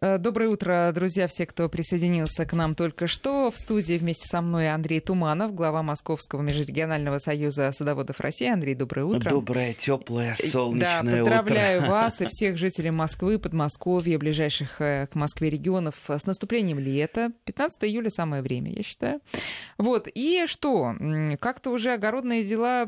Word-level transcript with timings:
Э, 0.00 0.18
доброе 0.18 0.48
утро, 0.48 0.90
друзья, 0.94 1.28
все, 1.28 1.46
кто 1.46 1.68
присоединился 1.68 2.46
к 2.46 2.54
нам 2.54 2.74
только 2.74 3.06
что. 3.06 3.50
В 3.50 3.58
студии 3.58 3.94
вместе 3.98 4.26
со 4.26 4.40
мной 4.40 4.72
Андрей 4.72 5.00
Туманов, 5.00 5.54
глава 5.54 5.82
Московского 5.82 6.40
межрегионального 6.40 7.18
союза 7.18 7.70
садоводов 7.72 8.18
России. 8.20 8.48
Андрей, 8.48 8.74
доброе 8.74 9.04
утро. 9.04 9.30
Доброе, 9.30 9.74
теплое, 9.74 10.34
солнечное 10.34 11.02
Да, 11.02 11.02
поздравляю 11.02 11.82
утро. 11.82 11.90
вас 11.90 12.20
и 12.20 12.26
всех 12.28 12.56
жителей 12.56 12.90
Москвы, 12.90 13.38
Подмосковья, 13.38 14.18
ближайших 14.18 14.80
э, 14.80 15.08
к 15.08 15.14
Москве 15.14 15.50
регионов 15.50 15.94
с 16.08 16.26
наступлением 16.26 16.78
лета. 16.78 17.30
15 17.44 17.84
июля 17.84 18.08
самое 18.08 18.42
время, 18.42 18.72
я 18.72 18.82
считаю. 18.82 19.20
Вот, 19.76 20.08
и 20.12 20.46
что? 20.46 20.94
Как-то 21.38 21.70
уже 21.70 21.92
огородные 21.92 22.44
дела 22.44 22.86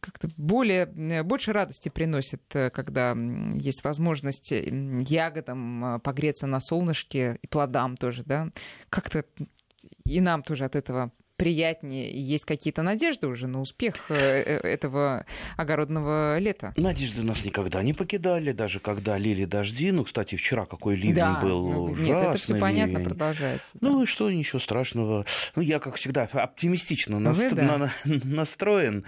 как-то 0.00 0.28
более, 0.36 0.84
э, 0.84 1.22
больше 1.22 1.52
радости 1.52 1.88
приносят, 1.88 2.42
э, 2.52 2.70
когда 2.70 3.16
есть 3.54 3.82
возможность 3.84 4.52
ягодам 4.52 5.77
э, 5.84 5.98
погреться 5.98 6.46
на 6.46 6.60
солнышке 6.60 7.38
и 7.42 7.46
плодам 7.46 7.96
тоже, 7.96 8.22
да? 8.24 8.48
Как-то 8.90 9.24
и 10.04 10.20
нам 10.20 10.42
тоже 10.42 10.64
от 10.64 10.76
этого 10.76 11.12
приятнее, 11.36 12.10
и 12.10 12.18
есть 12.18 12.44
какие-то 12.44 12.82
надежды 12.82 13.28
уже 13.28 13.46
на 13.46 13.60
успех 13.60 13.94
э, 14.10 14.14
э, 14.14 14.56
этого 14.68 15.24
огородного 15.56 16.36
лета. 16.40 16.74
Надежды 16.76 17.22
нас 17.22 17.44
никогда 17.44 17.80
не 17.84 17.92
покидали, 17.92 18.50
даже 18.50 18.80
когда 18.80 19.16
лили 19.16 19.44
дожди. 19.44 19.92
Ну, 19.92 20.02
кстати, 20.02 20.34
вчера 20.34 20.66
какой 20.66 20.96
ливень 20.96 21.14
да, 21.14 21.40
был 21.40 21.70
ну, 21.70 21.82
ужасный 21.84 22.06
нет, 22.08 22.18
это 22.30 22.38
все 22.38 22.54
понятно 22.56 22.90
ливень. 22.96 23.04
продолжается. 23.04 23.78
да. 23.80 23.88
Ну 23.88 24.02
и 24.02 24.06
что, 24.06 24.28
ничего 24.32 24.58
страшного. 24.58 25.26
Ну, 25.54 25.62
я, 25.62 25.78
как 25.78 25.94
всегда, 25.94 26.22
оптимистично 26.24 27.18
Вы 27.18 27.22
наст- 27.22 27.54
да. 27.54 27.78
на- 27.78 27.92
настроен. 28.24 29.04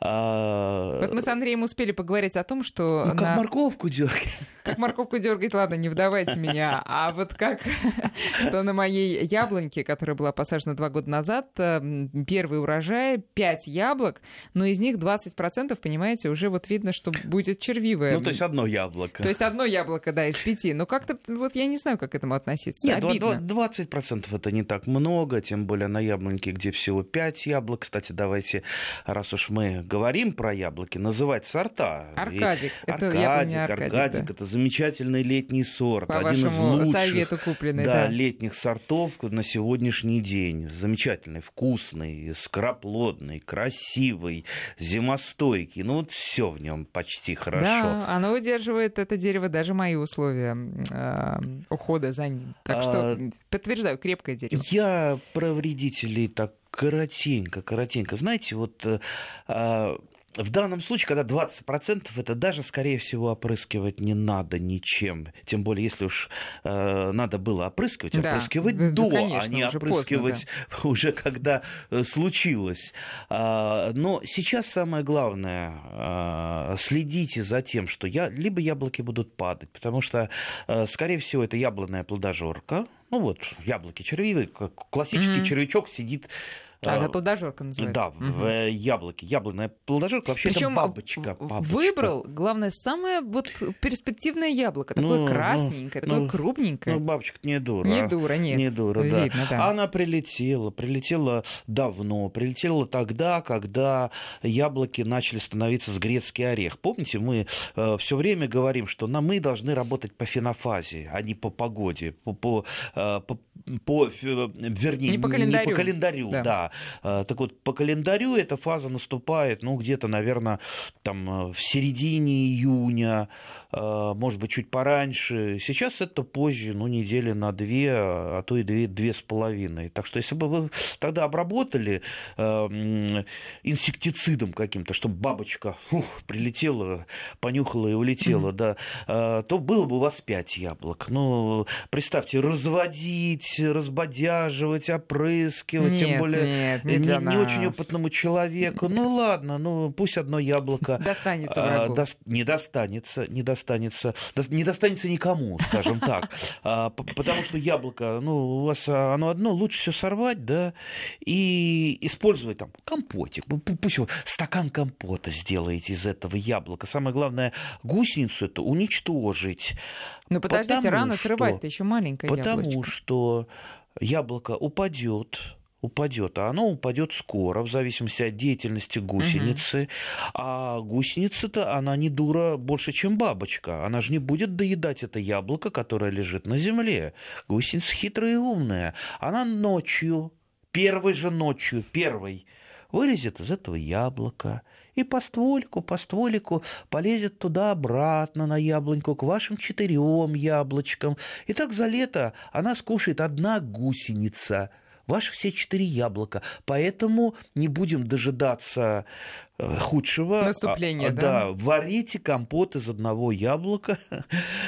А, 0.00 1.00
Вот 1.00 1.14
мы 1.14 1.22
с 1.22 1.28
Андреем 1.28 1.62
успели 1.62 1.92
поговорить 1.92 2.36
о 2.36 2.44
том, 2.44 2.62
что 2.62 3.04
ну, 3.06 3.10
как 3.12 3.20
на- 3.22 3.36
морковку 3.36 3.88
дергать. 3.88 4.38
Как 4.64 4.78
морковку 4.78 5.18
дергать, 5.18 5.54
ладно, 5.54 5.74
не 5.74 5.88
вдавайте 5.88 6.36
меня, 6.36 6.82
а 6.84 7.12
вот 7.12 7.34
как, 7.34 7.60
что 8.40 8.62
на 8.62 8.72
моей 8.72 9.24
яблоньке, 9.26 9.84
которая 9.84 10.16
была 10.16 10.32
посажена 10.32 10.74
два 10.74 10.88
года 10.90 11.08
назад, 11.10 11.48
э, 11.58 11.78
м, 11.78 12.24
первый 12.26 12.60
урожай, 12.60 13.18
5 13.18 13.66
яблок, 13.66 14.20
но 14.54 14.64
из 14.64 14.78
них 14.80 14.96
20%, 14.96 15.76
понимаете, 15.76 16.28
уже 16.30 16.48
вот 16.48 16.68
видно, 16.68 16.92
что 16.92 17.12
будет 17.24 17.60
червивое. 17.60 18.14
Ну, 18.16 18.22
то 18.22 18.30
есть 18.30 18.42
одно 18.42 18.66
яблоко. 18.66 19.22
То 19.22 19.28
есть 19.28 19.42
одно 19.42 19.64
яблоко, 19.64 20.12
да, 20.12 20.26
из 20.26 20.36
пяти. 20.36 20.74
Но 20.74 20.86
как-то, 20.86 21.18
вот 21.28 21.54
я 21.54 21.66
не 21.66 21.78
знаю, 21.78 21.98
как 21.98 22.12
к 22.12 22.14
этому 22.14 22.34
относиться. 22.34 22.86
Нет, 22.86 23.04
Обидно. 23.04 23.34
два- 23.40 23.68
20% 23.68 24.26
это 24.34 24.50
не 24.50 24.62
так 24.62 24.86
много, 24.86 25.40
тем 25.40 25.66
более 25.66 25.88
на 25.88 26.00
яблоньке, 26.00 26.50
где 26.52 26.70
всего 26.70 27.02
5 27.02 27.46
яблок. 27.46 27.80
Кстати, 27.82 28.12
давайте, 28.12 28.62
раз 29.06 29.32
уж 29.32 29.48
мы 29.50 29.82
говорим 29.82 30.32
про 30.32 30.52
яблоки, 30.52 30.98
называть 30.98 31.46
сорта. 31.46 32.06
И 32.16 32.20
Аркадик. 32.20 32.72
Это 32.86 33.06
Аркадик, 33.06 33.20
яблоня 33.20 33.64
Аркадик, 33.64 33.94
Аркадик, 33.94 34.26
да. 34.26 34.32
это 34.34 34.44
замечательный 34.50 35.22
летний 35.22 35.64
сорт. 35.64 36.08
По 36.08 36.18
один 36.18 36.48
из 36.48 36.58
лучших 36.58 36.92
совету 36.92 37.38
купленный, 37.38 37.84
да, 37.84 38.06
да. 38.06 38.08
летних 38.08 38.54
сортов 38.54 39.12
на 39.22 39.42
сегодняшний 39.42 40.20
день. 40.20 40.68
Замечательный, 40.68 41.40
вкусный, 41.40 42.34
скороплодный, 42.34 43.40
красивый, 43.40 44.44
зимостойкий. 44.78 45.82
Ну, 45.82 45.94
вот 45.94 46.10
все 46.10 46.50
в 46.50 46.60
нем 46.60 46.84
почти 46.84 47.34
хорошо. 47.34 47.64
Да, 47.64 48.04
оно 48.08 48.32
выдерживает 48.32 48.98
это 48.98 49.16
дерево 49.16 49.48
даже 49.48 49.74
мои 49.74 49.94
условия 49.94 50.56
э, 50.90 51.62
ухода 51.68 52.12
за 52.12 52.28
ним. 52.28 52.54
Так 52.64 52.82
что 52.82 53.12
А, 53.12 53.30
подтверждаю, 53.50 53.98
крепкое 53.98 54.36
дерево. 54.36 54.62
Я 54.70 55.18
про 55.32 55.52
вредителей 55.52 56.28
так 56.28 56.54
коротенько, 56.70 57.62
коротенько. 57.62 58.16
Знаете, 58.16 58.56
вот 58.56 58.84
э, 58.86 59.00
а, 59.48 59.98
в 60.36 60.50
данном 60.50 60.80
случае, 60.80 61.08
когда 61.08 61.22
20%, 61.22 62.08
это 62.16 62.34
даже, 62.34 62.62
скорее 62.62 62.98
всего, 62.98 63.32
опрыскивать 63.32 63.98
не 63.98 64.14
надо 64.14 64.58
ничем. 64.60 65.28
Тем 65.44 65.64
более, 65.64 65.84
если 65.84 66.04
уж 66.04 66.28
э, 66.62 67.10
надо 67.12 67.38
было 67.38 67.66
опрыскивать, 67.66 68.12
Да, 68.20 68.30
опрыскивать 68.30 68.76
да, 68.76 68.88
да, 68.90 68.94
до, 68.94 69.10
конечно, 69.10 69.40
а 69.40 69.46
не 69.48 69.66
уже 69.66 69.78
опрыскивать 69.78 70.46
уже 70.84 71.12
когда 71.12 71.62
э, 71.90 72.04
случилось. 72.04 72.92
А, 73.28 73.92
но 73.94 74.22
сейчас 74.24 74.66
самое 74.66 75.02
главное, 75.02 75.72
а, 75.84 76.76
следите 76.78 77.42
за 77.42 77.60
тем, 77.62 77.88
что 77.88 78.06
я, 78.06 78.28
либо 78.28 78.60
яблоки 78.60 79.02
будут 79.02 79.34
падать, 79.34 79.70
потому 79.70 80.00
что, 80.00 80.30
э, 80.68 80.86
скорее 80.86 81.18
всего, 81.18 81.42
это 81.42 81.56
яблонная 81.56 82.04
плодожорка. 82.04 82.86
Ну 83.10 83.18
вот, 83.18 83.38
яблоки 83.64 84.02
червивые, 84.02 84.46
классический 84.46 85.40
Мгм. 85.40 85.44
червячок 85.44 85.88
сидит 85.88 86.28
А, 86.86 86.96
э, 86.96 87.00
это 87.00 87.08
плодожорка 87.10 87.64
называется. 87.64 88.12
да, 88.18 88.46
э, 88.48 88.70
яблоке. 88.70 89.26
Яблонная 89.26 89.70
плодожорка 89.84 90.30
вообще 90.30 90.48
Причем 90.48 90.72
это 90.72 90.76
бабочка, 90.76 91.36
бабочка. 91.38 91.72
выбрал, 91.74 92.24
главное, 92.26 92.70
самое 92.70 93.20
вот 93.20 93.48
перспективное 93.80 94.48
яблоко, 94.48 94.94
такое 94.94 95.10
Ну, 95.10 95.16
ну, 95.22 95.26
красненькое, 95.26 96.02
такое 96.02 96.20
ну, 96.20 96.28
крупненькое. 96.28 96.96
Ну, 96.96 97.04
бабочка 97.04 97.38
не 97.42 97.60
дура. 97.60 97.86
не 97.86 98.06
дура, 98.08 98.34
нет. 98.34 98.56
Не 98.58 98.70
дура, 98.70 99.02
да. 99.02 99.24
Видно, 99.24 99.46
да. 99.50 99.68
Она 99.68 99.88
прилетела, 99.88 100.70
прилетела 100.70 101.44
давно, 101.66 102.28
прилетела 102.30 102.86
тогда, 102.86 103.42
когда 103.42 104.10
яблоки 104.42 105.02
начали 105.02 105.38
становиться 105.38 105.90
с 105.90 105.98
грецкий 105.98 106.50
орех. 106.50 106.78
Помните, 106.78 107.18
мы 107.18 107.46
все 107.98 108.16
время 108.16 108.48
говорим, 108.48 108.86
что 108.86 109.06
на, 109.06 109.20
мы 109.20 109.40
должны 109.40 109.74
работать 109.74 110.14
по 110.14 110.24
фенофазе, 110.24 111.10
а 111.12 111.20
не 111.22 111.34
по 111.34 111.50
погоде, 111.50 112.12
по, 112.12 112.32
по, 112.32 112.64
э, 112.94 113.20
по, 113.26 113.38
по, 113.84 114.06
э, 114.06 114.10
вернее, 114.22 115.10
Не 115.10 115.18
по 115.18 115.28
календарю. 115.28 115.76
календарю, 115.76 116.30
Да. 116.30 116.42
да. 116.42 116.69
Э, 117.02 117.24
Так 117.26 117.38
вот, 117.38 117.62
по 117.62 117.72
календарю 117.72 118.36
эта 118.36 118.56
фаза 118.56 118.88
наступает, 118.88 119.62
ну, 119.62 119.76
где-то, 119.76 120.08
наверное, 120.08 120.58
там 121.02 121.30
э, 121.30 121.52
в 121.52 121.60
середине 121.60 122.32
июня, 122.32 123.28
э, 123.72 124.12
может 124.14 124.40
быть, 124.40 124.50
чуть 124.50 124.70
пораньше. 124.70 125.58
Сейчас 125.60 126.00
это 126.00 126.22
позже, 126.22 126.74
ну, 126.74 126.86
недели 126.86 127.32
на 127.32 127.52
две, 127.52 127.92
а 127.92 128.42
то 128.42 128.56
и 128.56 128.62
две, 128.62 128.86
две 128.86 129.12
с 129.12 129.20
половиной. 129.20 129.88
Так 129.90 130.06
что, 130.06 130.18
если 130.18 130.34
бы 130.34 130.48
вы 130.48 130.70
тогда 130.98 131.24
обработали 131.24 132.02
инсектицидом 133.62 134.52
каким-то, 134.52 134.94
чтобы 134.94 135.14
бабочка 135.14 135.76
фух, 135.88 136.04
прилетела, 136.26 137.06
понюхала 137.40 137.88
и 137.88 137.94
улетела, 137.94 138.52
да, 138.52 138.76
то 139.06 139.58
было 139.58 139.84
бы 139.86 139.96
у 139.96 139.98
вас 140.00 140.20
пять 140.20 140.56
яблок. 140.56 141.06
Ну, 141.08 141.66
представьте, 141.90 142.40
разводить, 142.40 143.60
разбодяживать, 143.60 144.90
опрыскивать, 144.90 145.98
тем 145.98 146.10
Нет, 146.10 146.18
более 146.18 146.42
нет, 146.46 146.59
не 146.84 146.92
не, 146.94 146.98
для 146.98 147.18
не 147.18 147.36
очень 147.36 147.62
нас. 147.62 147.74
опытному 147.74 148.10
человеку. 148.10 148.88
Ну 148.88 149.14
ладно, 149.16 149.58
ну 149.58 149.90
пусть 149.92 150.16
одно 150.18 150.38
яблоко 150.38 150.98
Достанется 151.04 151.62
а, 151.64 151.66
врагу. 151.86 151.94
дос- 151.94 152.16
не 152.26 152.44
достанется, 152.44 153.26
не 153.26 153.42
достанется, 153.42 154.14
дос- 154.34 154.52
не 154.54 154.64
достанется 154.64 155.08
никому, 155.08 155.58
скажем 155.68 156.00
так, 156.00 156.30
А, 156.62 156.90
потому 156.90 157.42
что 157.44 157.58
яблоко, 157.58 158.20
ну 158.22 158.60
у 158.60 158.64
вас 158.64 158.88
а, 158.88 159.14
оно 159.14 159.28
одно, 159.30 159.52
лучше 159.52 159.80
все 159.80 159.92
сорвать, 159.92 160.44
да, 160.44 160.74
и 161.24 161.98
использовать 162.02 162.58
там 162.58 162.70
компотик, 162.84 163.44
Пу- 163.46 163.60
пу- 163.62 163.76
пусть 163.76 163.98
вы 163.98 164.06
стакан 164.24 164.70
компота 164.70 165.30
сделаете 165.30 165.92
из 165.92 166.06
этого 166.06 166.36
яблока. 166.36 166.86
Самое 166.86 167.12
главное 167.14 167.52
гусеницу 167.82 168.46
это 168.46 168.62
уничтожить. 168.62 169.74
Ну 170.28 170.40
подождите, 170.40 170.88
рано 170.90 171.14
что- 171.14 171.24
срывать-то 171.28 171.66
еще 171.66 171.84
маленькое 171.84 172.30
Потому 172.30 172.62
яблочко. 172.70 172.90
что 172.90 173.48
яблоко 174.00 174.52
упадет, 174.56 175.40
упадет, 175.80 176.38
а 176.38 176.48
оно 176.48 176.68
упадет 176.68 177.12
скоро, 177.12 177.62
в 177.62 177.70
зависимости 177.70 178.22
от 178.22 178.36
деятельности 178.36 178.98
гусеницы. 178.98 179.88
А 180.34 180.80
гусеница-то, 180.80 181.74
она 181.74 181.96
не 181.96 182.08
дура 182.08 182.56
больше, 182.56 182.92
чем 182.92 183.18
бабочка. 183.18 183.86
Она 183.86 184.00
же 184.00 184.12
не 184.12 184.18
будет 184.18 184.56
доедать 184.56 185.02
это 185.02 185.18
яблоко, 185.18 185.70
которое 185.70 186.10
лежит 186.10 186.46
на 186.46 186.56
земле. 186.56 187.14
Гусеница 187.48 187.94
хитрая 187.94 188.34
и 188.34 188.36
умная. 188.36 188.94
Она 189.18 189.44
ночью, 189.44 190.32
первой 190.70 191.14
же 191.14 191.30
ночью, 191.30 191.82
первой, 191.82 192.46
вылезет 192.92 193.40
из 193.40 193.50
этого 193.50 193.76
яблока 193.76 194.62
и 194.94 195.04
по 195.04 195.20
стволику, 195.20 195.80
по 195.82 195.96
стволику 195.96 196.62
полезет 196.88 197.38
туда-обратно 197.38 198.46
на 198.46 198.56
яблоньку 198.56 199.14
к 199.14 199.22
вашим 199.22 199.56
четырем 199.56 200.34
яблочкам. 200.34 201.16
И 201.46 201.54
так 201.54 201.72
за 201.72 201.86
лето 201.86 202.32
она 202.52 202.74
скушает 202.74 203.20
одна 203.20 203.60
гусеница 203.60 204.70
ваши 205.10 205.32
все 205.32 205.52
четыре 205.52 205.84
яблока. 205.84 206.42
Поэтому 206.64 207.34
не 207.54 207.68
будем 207.68 208.06
дожидаться 208.06 209.04
э, 209.58 209.74
худшего. 209.78 210.42
Наступления, 210.44 211.08
А, 211.08 211.12
да? 211.12 211.46
варите 211.52 212.18
компот 212.18 212.76
из 212.76 212.88
одного 212.88 213.32
яблока. 213.32 213.98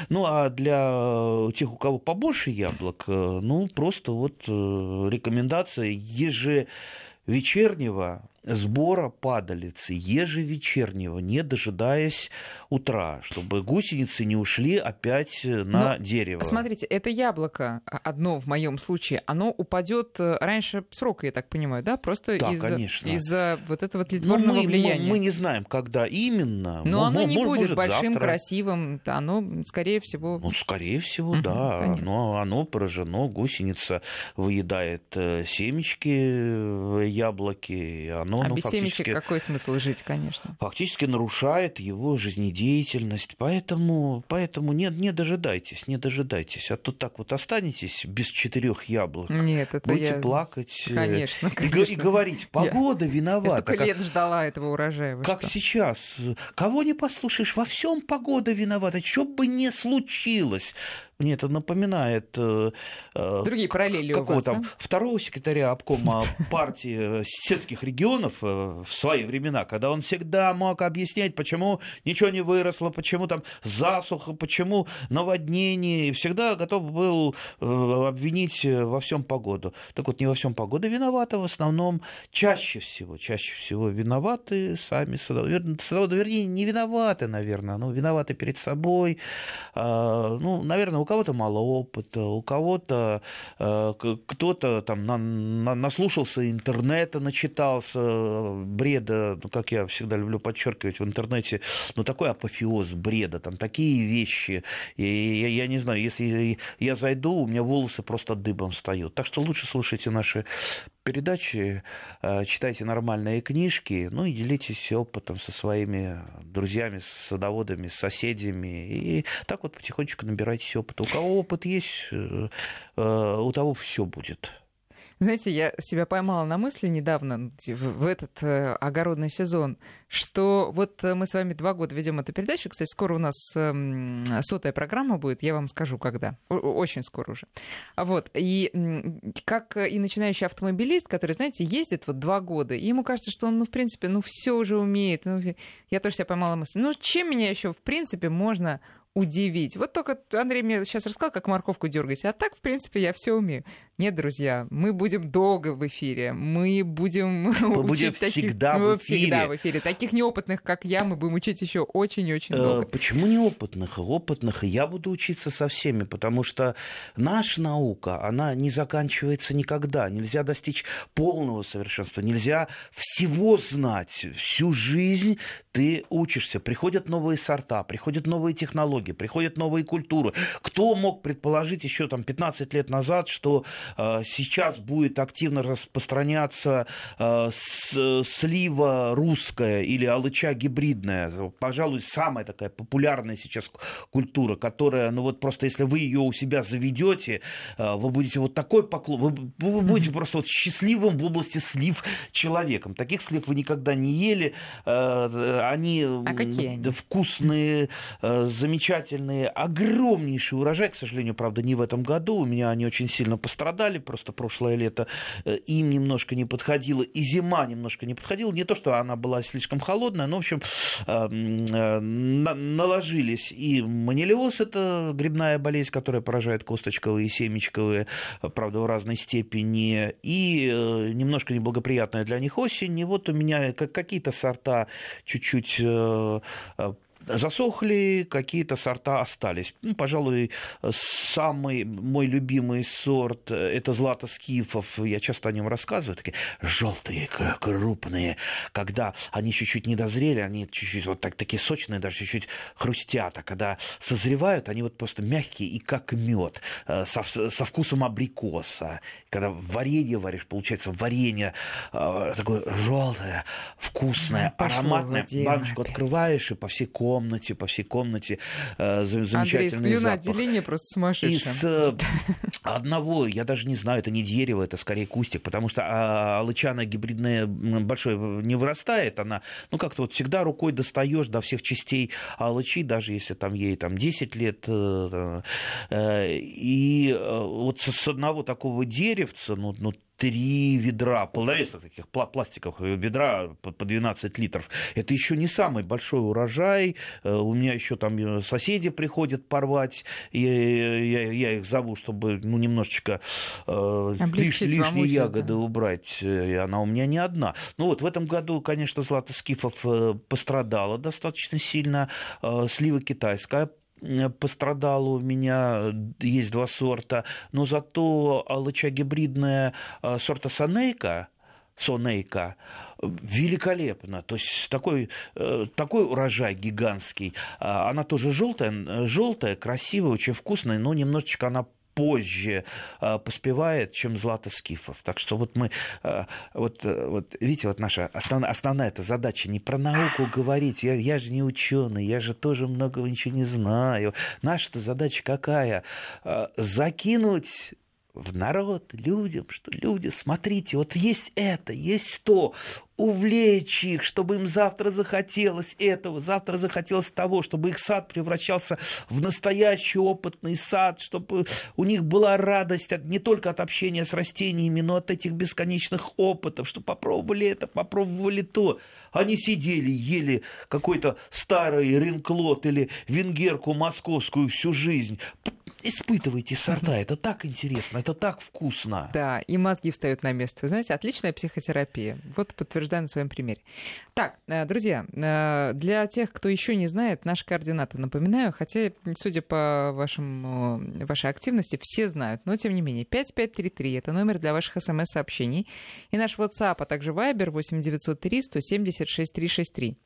Ну, 0.08 0.24
а 0.26 0.50
для 0.50 0.90
э, 0.92 1.50
тех, 1.54 1.72
у 1.72 1.76
кого 1.76 1.98
побольше 1.98 2.50
яблок, 2.50 3.04
э, 3.06 3.40
ну, 3.42 3.68
просто 3.68 4.12
вот 4.12 4.42
рекомендация 4.46 5.90
ежевечернего 5.90 8.22
сбора 8.44 9.08
падалицы 9.08 9.94
ежевечернего, 9.96 11.18
не 11.18 11.42
дожидаясь 11.42 12.30
утра, 12.70 13.20
чтобы 13.22 13.62
гусеницы 13.62 14.24
не 14.24 14.36
ушли 14.36 14.76
опять 14.76 15.40
на 15.44 15.96
Но, 15.96 15.96
дерево. 15.98 16.42
Смотрите, 16.42 16.86
это 16.86 17.10
яблоко 17.10 17.82
одно 17.84 18.40
в 18.40 18.46
моем 18.46 18.78
случае, 18.78 19.22
оно 19.26 19.50
упадет 19.50 20.16
раньше 20.18 20.84
срока, 20.90 21.26
я 21.26 21.32
так 21.32 21.48
понимаю, 21.48 21.82
да? 21.82 21.96
Просто 21.96 22.38
да, 22.38 22.52
из-за, 22.52 22.76
из-за 22.76 23.60
вот 23.68 23.82
этого 23.82 24.04
тлетворного 24.04 24.58
мы, 24.58 24.66
влияния. 24.66 25.04
Мы, 25.04 25.10
мы 25.10 25.18
не 25.18 25.30
знаем, 25.30 25.64
когда 25.64 26.06
именно. 26.06 26.82
Но 26.84 27.04
оно 27.04 27.22
не 27.22 27.36
может, 27.36 27.66
будет 27.66 27.76
большим, 27.76 28.14
завтра. 28.14 28.28
красивым. 28.28 29.00
Оно, 29.06 29.62
скорее 29.64 30.00
всего... 30.00 30.38
Ну, 30.38 30.50
скорее 30.52 31.00
всего, 31.00 31.32
угу, 31.32 31.42
да. 31.42 31.96
Но 32.00 32.38
оно 32.38 32.64
поражено, 32.64 33.28
гусеница 33.28 34.02
выедает 34.36 35.04
э, 35.14 35.44
семечки 35.46 37.06
яблоки. 37.06 38.08
Оно, 38.08 38.31
а 38.40 38.48
ну, 38.48 38.54
без 38.54 38.64
семечек 38.64 39.12
какой 39.12 39.40
смысл 39.40 39.78
жить, 39.78 40.02
конечно? 40.02 40.56
Фактически 40.60 41.04
нарушает 41.04 41.80
его 41.80 42.16
жизнедеятельность. 42.16 43.36
Поэтому, 43.36 44.24
поэтому 44.28 44.72
не, 44.72 44.86
не 44.86 45.12
дожидайтесь, 45.12 45.86
не 45.86 45.96
дожидайтесь. 45.96 46.70
А 46.70 46.76
то 46.76 46.92
так 46.92 47.18
вот 47.18 47.32
останетесь 47.32 48.04
без 48.04 48.26
четырех 48.28 48.84
яблок. 48.84 49.30
Нет, 49.30 49.74
это 49.74 49.88
Будете 49.88 50.14
я... 50.14 50.20
плакать 50.20 50.84
э, 50.88 50.94
конечно, 50.94 51.50
конечно. 51.50 51.78
И, 51.78 51.92
и 51.92 51.96
говорить, 51.96 52.48
погода 52.48 53.04
я... 53.04 53.10
виновата. 53.10 53.56
Я 53.56 53.62
столько 53.62 53.76
как, 53.76 53.86
лет 53.86 54.00
ждала 54.00 54.46
этого 54.46 54.72
урожая. 54.72 55.16
Как 55.22 55.42
что? 55.42 55.50
сейчас. 55.50 56.16
Кого 56.54 56.82
не 56.82 56.94
послушаешь, 56.94 57.56
во 57.56 57.64
всем 57.64 58.00
погода 58.00 58.52
виновата. 58.52 59.04
Что 59.04 59.24
бы 59.24 59.46
ни 59.46 59.70
случилось. 59.70 60.74
Мне 61.18 61.34
это 61.34 61.48
напоминает... 61.48 62.36
Э, 62.36 62.72
э 63.14 63.42
Другие 63.44 63.68
параллели 63.68 64.12
какого 64.12 64.32
у 64.32 64.34
вас, 64.36 64.44
там 64.44 64.62
да? 64.62 64.68
второго 64.78 65.20
секретаря 65.20 65.70
обкома 65.70 66.20
партии 66.50 67.22
сельских 67.24 67.84
регионов 67.84 68.34
э, 68.42 68.82
в 68.84 68.92
свои 68.92 69.24
времена, 69.24 69.64
когда 69.64 69.90
он 69.90 70.02
всегда 70.02 70.52
мог 70.54 70.82
объяснять, 70.82 71.34
почему 71.34 71.80
ничего 72.04 72.30
не 72.30 72.40
выросло, 72.40 72.90
почему 72.90 73.26
там 73.26 73.42
засуха, 73.62 74.32
почему 74.32 74.88
наводнение, 75.10 76.08
и 76.08 76.12
всегда 76.12 76.56
готов 76.56 76.90
был 76.90 77.36
э, 77.60 77.64
обвинить 77.64 78.64
во 78.64 78.98
всем 78.98 79.22
погоду. 79.22 79.74
Так 79.94 80.06
вот, 80.08 80.18
не 80.18 80.26
во 80.26 80.34
всем 80.34 80.54
погода 80.54 80.88
виновата, 80.88 81.38
в 81.38 81.44
основном 81.44 82.00
чаще 82.30 82.80
всего, 82.80 83.16
чаще 83.16 83.54
всего 83.54 83.88
виноваты 83.90 84.76
сами 84.76 85.16
садоводы. 85.16 85.76
Садоводы, 85.82 86.16
вернее, 86.16 86.46
не 86.46 86.64
виноваты, 86.64 87.28
наверное, 87.28 87.76
но 87.76 87.92
виноваты 87.92 88.34
перед 88.34 88.58
собой. 88.58 89.18
Ну, 89.74 90.62
наверное, 90.62 91.01
у 91.02 91.04
кого-то 91.04 91.32
мало 91.32 91.58
опыта, 91.58 92.20
у 92.22 92.42
кого-то 92.42 93.22
э, 93.58 93.94
кто-то 94.26 94.82
там 94.82 95.04
на, 95.04 95.16
на, 95.16 95.74
наслушался 95.74 96.50
интернета, 96.50 97.20
начитался 97.20 98.52
бреда, 98.64 99.38
ну, 99.42 99.48
как 99.48 99.72
я 99.72 99.86
всегда 99.86 100.16
люблю 100.16 100.38
подчеркивать 100.38 101.00
в 101.00 101.04
интернете, 101.04 101.60
ну, 101.96 102.04
такой 102.04 102.30
апофеоз 102.30 102.92
бреда, 102.92 103.38
там 103.38 103.56
такие 103.56 104.06
вещи, 104.06 104.64
и 104.96 105.04
я, 105.04 105.48
я 105.48 105.66
не 105.66 105.78
знаю, 105.78 106.00
если 106.00 106.58
я 106.78 106.96
зайду, 106.96 107.32
у 107.32 107.46
меня 107.46 107.62
волосы 107.62 108.02
просто 108.02 108.34
дыбом 108.34 108.70
встают. 108.70 109.14
Так 109.14 109.26
что 109.26 109.40
лучше 109.40 109.66
слушайте 109.66 110.10
наши 110.10 110.44
передачи, 111.02 111.82
э, 112.22 112.44
читайте 112.44 112.84
нормальные 112.84 113.40
книжки, 113.40 114.08
ну 114.10 114.24
и 114.24 114.32
делитесь 114.32 114.92
опытом 114.92 115.38
со 115.38 115.52
своими 115.52 116.20
друзьями, 116.42 117.00
садоводами, 117.28 117.88
соседями. 117.88 118.86
И 118.88 119.24
так 119.46 119.62
вот 119.62 119.74
потихонечку 119.74 120.26
набирайтесь 120.26 120.74
опыта. 120.76 121.02
У 121.02 121.06
кого 121.06 121.38
опыт 121.40 121.64
есть, 121.64 122.06
э, 122.12 122.48
э, 122.96 123.36
у 123.38 123.52
того 123.52 123.74
все 123.74 124.04
будет. 124.04 124.50
Знаете, 125.22 125.52
я 125.52 125.72
себя 125.80 126.04
поймала 126.04 126.44
на 126.44 126.58
мысли 126.58 126.88
недавно, 126.88 127.52
в 127.68 128.06
этот 128.06 128.42
э, 128.42 128.74
огородный 128.74 129.28
сезон, 129.30 129.78
что 130.08 130.72
вот 130.74 131.04
э, 131.04 131.14
мы 131.14 131.26
с 131.26 131.34
вами 131.34 131.54
два 131.54 131.74
года 131.74 131.94
ведем 131.94 132.18
эту 132.18 132.32
передачу. 132.32 132.68
Кстати, 132.68 132.90
скоро 132.90 133.14
у 133.14 133.18
нас 133.18 133.36
э, 133.54 134.42
сотая 134.42 134.72
программа 134.72 135.18
будет, 135.18 135.44
я 135.44 135.54
вам 135.54 135.68
скажу, 135.68 135.96
когда. 135.96 136.36
Очень 136.48 137.04
скоро 137.04 137.32
уже. 137.32 137.46
Вот. 137.96 138.30
И 138.34 138.72
как 139.44 139.76
и 139.76 140.00
начинающий 140.00 140.46
автомобилист, 140.46 141.06
который, 141.06 141.32
знаете, 141.32 141.62
ездит 141.62 142.08
вот 142.08 142.18
два 142.18 142.40
года, 142.40 142.74
и 142.74 142.84
ему 142.84 143.04
кажется, 143.04 143.30
что 143.30 143.46
он, 143.46 143.58
ну, 143.58 143.64
в 143.64 143.70
принципе, 143.70 144.08
ну, 144.08 144.22
все 144.24 144.50
уже 144.50 144.76
умеет. 144.76 145.24
Ну, 145.24 145.40
я 145.88 146.00
тоже 146.00 146.16
себя 146.16 146.24
поймала 146.24 146.56
мысль, 146.56 146.80
ну, 146.80 146.94
чем 146.98 147.30
меня 147.30 147.48
еще, 147.48 147.72
в 147.72 147.78
принципе, 147.78 148.28
можно 148.28 148.80
удивить. 149.14 149.76
Вот 149.76 149.92
только 149.92 150.18
Андрей 150.32 150.62
мне 150.62 150.84
сейчас 150.84 151.06
рассказал, 151.06 151.30
как 151.32 151.46
морковку 151.46 151.88
дергать. 151.88 152.24
А 152.24 152.32
так, 152.32 152.56
в 152.56 152.60
принципе, 152.60 153.00
я 153.00 153.12
все 153.12 153.34
умею. 153.34 153.64
Нет, 153.98 154.14
друзья, 154.14 154.66
мы 154.70 154.94
будем 154.94 155.30
долго 155.30 155.74
в 155.74 155.86
эфире. 155.86 156.32
Мы 156.32 156.82
будем 156.82 157.42
мы 157.60 157.82
будем 157.82 158.12
таких... 158.14 158.44
всегда 158.44 158.78
в 158.78 158.96
эфире. 158.96 159.18
Всегда 159.18 159.46
в 159.46 159.56
эфире. 159.56 159.80
Таких 159.80 160.12
неопытных, 160.12 160.62
как 160.62 160.84
я, 160.84 161.04
мы 161.04 161.14
будем 161.14 161.34
учить 161.34 161.60
еще 161.60 161.80
очень-очень 161.80 162.54
долго. 162.54 162.86
Почему 162.86 163.26
неопытных? 163.26 163.98
Опытных. 163.98 164.64
Я 164.64 164.86
буду 164.86 165.10
учиться 165.10 165.50
со 165.50 165.68
всеми, 165.68 166.04
потому 166.04 166.42
что 166.42 166.74
наша 167.16 167.60
наука, 167.60 168.24
она 168.24 168.54
не 168.54 168.70
заканчивается 168.70 169.54
никогда. 169.54 170.08
Нельзя 170.08 170.42
достичь 170.42 170.84
полного 171.14 171.62
совершенства. 171.62 172.22
Нельзя 172.22 172.68
всего 172.92 173.58
знать. 173.58 174.26
Всю 174.36 174.72
жизнь 174.72 175.38
ты 175.72 176.06
учишься. 176.08 176.60
Приходят 176.60 177.10
новые 177.10 177.36
сорта, 177.36 177.82
приходят 177.82 178.26
новые 178.26 178.54
технологии, 178.54 179.12
приходят 179.12 179.58
новые 179.58 179.84
культуры. 179.84 180.32
Кто 180.62 180.94
мог 180.94 181.22
предположить 181.22 181.84
еще 181.84 182.08
там 182.08 182.24
15 182.24 182.72
лет 182.72 182.88
назад, 182.88 183.28
что 183.28 183.64
э, 183.64 183.81
сейчас 183.96 184.78
будет 184.78 185.18
активно 185.18 185.62
распространяться 185.62 186.86
э, 187.18 187.50
слива 187.52 189.14
русская 189.14 189.82
или 189.82 190.04
алыча 190.06 190.54
гибридная? 190.54 191.30
Пожалуй, 191.58 192.02
самая 192.02 192.44
такая 192.44 192.68
популярная 192.68 193.36
сейчас 193.36 193.70
культура, 194.10 194.56
которая, 194.56 195.10
ну 195.10 195.22
вот 195.22 195.40
просто 195.40 195.66
если 195.66 195.84
вы 195.84 196.00
ее 196.00 196.20
у 196.20 196.32
себя 196.32 196.62
заведете, 196.62 197.40
э, 197.78 197.94
вы 197.94 198.10
будете 198.10 198.40
вот 198.40 198.54
такой 198.54 198.86
поклон, 198.86 199.20
вы, 199.20 199.52
вы 199.58 199.80
будете 199.80 200.10
mm-hmm. 200.10 200.12
просто 200.12 200.38
вот 200.38 200.46
счастливым 200.46 201.16
в 201.16 201.24
области 201.24 201.58
слив 201.58 202.02
человеком. 202.32 202.94
Таких 202.94 203.22
слив 203.22 203.46
вы 203.46 203.54
никогда 203.54 203.94
не 203.94 204.12
ели 204.12 204.54
э, 204.84 205.60
они, 205.62 206.02
а 206.04 206.34
какие 206.34 206.68
они? 206.68 206.90
вкусные, 206.90 207.88
э, 208.20 208.44
замечательные, 208.46 209.48
огромнейший 209.48 210.58
урожай, 210.58 210.90
к 210.90 210.94
сожалению, 210.94 211.34
правда, 211.34 211.62
не 211.62 211.74
в 211.74 211.80
этом 211.80 212.02
году. 212.02 212.36
У 212.36 212.44
меня 212.44 212.70
они 212.70 212.86
очень 212.86 213.08
сильно 213.08 213.36
пострадали, 213.36 213.71
просто 213.98 214.32
прошлое 214.32 214.76
лето 214.76 215.06
э, 215.44 215.56
им 215.66 215.90
немножко 215.90 216.34
не 216.34 216.44
подходило, 216.44 217.02
и 217.02 217.22
зима 217.22 217.66
немножко 217.66 218.06
не 218.06 218.14
подходила. 218.14 218.52
Не 218.52 218.64
то, 218.64 218.74
что 218.74 218.98
она 218.98 219.16
была 219.16 219.42
слишком 219.42 219.80
холодная, 219.80 220.26
но, 220.26 220.36
в 220.36 220.38
общем, 220.40 220.60
э, 221.06 222.00
наложились. 222.00 223.52
И 223.52 223.82
манилиоз– 223.82 224.60
это 224.60 225.12
грибная 225.14 225.58
болезнь, 225.58 225.90
которая 225.90 226.22
поражает 226.22 226.64
косточковые 226.64 227.26
и 227.26 227.30
семечковые, 227.30 228.06
правда, 228.54 228.80
в 228.80 228.86
разной 228.86 229.16
степени, 229.16 230.14
и 230.22 230.66
немножко 231.14 231.54
неблагоприятная 231.54 232.24
для 232.24 232.38
них 232.38 232.58
осень. 232.58 232.98
И 232.98 233.04
вот 233.04 233.28
у 233.28 233.32
меня 233.32 233.72
какие-то 233.72 234.32
сорта 234.32 234.86
чуть-чуть 235.24 235.62
чуть 235.62 235.80
э, 235.80 236.40
э, 236.78 236.92
засохли, 237.26 238.26
какие-то 238.28 238.76
сорта 238.76 239.20
остались. 239.20 239.74
Ну, 239.82 239.94
пожалуй, 239.94 240.50
самый 240.90 241.84
мой 241.84 242.26
любимый 242.26 242.84
сорт– 242.84 243.50
это 243.50 243.92
злато 243.92 244.26
скифов. 244.26 244.98
Я 244.98 245.20
часто 245.20 245.48
о 245.48 245.52
нем 245.52 245.68
рассказываю. 245.68 246.16
Такие 246.16 246.34
желтые, 246.60 247.28
крупные. 247.60 248.36
Когда 248.72 249.14
они 249.30 249.52
чуть-чуть 249.52 249.86
не 249.86 249.96
дозрели, 249.96 250.40
они 250.40 250.68
чуть-чуть 250.70 251.06
вот 251.06 251.20
так, 251.20 251.34
такие 251.34 251.60
сочные, 251.60 252.00
даже 252.00 252.18
чуть-чуть 252.18 252.48
хрустят. 252.74 253.38
А 253.38 253.42
когда 253.42 253.78
созревают, 253.98 254.68
они 254.68 254.82
вот 254.82 254.96
просто 254.96 255.22
мягкие 255.22 255.68
и 255.68 255.78
как 255.78 256.12
мед, 256.12 256.60
э, 256.86 257.04
со, 257.04 257.22
со 257.22 257.64
вкусом 257.64 258.04
абрикоса. 258.04 259.00
Когда 259.30 259.50
варенье 259.50 260.18
варишь, 260.18 260.46
получается 260.46 260.90
варенье 260.92 261.54
э, 261.92 262.34
такое 262.36 262.62
желтое, 262.84 263.44
вкусное, 263.78 264.54
Пошло 264.58 264.80
ароматное. 264.80 265.26
Баночку 265.44 265.82
открываешь, 265.82 266.50
и 266.50 266.54
по 266.54 266.68
всей 266.68 266.86
комнате 266.86 267.11
комнате, 267.12 267.54
по 267.54 267.66
всей 267.66 267.82
комнате 267.82 268.38
э, 268.78 269.04
замечательный 269.04 269.94
Андрей, 269.94 269.96
запах. 269.96 270.18
отделение 270.18 270.62
просто 270.62 270.86
сумасшедшее. 270.94 271.36
Из 271.36 271.64
э, 271.64 271.94
одного, 272.62 273.26
я 273.26 273.44
даже 273.44 273.68
не 273.68 273.76
знаю, 273.76 273.98
это 273.98 274.10
не 274.10 274.22
дерево, 274.22 274.62
это 274.62 274.78
скорее 274.78 275.06
кустик, 275.06 275.42
потому 275.42 275.68
что 275.68 275.82
а, 275.84 276.40
алычана 276.40 276.86
гибридная 276.86 277.46
большой 277.46 278.16
не 278.16 278.56
вырастает, 278.56 279.18
она, 279.18 279.42
ну, 279.70 279.76
как-то 279.76 280.02
вот 280.02 280.14
всегда 280.14 280.42
рукой 280.42 280.72
достаешь 280.72 281.28
до 281.28 281.42
всех 281.42 281.60
частей 281.60 282.10
алычи, 282.38 282.82
даже 282.82 283.12
если 283.12 283.34
там 283.34 283.52
ей 283.52 283.76
там 283.76 283.98
10 283.98 284.34
лет. 284.34 284.64
Э, 284.68 285.42
и 286.30 287.14
вот 287.20 287.80
с 287.82 288.08
одного 288.08 288.42
такого 288.42 288.86
деревца, 288.86 289.54
ну, 289.54 289.74
ну 289.78 289.92
три 290.22 290.76
ведра, 290.76 291.26
полновесных 291.26 291.82
таких 291.82 292.06
пластиковых 292.06 292.78
ведра 292.80 293.48
по 293.60 293.84
12 293.84 294.38
литров. 294.38 294.70
Это 294.94 295.12
еще 295.12 295.36
не 295.36 295.48
самый 295.48 295.82
большой 295.82 296.20
урожай. 296.20 296.94
Э, 297.24 297.34
у 297.34 297.52
меня 297.54 297.72
еще 297.72 297.96
там 297.96 298.16
э, 298.16 298.40
соседи 298.40 298.90
приходят 298.90 299.48
порвать. 299.48 300.04
Я, 300.30 300.98
я, 300.98 301.32
я 301.32 301.52
их 301.54 301.64
зову, 301.64 301.96
чтобы 301.96 302.38
ну, 302.40 302.56
немножечко 302.56 303.20
э, 303.66 304.14
лиш, 304.32 304.60
лишние 304.60 305.06
ягоды 305.06 305.54
убрать. 305.54 306.22
И 306.22 306.54
она 306.54 306.80
у 306.80 306.86
меня 306.86 307.06
не 307.06 307.18
одна. 307.18 307.56
Ну 307.76 307.86
вот 307.86 308.00
в 308.00 308.06
этом 308.06 308.26
году, 308.26 308.60
конечно, 308.60 309.02
злато 309.02 309.32
скифов 309.32 309.84
пострадала 310.28 310.98
достаточно 310.98 311.58
сильно. 311.58 312.08
Слива 312.68 313.00
китайская 313.00 313.70
пострадала 314.38 315.08
у 315.08 315.20
меня, 315.20 315.92
есть 316.20 316.50
два 316.50 316.66
сорта, 316.66 317.24
но 317.52 317.66
зато 317.66 318.44
лыча 318.48 318.90
гибридная 318.90 319.74
сорта 320.18 320.48
Санейка, 320.48 321.28
Сонейка, 321.76 322.56
великолепно. 323.02 324.22
То 324.22 324.36
есть 324.36 324.68
такой, 324.70 325.08
э, 325.34 325.66
такой 325.74 326.04
урожай 326.04 326.54
гигантский. 326.54 327.34
А, 327.58 327.90
она 327.90 328.04
тоже 328.04 328.32
желтая, 328.32 329.06
желтая, 329.06 329.56
красивая, 329.56 330.12
очень 330.12 330.34
вкусная, 330.34 330.78
но 330.78 330.94
немножечко 330.94 331.48
она 331.48 331.66
позже 331.94 332.64
э, 333.00 333.18
поспевает, 333.18 333.92
чем 333.92 334.16
Злата 334.16 334.50
Скифов. 334.50 335.02
Так 335.02 335.18
что 335.18 335.36
вот 335.36 335.56
мы, 335.56 335.70
э, 336.02 336.24
вот, 336.54 336.84
вот 336.84 337.36
видите, 337.40 337.68
вот 337.68 337.78
наша 337.78 338.10
основная, 338.12 338.50
основная 338.50 338.88
эта 338.88 339.02
задача 339.02 339.50
не 339.50 339.60
про 339.60 339.78
науку 339.78 340.26
говорить, 340.32 340.82
я, 340.82 340.94
я 340.94 341.18
же 341.18 341.32
не 341.32 341.42
ученый, 341.42 342.04
я 342.04 342.20
же 342.20 342.34
тоже 342.34 342.66
многого 342.66 343.08
ничего 343.08 343.34
не 343.34 343.44
знаю. 343.44 344.14
Наша 344.42 344.78
задача 344.78 345.22
какая? 345.22 345.84
Закинуть 346.56 347.74
в 348.14 348.36
народ, 348.36 348.92
людям, 348.92 349.46
что 349.48 349.70
люди, 349.70 350.08
смотрите, 350.08 350.76
вот 350.76 350.94
есть 350.94 351.32
это, 351.34 351.72
есть 351.72 352.20
то, 352.24 352.52
увлечь 352.98 353.84
их, 353.84 354.02
чтобы 354.02 354.36
им 354.36 354.48
завтра 354.48 354.90
захотелось 354.90 355.74
этого, 355.78 356.20
завтра 356.20 356.58
захотелось 356.58 357.10
того, 357.10 357.40
чтобы 357.40 357.70
их 357.70 357.78
сад 357.78 358.08
превращался 358.08 358.78
в 359.08 359.22
настоящий 359.22 359.98
опытный 359.98 360.56
сад, 360.56 361.00
чтобы 361.00 361.46
у 361.76 361.84
них 361.84 362.04
была 362.04 362.36
радость 362.36 362.90
не 363.04 363.18
только 363.18 363.50
от 363.50 363.60
общения 363.60 364.04
с 364.04 364.12
растениями, 364.12 364.82
но 364.82 364.96
от 364.96 365.10
этих 365.10 365.32
бесконечных 365.32 366.18
опытов, 366.18 366.68
что 366.68 366.82
попробовали 366.82 367.46
это, 367.46 367.66
попробовали 367.66 368.42
то. 368.42 368.78
Они 369.10 369.36
сидели, 369.36 369.90
ели 369.90 370.42
какой-то 370.68 371.16
старый 371.30 371.98
ринклот 371.98 372.66
или 372.66 372.90
венгерку 373.08 373.72
московскую 373.72 374.48
всю 374.48 374.72
жизнь, 374.72 375.18
испытывайте 375.82 376.56
сорта, 376.56 376.96
это 376.96 377.16
так 377.16 377.44
интересно, 377.44 377.98
это 377.98 378.14
так 378.14 378.40
вкусно. 378.40 379.10
Да, 379.12 379.40
и 379.40 379.56
мозги 379.56 379.90
встают 379.90 380.22
на 380.22 380.32
место. 380.32 380.60
Вы 380.62 380.68
знаете, 380.68 380.94
отличная 380.94 381.32
психотерапия. 381.32 382.18
Вот 382.36 382.54
подтверждаю 382.54 383.02
на 383.02 383.08
своем 383.08 383.28
примере. 383.28 383.60
Так, 384.14 384.38
э, 384.46 384.64
друзья, 384.64 385.04
э, 385.12 385.72
для 385.74 386.06
тех, 386.06 386.32
кто 386.32 386.48
еще 386.48 386.76
не 386.76 386.86
знает, 386.86 387.24
наши 387.24 387.44
координаты 387.44 387.98
напоминаю, 387.98 388.52
хотя, 388.52 388.92
судя 389.16 389.42
по 389.42 389.92
вашему, 389.94 390.80
вашей 391.06 391.30
активности, 391.30 391.78
все 391.80 392.08
знают, 392.08 392.42
но 392.44 392.56
тем 392.56 392.74
не 392.74 392.80
менее, 392.80 393.04
5533— 393.04 393.92
это 393.94 394.12
номер 394.12 394.38
для 394.38 394.52
ваших 394.52 394.82
смс-сообщений, 394.82 395.68
и 396.10 396.16
наш 396.16 396.38
WhatsApp, 396.38 396.76
а 396.78 396.84
также 396.84 397.12
Viber 397.12 397.50
8903 397.50 398.42
176 398.42 399.32
363. 399.32 399.96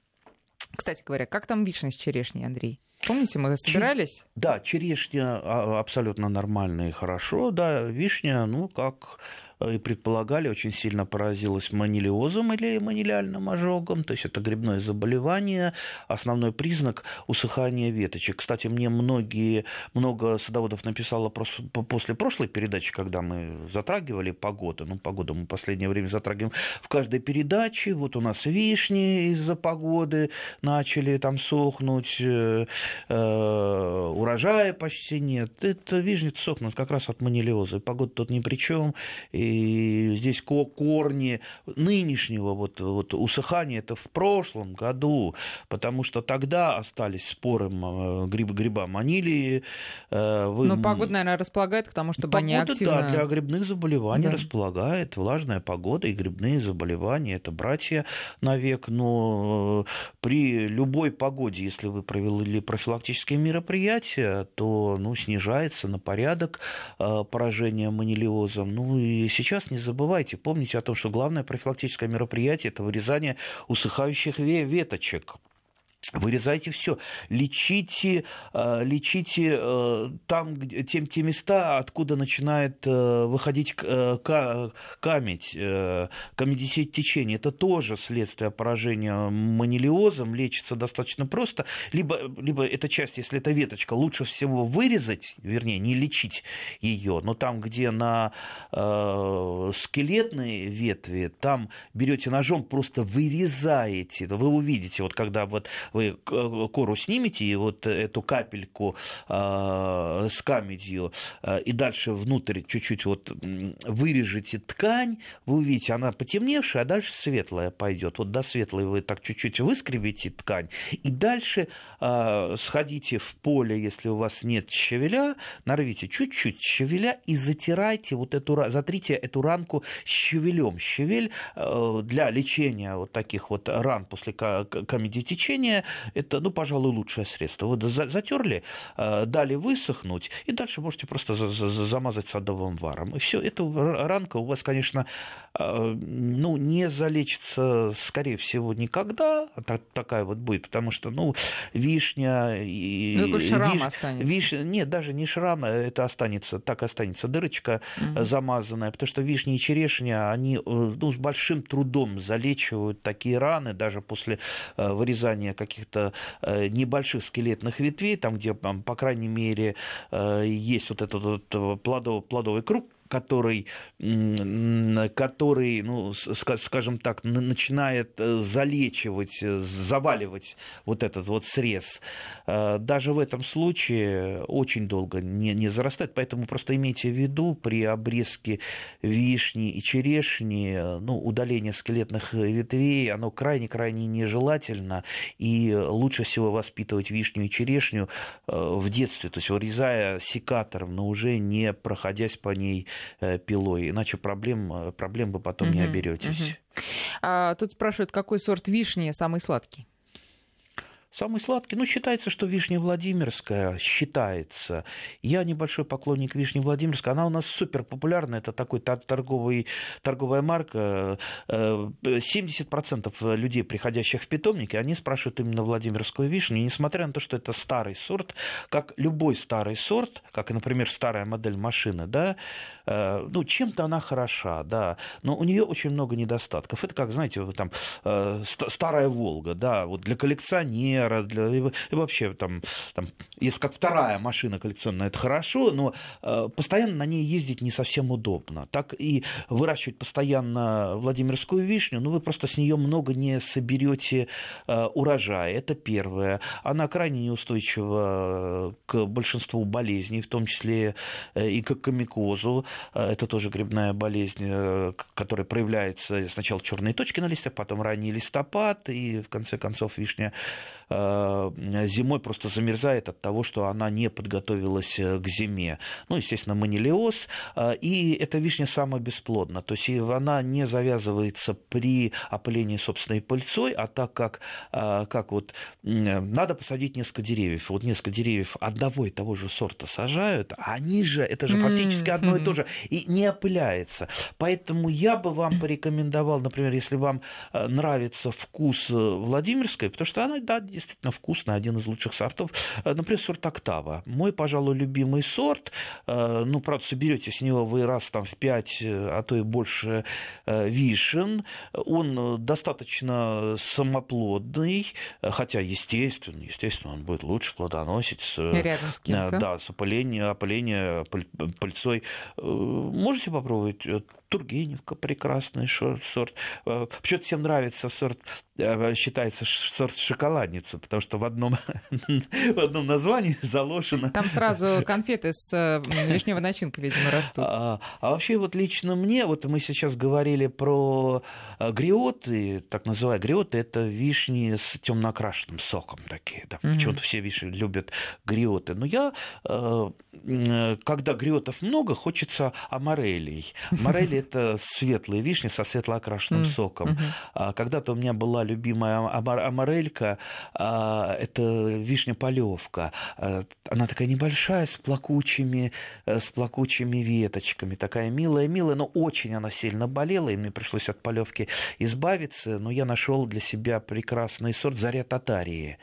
Кстати 0.77 1.03
говоря, 1.05 1.27
как 1.27 1.47
там 1.47 1.65
вишня 1.65 1.91
с 1.91 1.95
черешней, 1.95 2.45
Андрей? 2.47 2.81
Помните, 3.07 3.39
мы 3.39 3.57
собирались? 3.57 4.19
Чер... 4.21 4.27
Да, 4.37 4.61
черешня 4.61 5.41
а, 5.43 5.79
абсолютно 5.81 6.29
нормально 6.29 6.89
и 6.89 6.93
хорошо, 6.93 7.51
да, 7.51 7.83
вишня, 7.83 8.47
ну, 8.47 8.69
как 8.69 9.21
и 9.65 9.79
предполагали, 9.79 10.49
очень 10.49 10.73
сильно 10.73 11.07
поразилась 11.07 11.73
манилиозом 11.73 12.53
или 12.53 12.79
манилиальным 12.79 13.49
ожогом, 13.49 14.05
то 14.05 14.13
есть 14.13 14.27
это 14.27 14.41
грибное 14.41 14.81
заболевание, 14.81 15.73
основной 16.09 16.53
признак 16.53 17.05
усыхания 17.27 17.91
веточек. 17.91 18.37
Кстати, 18.37 18.67
мне 18.67 18.91
многие, 18.91 19.65
много 19.95 20.37
садоводов 20.39 20.85
написало 20.85 21.31
после 21.31 22.15
прошлой 22.15 22.49
передачи, 22.49 22.93
когда 22.93 23.23
мы 23.23 23.69
затрагивали 23.73 24.31
погоду, 24.31 24.85
ну, 24.85 24.99
погоду 24.99 25.35
мы 25.35 25.45
в 25.45 25.47
последнее 25.47 25.89
время 25.89 26.09
затрагиваем 26.09 26.53
в 26.83 26.89
каждой 26.89 27.21
передаче, 27.21 27.95
вот 27.95 28.15
у 28.17 28.21
нас 28.21 28.45
вишни 28.45 29.31
из-за 29.31 29.57
погоды 29.57 30.31
начали 30.61 31.17
там 31.17 31.39
сохнуть, 31.39 32.17
э, 32.21 32.67
э, 33.09 34.13
урожая 34.15 34.75
почти 34.75 35.19
нет, 35.19 35.65
это 35.65 35.97
вишни 35.99 36.31
сохнут 36.37 36.75
как 36.75 36.91
раз 36.91 37.09
от 37.09 37.23
манилиоза, 37.23 37.81
погода 37.81 38.13
тут 38.13 38.31
ни 38.31 38.41
при 38.41 38.57
чем, 38.57 38.95
и 39.33 39.46
и 39.47 40.17
здесь 40.17 40.43
корни 40.43 41.41
нынешнего 41.67 42.55
вот, 42.55 42.81
вот 42.81 43.15
усыхания 43.15 43.79
это 43.79 43.95
в 43.95 44.05
прошлом 44.11 44.75
году, 44.75 45.35
потому 45.69 46.03
что 46.03 46.23
тогда 46.23 46.77
остались 46.77 47.29
споры 47.29 47.69
гриба, 47.69 48.55
гриба 48.55 48.87
манилии. 48.87 49.63
Э, 50.11 50.47
вы... 50.47 50.67
Но 50.67 50.77
погода, 50.77 51.13
наверное, 51.13 51.39
располагает 51.39 51.89
к 51.89 51.95
тому, 51.95 52.13
чтобы 52.13 52.33
погода, 52.33 52.39
они 52.39 52.55
активно... 52.55 53.03
да, 53.03 53.09
для 53.09 53.25
грибных 53.27 53.65
заболеваний 53.65 54.25
да. 54.25 54.33
располагает. 54.33 55.17
Влажная 55.17 55.61
погода 55.61 56.07
и 56.09 56.13
грибные 56.13 56.61
заболевания– 56.61 57.35
это 57.37 57.51
братья 57.51 58.05
навек, 58.41 58.89
но 58.89 59.85
э, 59.87 60.17
при 60.21 60.69
любой 60.69 61.11
погоде, 61.11 61.65
если 61.65 61.89
вы 61.89 62.03
провели 62.03 62.61
профилактические 62.61 63.39
мероприятия, 63.39 64.47
то 64.55 64.97
ну, 64.99 65.15
снижается 65.15 65.89
на 65.89 65.99
порядок 65.99 66.61
э, 66.99 67.25
поражение 67.31 67.91
манилиозом. 67.91 68.75
Ну 68.75 68.99
и 68.99 69.29
сейчас 69.37 69.71
не 69.71 69.79
забывайте, 69.79 70.37
помните 70.37 70.79
о 70.79 70.83
том, 70.83 70.95
что 70.95 71.11
главное 71.11 71.45
профилактическое 71.45 72.09
мероприятие– 72.09 72.71
это 72.73 72.83
вырезание 72.83 73.37
усыхающих 73.69 74.39
веточек. 74.39 75.37
Вырезайте 76.13 76.71
все, 76.71 76.99
лечите, 77.29 78.25
э, 78.53 78.85
лечите 78.85 79.59
э, 79.59 80.11
там, 80.27 80.57
тем, 80.69 81.07
те 81.07 81.23
места, 81.23 81.79
откуда 81.79 82.17
начинает 82.17 82.87
э, 82.87 83.25
выходить 83.27 83.75
камедь, 83.75 85.57
камедисеть 86.35 86.93
течение. 86.93 87.37
Это 87.37 87.51
тоже 87.53 87.97
следствие 87.97 88.51
поражения 88.51 89.15
манилиозом, 89.29 90.35
лечится 90.35 90.77
достаточно 90.77 91.27
просто. 91.27 91.65
Либо, 91.93 92.21
либо 92.39 92.67
эта 92.67 92.89
часть, 92.89 93.19
если 93.19 93.39
это 93.39 93.51
веточка, 93.51 93.95
лучше 93.95 94.25
всего 94.25 94.65
вырезать, 94.65 95.37
вернее, 95.43 95.79
не 95.79 95.95
лечить 95.95 96.45
ее, 96.81 97.21
но 97.23 97.35
там, 97.35 97.61
где 97.61 97.91
на 97.91 98.33
скелетные 98.71 100.67
ветви, 100.67 101.33
там 101.41 101.71
берете 101.95 102.31
ножом, 102.31 102.65
просто 102.65 103.03
вырезаете. 103.03 104.27
Вы 104.27 104.49
увидите, 104.49 105.03
вот 105.03 105.15
когда 105.15 105.47
вот 105.47 105.69
вы 105.97 106.13
кору 106.69 106.97
снимете, 106.97 107.45
и 107.45 107.55
вот 107.57 107.87
эту 107.87 108.23
капельку 108.23 108.97
э, 109.29 110.29
с 110.31 110.43
камедью, 110.43 111.13
э, 111.43 111.61
и 111.63 111.73
дальше 111.73 112.13
внутрь 112.13 112.61
чуть-чуть 112.63 113.07
вот 113.07 113.33
вырежете 113.85 114.59
ткань, 114.59 115.17
вы 115.47 115.57
увидите, 115.57 115.95
она 115.95 116.13
потемневшая, 116.13 116.83
а 116.83 116.87
дальше 116.87 117.13
светлая 117.13 117.71
пойдет. 117.71 118.19
Вот 118.19 118.31
до 118.31 118.43
светлой 118.43 118.85
вы 118.85 119.01
так 119.01 119.23
чуть-чуть 119.23 119.61
выскребите 119.61 120.31
ткань, 120.31 120.69
и 120.91 121.11
дальше 121.11 121.69
э, 122.01 122.55
сходите 122.59 123.19
в 123.19 123.35
поле, 123.37 123.81
если 123.81 124.09
у 124.09 124.17
вас 124.17 124.43
нет 124.43 124.71
щавеля, 124.71 125.35
нарвите 125.65 126.09
чуть-чуть 126.09 126.61
щавеля 126.61 127.21
и 127.27 127.37
затирайте 127.37 128.17
вот 128.17 128.35
эту, 128.35 128.71
затрите 128.71 129.15
эту 129.15 129.41
ранку 129.43 129.83
щавелем. 130.05 130.79
Щавель 130.79 131.31
э, 131.55 132.01
для 132.05 132.31
лечения 132.31 132.97
вот 132.97 133.13
таких 133.13 133.51
вот 133.51 133.69
ран 133.69 134.05
после 134.05 134.33
камедитечения 134.33 135.85
это, 136.15 136.41
ну, 136.41 136.51
пожалуй, 136.51 136.93
лучшее 136.93 137.25
средство. 137.25 137.67
Вот 137.67 137.83
затерли, 137.83 138.63
э, 138.97 139.27
дали 139.27 139.55
высохнуть, 139.55 140.31
и 140.47 140.53
дальше 140.53 140.81
можете 140.81 141.07
просто 141.07 141.35
замазать 141.35 142.29
садовым 142.29 142.77
варом. 142.77 143.17
И 143.17 143.19
все, 143.19 143.41
эта 143.41 143.65
ранка 144.07 144.39
у 144.39 144.45
вас, 144.45 144.63
конечно, 144.63 145.07
э, 145.59 145.95
ну, 145.97 146.57
не 146.57 146.89
залечится, 146.89 147.93
скорее 147.97 148.37
всего, 148.37 148.75
никогда. 148.75 149.49
Так, 149.67 149.83
такая 149.93 150.25
вот 150.25 150.39
будет, 150.39 150.63
потому 150.63 150.91
что, 150.91 151.11
ну, 151.11 151.35
вишня... 151.73 152.63
И, 152.63 153.17
ну, 153.19 153.39
шрам 153.41 153.73
виш, 153.73 153.83
останется. 153.83 154.33
Виш, 154.33 154.53
нет, 154.53 154.89
даже 154.89 155.13
не 155.13 155.27
шрам, 155.27 155.65
это 155.65 156.05
останется, 156.05 156.59
так 156.59 156.83
останется 156.83 157.29
дырочка 157.29 157.81
угу. 157.97 158.25
замазанная, 158.25 158.91
потому 158.91 159.09
что 159.09 159.23
вишня 159.23 159.55
и 159.55 159.59
черешня, 159.59 160.31
они 160.31 160.61
ну, 160.65 161.13
с 161.13 161.17
большим 161.17 161.63
трудом 161.63 162.21
залечивают 162.21 163.03
такие 163.03 163.39
раны, 163.39 163.75
даже 163.75 164.01
после 164.01 164.39
вырезания 164.77 165.55
каких 165.55 165.76
каких-то 165.77 166.13
э, 166.43 166.69
небольших 166.69 167.23
скелетных 167.23 167.81
ветвей, 167.81 168.17
там, 168.17 168.37
где, 168.37 168.55
по 168.55 168.97
крайней 168.97 169.29
мере, 169.29 169.75
э, 170.11 170.45
есть 170.47 170.89
вот 170.91 171.03
этот 171.03 171.23
вот 171.23 171.83
плодовый, 171.83 172.23
плодовый 172.23 172.63
круг, 172.63 172.87
который, 173.09 173.67
который 173.99 175.83
ну, 175.83 176.13
скажем 176.13 176.99
так, 176.99 177.25
начинает 177.25 178.21
э, 178.21 178.39
залечивать, 178.39 179.43
э, 179.43 179.59
заваливать 179.59 180.57
вот 180.85 181.03
этот 181.03 181.27
вот 181.27 181.47
срез, 181.47 182.01
э, 182.47 182.79
даже 182.79 183.13
в 183.13 183.19
этом 183.19 183.43
случае 183.45 184.43
очень 184.45 184.89
долго 184.89 185.21
не, 185.21 185.55
не 185.55 185.69
зарастает. 185.69 186.15
Поэтому 186.15 186.47
просто 186.47 186.75
имейте 186.75 187.11
в 187.11 187.15
виду 187.15 187.55
при 187.55 187.85
обрезке 187.85 188.61
вишни 189.03 189.71
и 189.71 189.83
черешни, 189.83 191.01
ну, 191.01 191.19
удаление 191.19 191.73
скелетных 191.73 192.33
ветвей, 192.33 193.13
оно 193.13 193.31
крайне-крайне 193.31 194.07
нежелательно, 194.07 195.05
и 195.39 195.75
лучше 195.75 196.25
всего 196.25 196.51
воспитывать 196.51 197.11
вишню 197.11 197.45
и 197.45 197.51
черешню 197.51 198.09
в 198.47 198.89
детстве, 198.91 199.31
то 199.31 199.39
есть 199.39 199.51
вырезая 199.51 200.19
секатором, 200.21 200.95
но 200.95 201.07
уже 201.07 201.39
не 201.39 201.73
проходясь 201.73 202.37
по 202.37 202.51
ней 202.51 202.87
пилой, 203.39 203.91
иначе 203.91 204.17
проблем, 204.17 204.73
э, 204.73 204.93
проблем 204.93 205.33
вы 205.33 205.41
потом 205.41 205.69
угу, 205.69 205.77
не 205.77 205.83
оберетесь. 205.83 206.41
Угу. 206.41 206.83
А, 207.23 207.55
тут 207.55 207.73
спрашивают, 207.73 208.13
какой 208.13 208.39
сорт 208.39 208.69
вишни 208.69 209.11
самый 209.13 209.41
сладкий? 209.41 209.87
Самый 211.17 211.41
сладкий, 211.41 211.77
ну, 211.77 211.87
считается, 211.87 212.29
что 212.29 212.45
вишня 212.45 212.79
Владимирская, 212.79 213.79
считается. 213.79 214.85
Я 215.23 215.45
небольшой 215.45 215.87
поклонник 215.87 216.35
вишни 216.35 216.61
Владимирской. 216.61 217.11
Она 217.15 217.25
у 217.25 217.31
нас 217.31 217.47
супер 217.47 217.85
популярна, 217.85 218.37
это 218.37 218.53
такой 218.53 218.81
торговый, 218.81 219.67
торговая 220.03 220.43
марка. 220.43 221.19
70% 221.49 223.15
э, 223.19 223.37
людей, 223.37 223.65
приходящих 223.65 224.25
в 224.25 224.29
питомники, 224.29 224.77
они 224.77 224.95
спрашивают 224.95 225.41
именно 225.41 225.63
Владимирскую 225.63 226.29
вишню. 226.29 226.59
И 226.59 226.65
несмотря 226.65 227.07
на 227.07 227.15
то, 227.15 227.21
что 227.21 227.39
это 227.39 227.55
старый 227.55 227.97
сорт, 227.97 228.35
как 228.69 228.93
любой 228.99 229.37
старый 229.37 229.77
сорт, 229.77 230.23
как, 230.33 230.51
например, 230.51 230.91
старая 230.91 231.25
модель 231.25 231.57
машины, 231.57 232.07
да, 232.07 232.37
э, 232.85 233.27
ну, 233.27 233.43
чем-то 233.43 233.85
она 233.85 234.01
хороша, 234.01 234.65
да, 234.65 234.99
но 235.23 235.35
у 235.35 235.45
нее 235.45 235.63
очень 235.63 235.89
много 235.89 236.15
недостатков. 236.15 236.85
Это 236.85 236.93
как, 236.93 237.11
знаете, 237.11 237.43
там, 237.53 237.71
э, 238.05 238.43
старая 238.45 239.09
Волга, 239.09 239.55
да, 239.55 239.87
вот 239.87 240.03
для 240.03 240.15
коллекционера 240.15 241.06
размера, 241.09 241.23
для, 241.23 241.71
и, 241.91 241.95
вообще 241.95 242.35
там, 242.35 242.63
там, 242.95 243.07
если 243.41 243.61
как 243.61 243.75
вторая 243.75 244.19
машина 244.19 244.59
коллекционная, 244.59 245.09
это 245.09 245.19
хорошо, 245.19 245.71
но 245.73 245.95
э, 246.23 246.49
постоянно 246.55 246.95
на 246.95 247.07
ней 247.07 247.25
ездить 247.25 247.63
не 247.63 247.71
совсем 247.71 248.11
удобно. 248.11 248.67
Так 248.71 248.95
и 248.99 249.25
выращивать 249.49 249.99
постоянно 249.99 250.97
Владимирскую 250.97 251.65
вишню, 251.65 252.01
ну 252.01 252.11
вы 252.11 252.21
просто 252.21 252.47
с 252.47 252.57
нее 252.57 252.77
много 252.77 253.15
не 253.15 253.41
соберете 253.41 254.29
э, 254.67 254.85
урожая. 254.95 255.53
Это 255.53 255.75
первое. 255.75 256.41
Она 256.63 256.89
крайне 256.89 257.25
неустойчива 257.25 258.75
к 258.87 259.07
большинству 259.07 259.65
болезней, 259.65 260.21
в 260.21 260.29
том 260.29 260.47
числе 260.47 260.95
э, 261.35 261.49
и 261.49 261.63
к 261.63 261.75
комикозу. 261.75 262.65
Э, 262.95 263.13
это 263.13 263.27
тоже 263.27 263.49
грибная 263.49 263.93
болезнь, 263.93 264.45
э, 264.45 264.93
которая 265.15 265.45
проявляется 265.45 266.29
сначала 266.29 266.61
черные 266.61 266.95
точки 266.95 267.21
на 267.21 267.27
листьях, 267.27 267.55
потом 267.55 267.83
ранний 267.83 268.13
листопад, 268.13 268.89
и 268.89 269.21
в 269.21 269.29
конце 269.29 269.59
концов 269.59 269.99
вишня 269.99 270.33
зимой 271.87 272.21
просто 272.21 272.49
замерзает 272.49 273.09
от 273.09 273.21
того, 273.21 273.43
что 273.43 273.67
она 273.67 273.91
не 273.91 274.11
подготовилась 274.11 274.99
э, 274.99 275.19
к 275.19 275.29
зиме. 275.29 275.79
Ну, 276.09 276.17
естественно, 276.17 276.55
манилиоз. 276.55 277.29
Э, 277.55 277.75
и 277.77 278.15
эта 278.15 278.39
вишня 278.39 278.67
самая 278.67 279.01
бесплодна. 279.01 279.63
То 279.63 279.75
есть 279.75 279.89
она 279.89 280.43
не 280.43 280.67
завязывается 280.67 281.55
при 281.55 282.13
опылении 282.31 282.77
собственной 282.77 283.21
пыльцой, 283.21 283.73
а 283.73 283.87
так 283.87 284.13
как, 284.13 284.41
как 284.73 285.33
вот 285.33 285.55
надо 285.83 286.55
посадить 286.55 286.97
несколько 286.97 287.23
деревьев. 287.23 287.71
Вот 287.71 287.83
несколько 287.83 288.11
деревьев 288.11 288.57
одного 288.61 289.07
и 289.07 289.11
того 289.11 289.35
же 289.35 289.49
сорта 289.49 289.87
сажают, 289.87 290.53
а 290.57 290.75
они 290.75 291.03
же, 291.05 291.23
это 291.23 291.49
же 291.49 291.59
практически 291.59 292.11
одно 292.11 292.37
и 292.37 292.45
то 292.45 292.53
же, 292.53 292.67
и 292.89 293.05
не 293.07 293.29
опыляется. 293.29 294.09
Поэтому 294.39 294.89
я 294.89 295.17
бы 295.17 295.33
вам 295.33 295.61
порекомендовал, 295.61 296.41
например, 296.41 296.73
если 296.73 296.97
вам 296.97 297.23
нравится 297.53 298.31
вкус 298.31 298.91
Владимирской, 298.91 299.91
потому 299.91 300.07
что 300.07 300.25
она, 300.25 300.39
да, 300.41 300.61
действительно 300.77 301.11
вкусный, 301.11 301.55
один 301.55 301.79
из 301.79 301.87
лучших 301.87 302.15
сортов. 302.15 302.51
Э, 302.85 302.95
например, 302.95 303.21
сорт 303.21 303.45
Октава. 303.45 304.03
Мой, 304.07 304.33
пожалуй, 304.33 304.75
любимый 304.75 305.23
сорт. 305.23 305.73
Э, 306.07 306.45
ну, 306.47 306.61
правда, 306.61 306.85
соберете 306.87 307.31
с 307.31 307.41
него 307.41 307.65
вы 307.65 307.87
раз 307.87 308.11
там 308.11 308.25
в 308.25 308.37
пять, 308.37 308.79
э, 308.83 309.09
а 309.11 309.23
то 309.23 309.37
и 309.37 309.43
больше 309.43 310.05
вишен. 310.47 311.45
Он 311.73 312.45
достаточно 312.45 313.57
самоплодный, 313.59 314.93
хотя, 315.23 315.61
естественно, 315.61 316.43
естественно, 316.43 316.95
он 316.95 317.03
будет 317.03 317.23
лучше 317.23 317.55
плодоносить. 317.57 318.21
С, 318.21 318.39
Рядом 318.39 318.93
с 318.93 319.01
кем-то. 319.01 319.39
Да, 319.39 319.59
с 319.59 319.71
опылением, 319.71 320.27
опыление 320.27 321.05
пыльцой. 321.59 322.03
Можете 322.37 323.31
попробовать 323.31 323.87
Тургеневка 324.29 324.95
прекрасный 324.97 325.69
сорт. 325.69 326.35
Э, 326.67 326.87
почему-то 327.01 327.25
всем 327.25 327.43
нравится 327.43 327.89
сорт, 327.89 328.19
э, 328.59 328.95
считается 328.95 329.45
сорт 329.45 329.97
шоколадница, 329.97 330.79
потому 330.79 331.01
что 331.01 331.19
в 331.19 331.25
одном, 331.25 331.57
в 331.91 332.59
одном 332.59 332.87
названии 332.87 333.37
заложено... 333.43 334.11
Там 334.11 334.27
сразу 334.27 334.83
конфеты 334.87 335.33
с 335.33 335.53
э, 335.53 335.81
вишневой 336.13 336.41
начинкой, 336.41 336.85
видимо, 336.85 337.11
растут. 337.11 337.45
А, 337.47 337.81
а 338.01 338.11
вообще 338.11 338.37
вот 338.37 338.57
лично 338.57 338.97
мне, 338.97 339.27
вот 339.27 339.45
мы 339.45 339.61
сейчас 339.61 339.95
говорили 339.95 340.49
про 340.49 341.23
гриоты, 341.61 342.65
так 342.69 342.85
называемые 342.85 343.23
гриоты, 343.23 343.59
это 343.59 343.87
вишни 343.87 344.57
с 344.57 344.77
темно 344.81 345.11
окрашенным 345.11 345.61
соком 345.61 346.01
такие. 346.09 346.47
Да. 346.51 346.57
Mm-hmm. 346.57 346.75
Почему-то 346.75 347.03
все 347.03 347.21
вишни 347.21 347.51
любят 347.51 347.93
гриоты. 348.25 348.75
Но 348.75 348.87
я, 348.87 349.13
когда 349.43 351.15
гриотов 351.15 351.63
много, 351.63 351.95
хочется 351.95 352.53
аморелей. 352.71 353.55
Это 354.17 354.57
светлые 354.61 355.23
вишни 355.23 355.49
со 355.49 355.65
светлоокрашенным 355.65 356.43
mm. 356.43 356.47
соком. 356.47 356.99
Mm-hmm. 357.35 357.55
Когда-то 357.55 357.93
у 357.93 357.95
меня 357.95 358.13
была 358.13 358.45
любимая 358.45 359.09
амарелька, 359.09 360.19
а, 360.55 361.15
это 361.15 361.43
вишня 361.69 362.15
полевка. 362.15 362.93
А, 363.17 363.45
она 363.71 363.87
такая 363.87 364.09
небольшая, 364.09 364.67
с 364.67 364.77
плакучими, 364.77 365.73
э, 366.07 366.21
с 366.21 366.31
плакучими 366.31 366.99
веточками, 366.99 367.75
такая 367.75 368.11
милая-милая, 368.11 368.77
но 368.77 368.87
очень 368.87 369.35
она 369.35 369.51
сильно 369.51 369.87
болела, 369.87 370.29
и 370.29 370.37
мне 370.37 370.51
пришлось 370.51 370.89
от 370.89 371.03
полевки 371.03 371.49
избавиться, 371.79 372.59
но 372.59 372.71
я 372.71 372.85
нашел 372.85 373.27
для 373.27 373.41
себя 373.41 373.81
прекрасный 373.81 374.55
сорт 374.55 374.79
заря 374.79 375.05
татарии. 375.05 375.79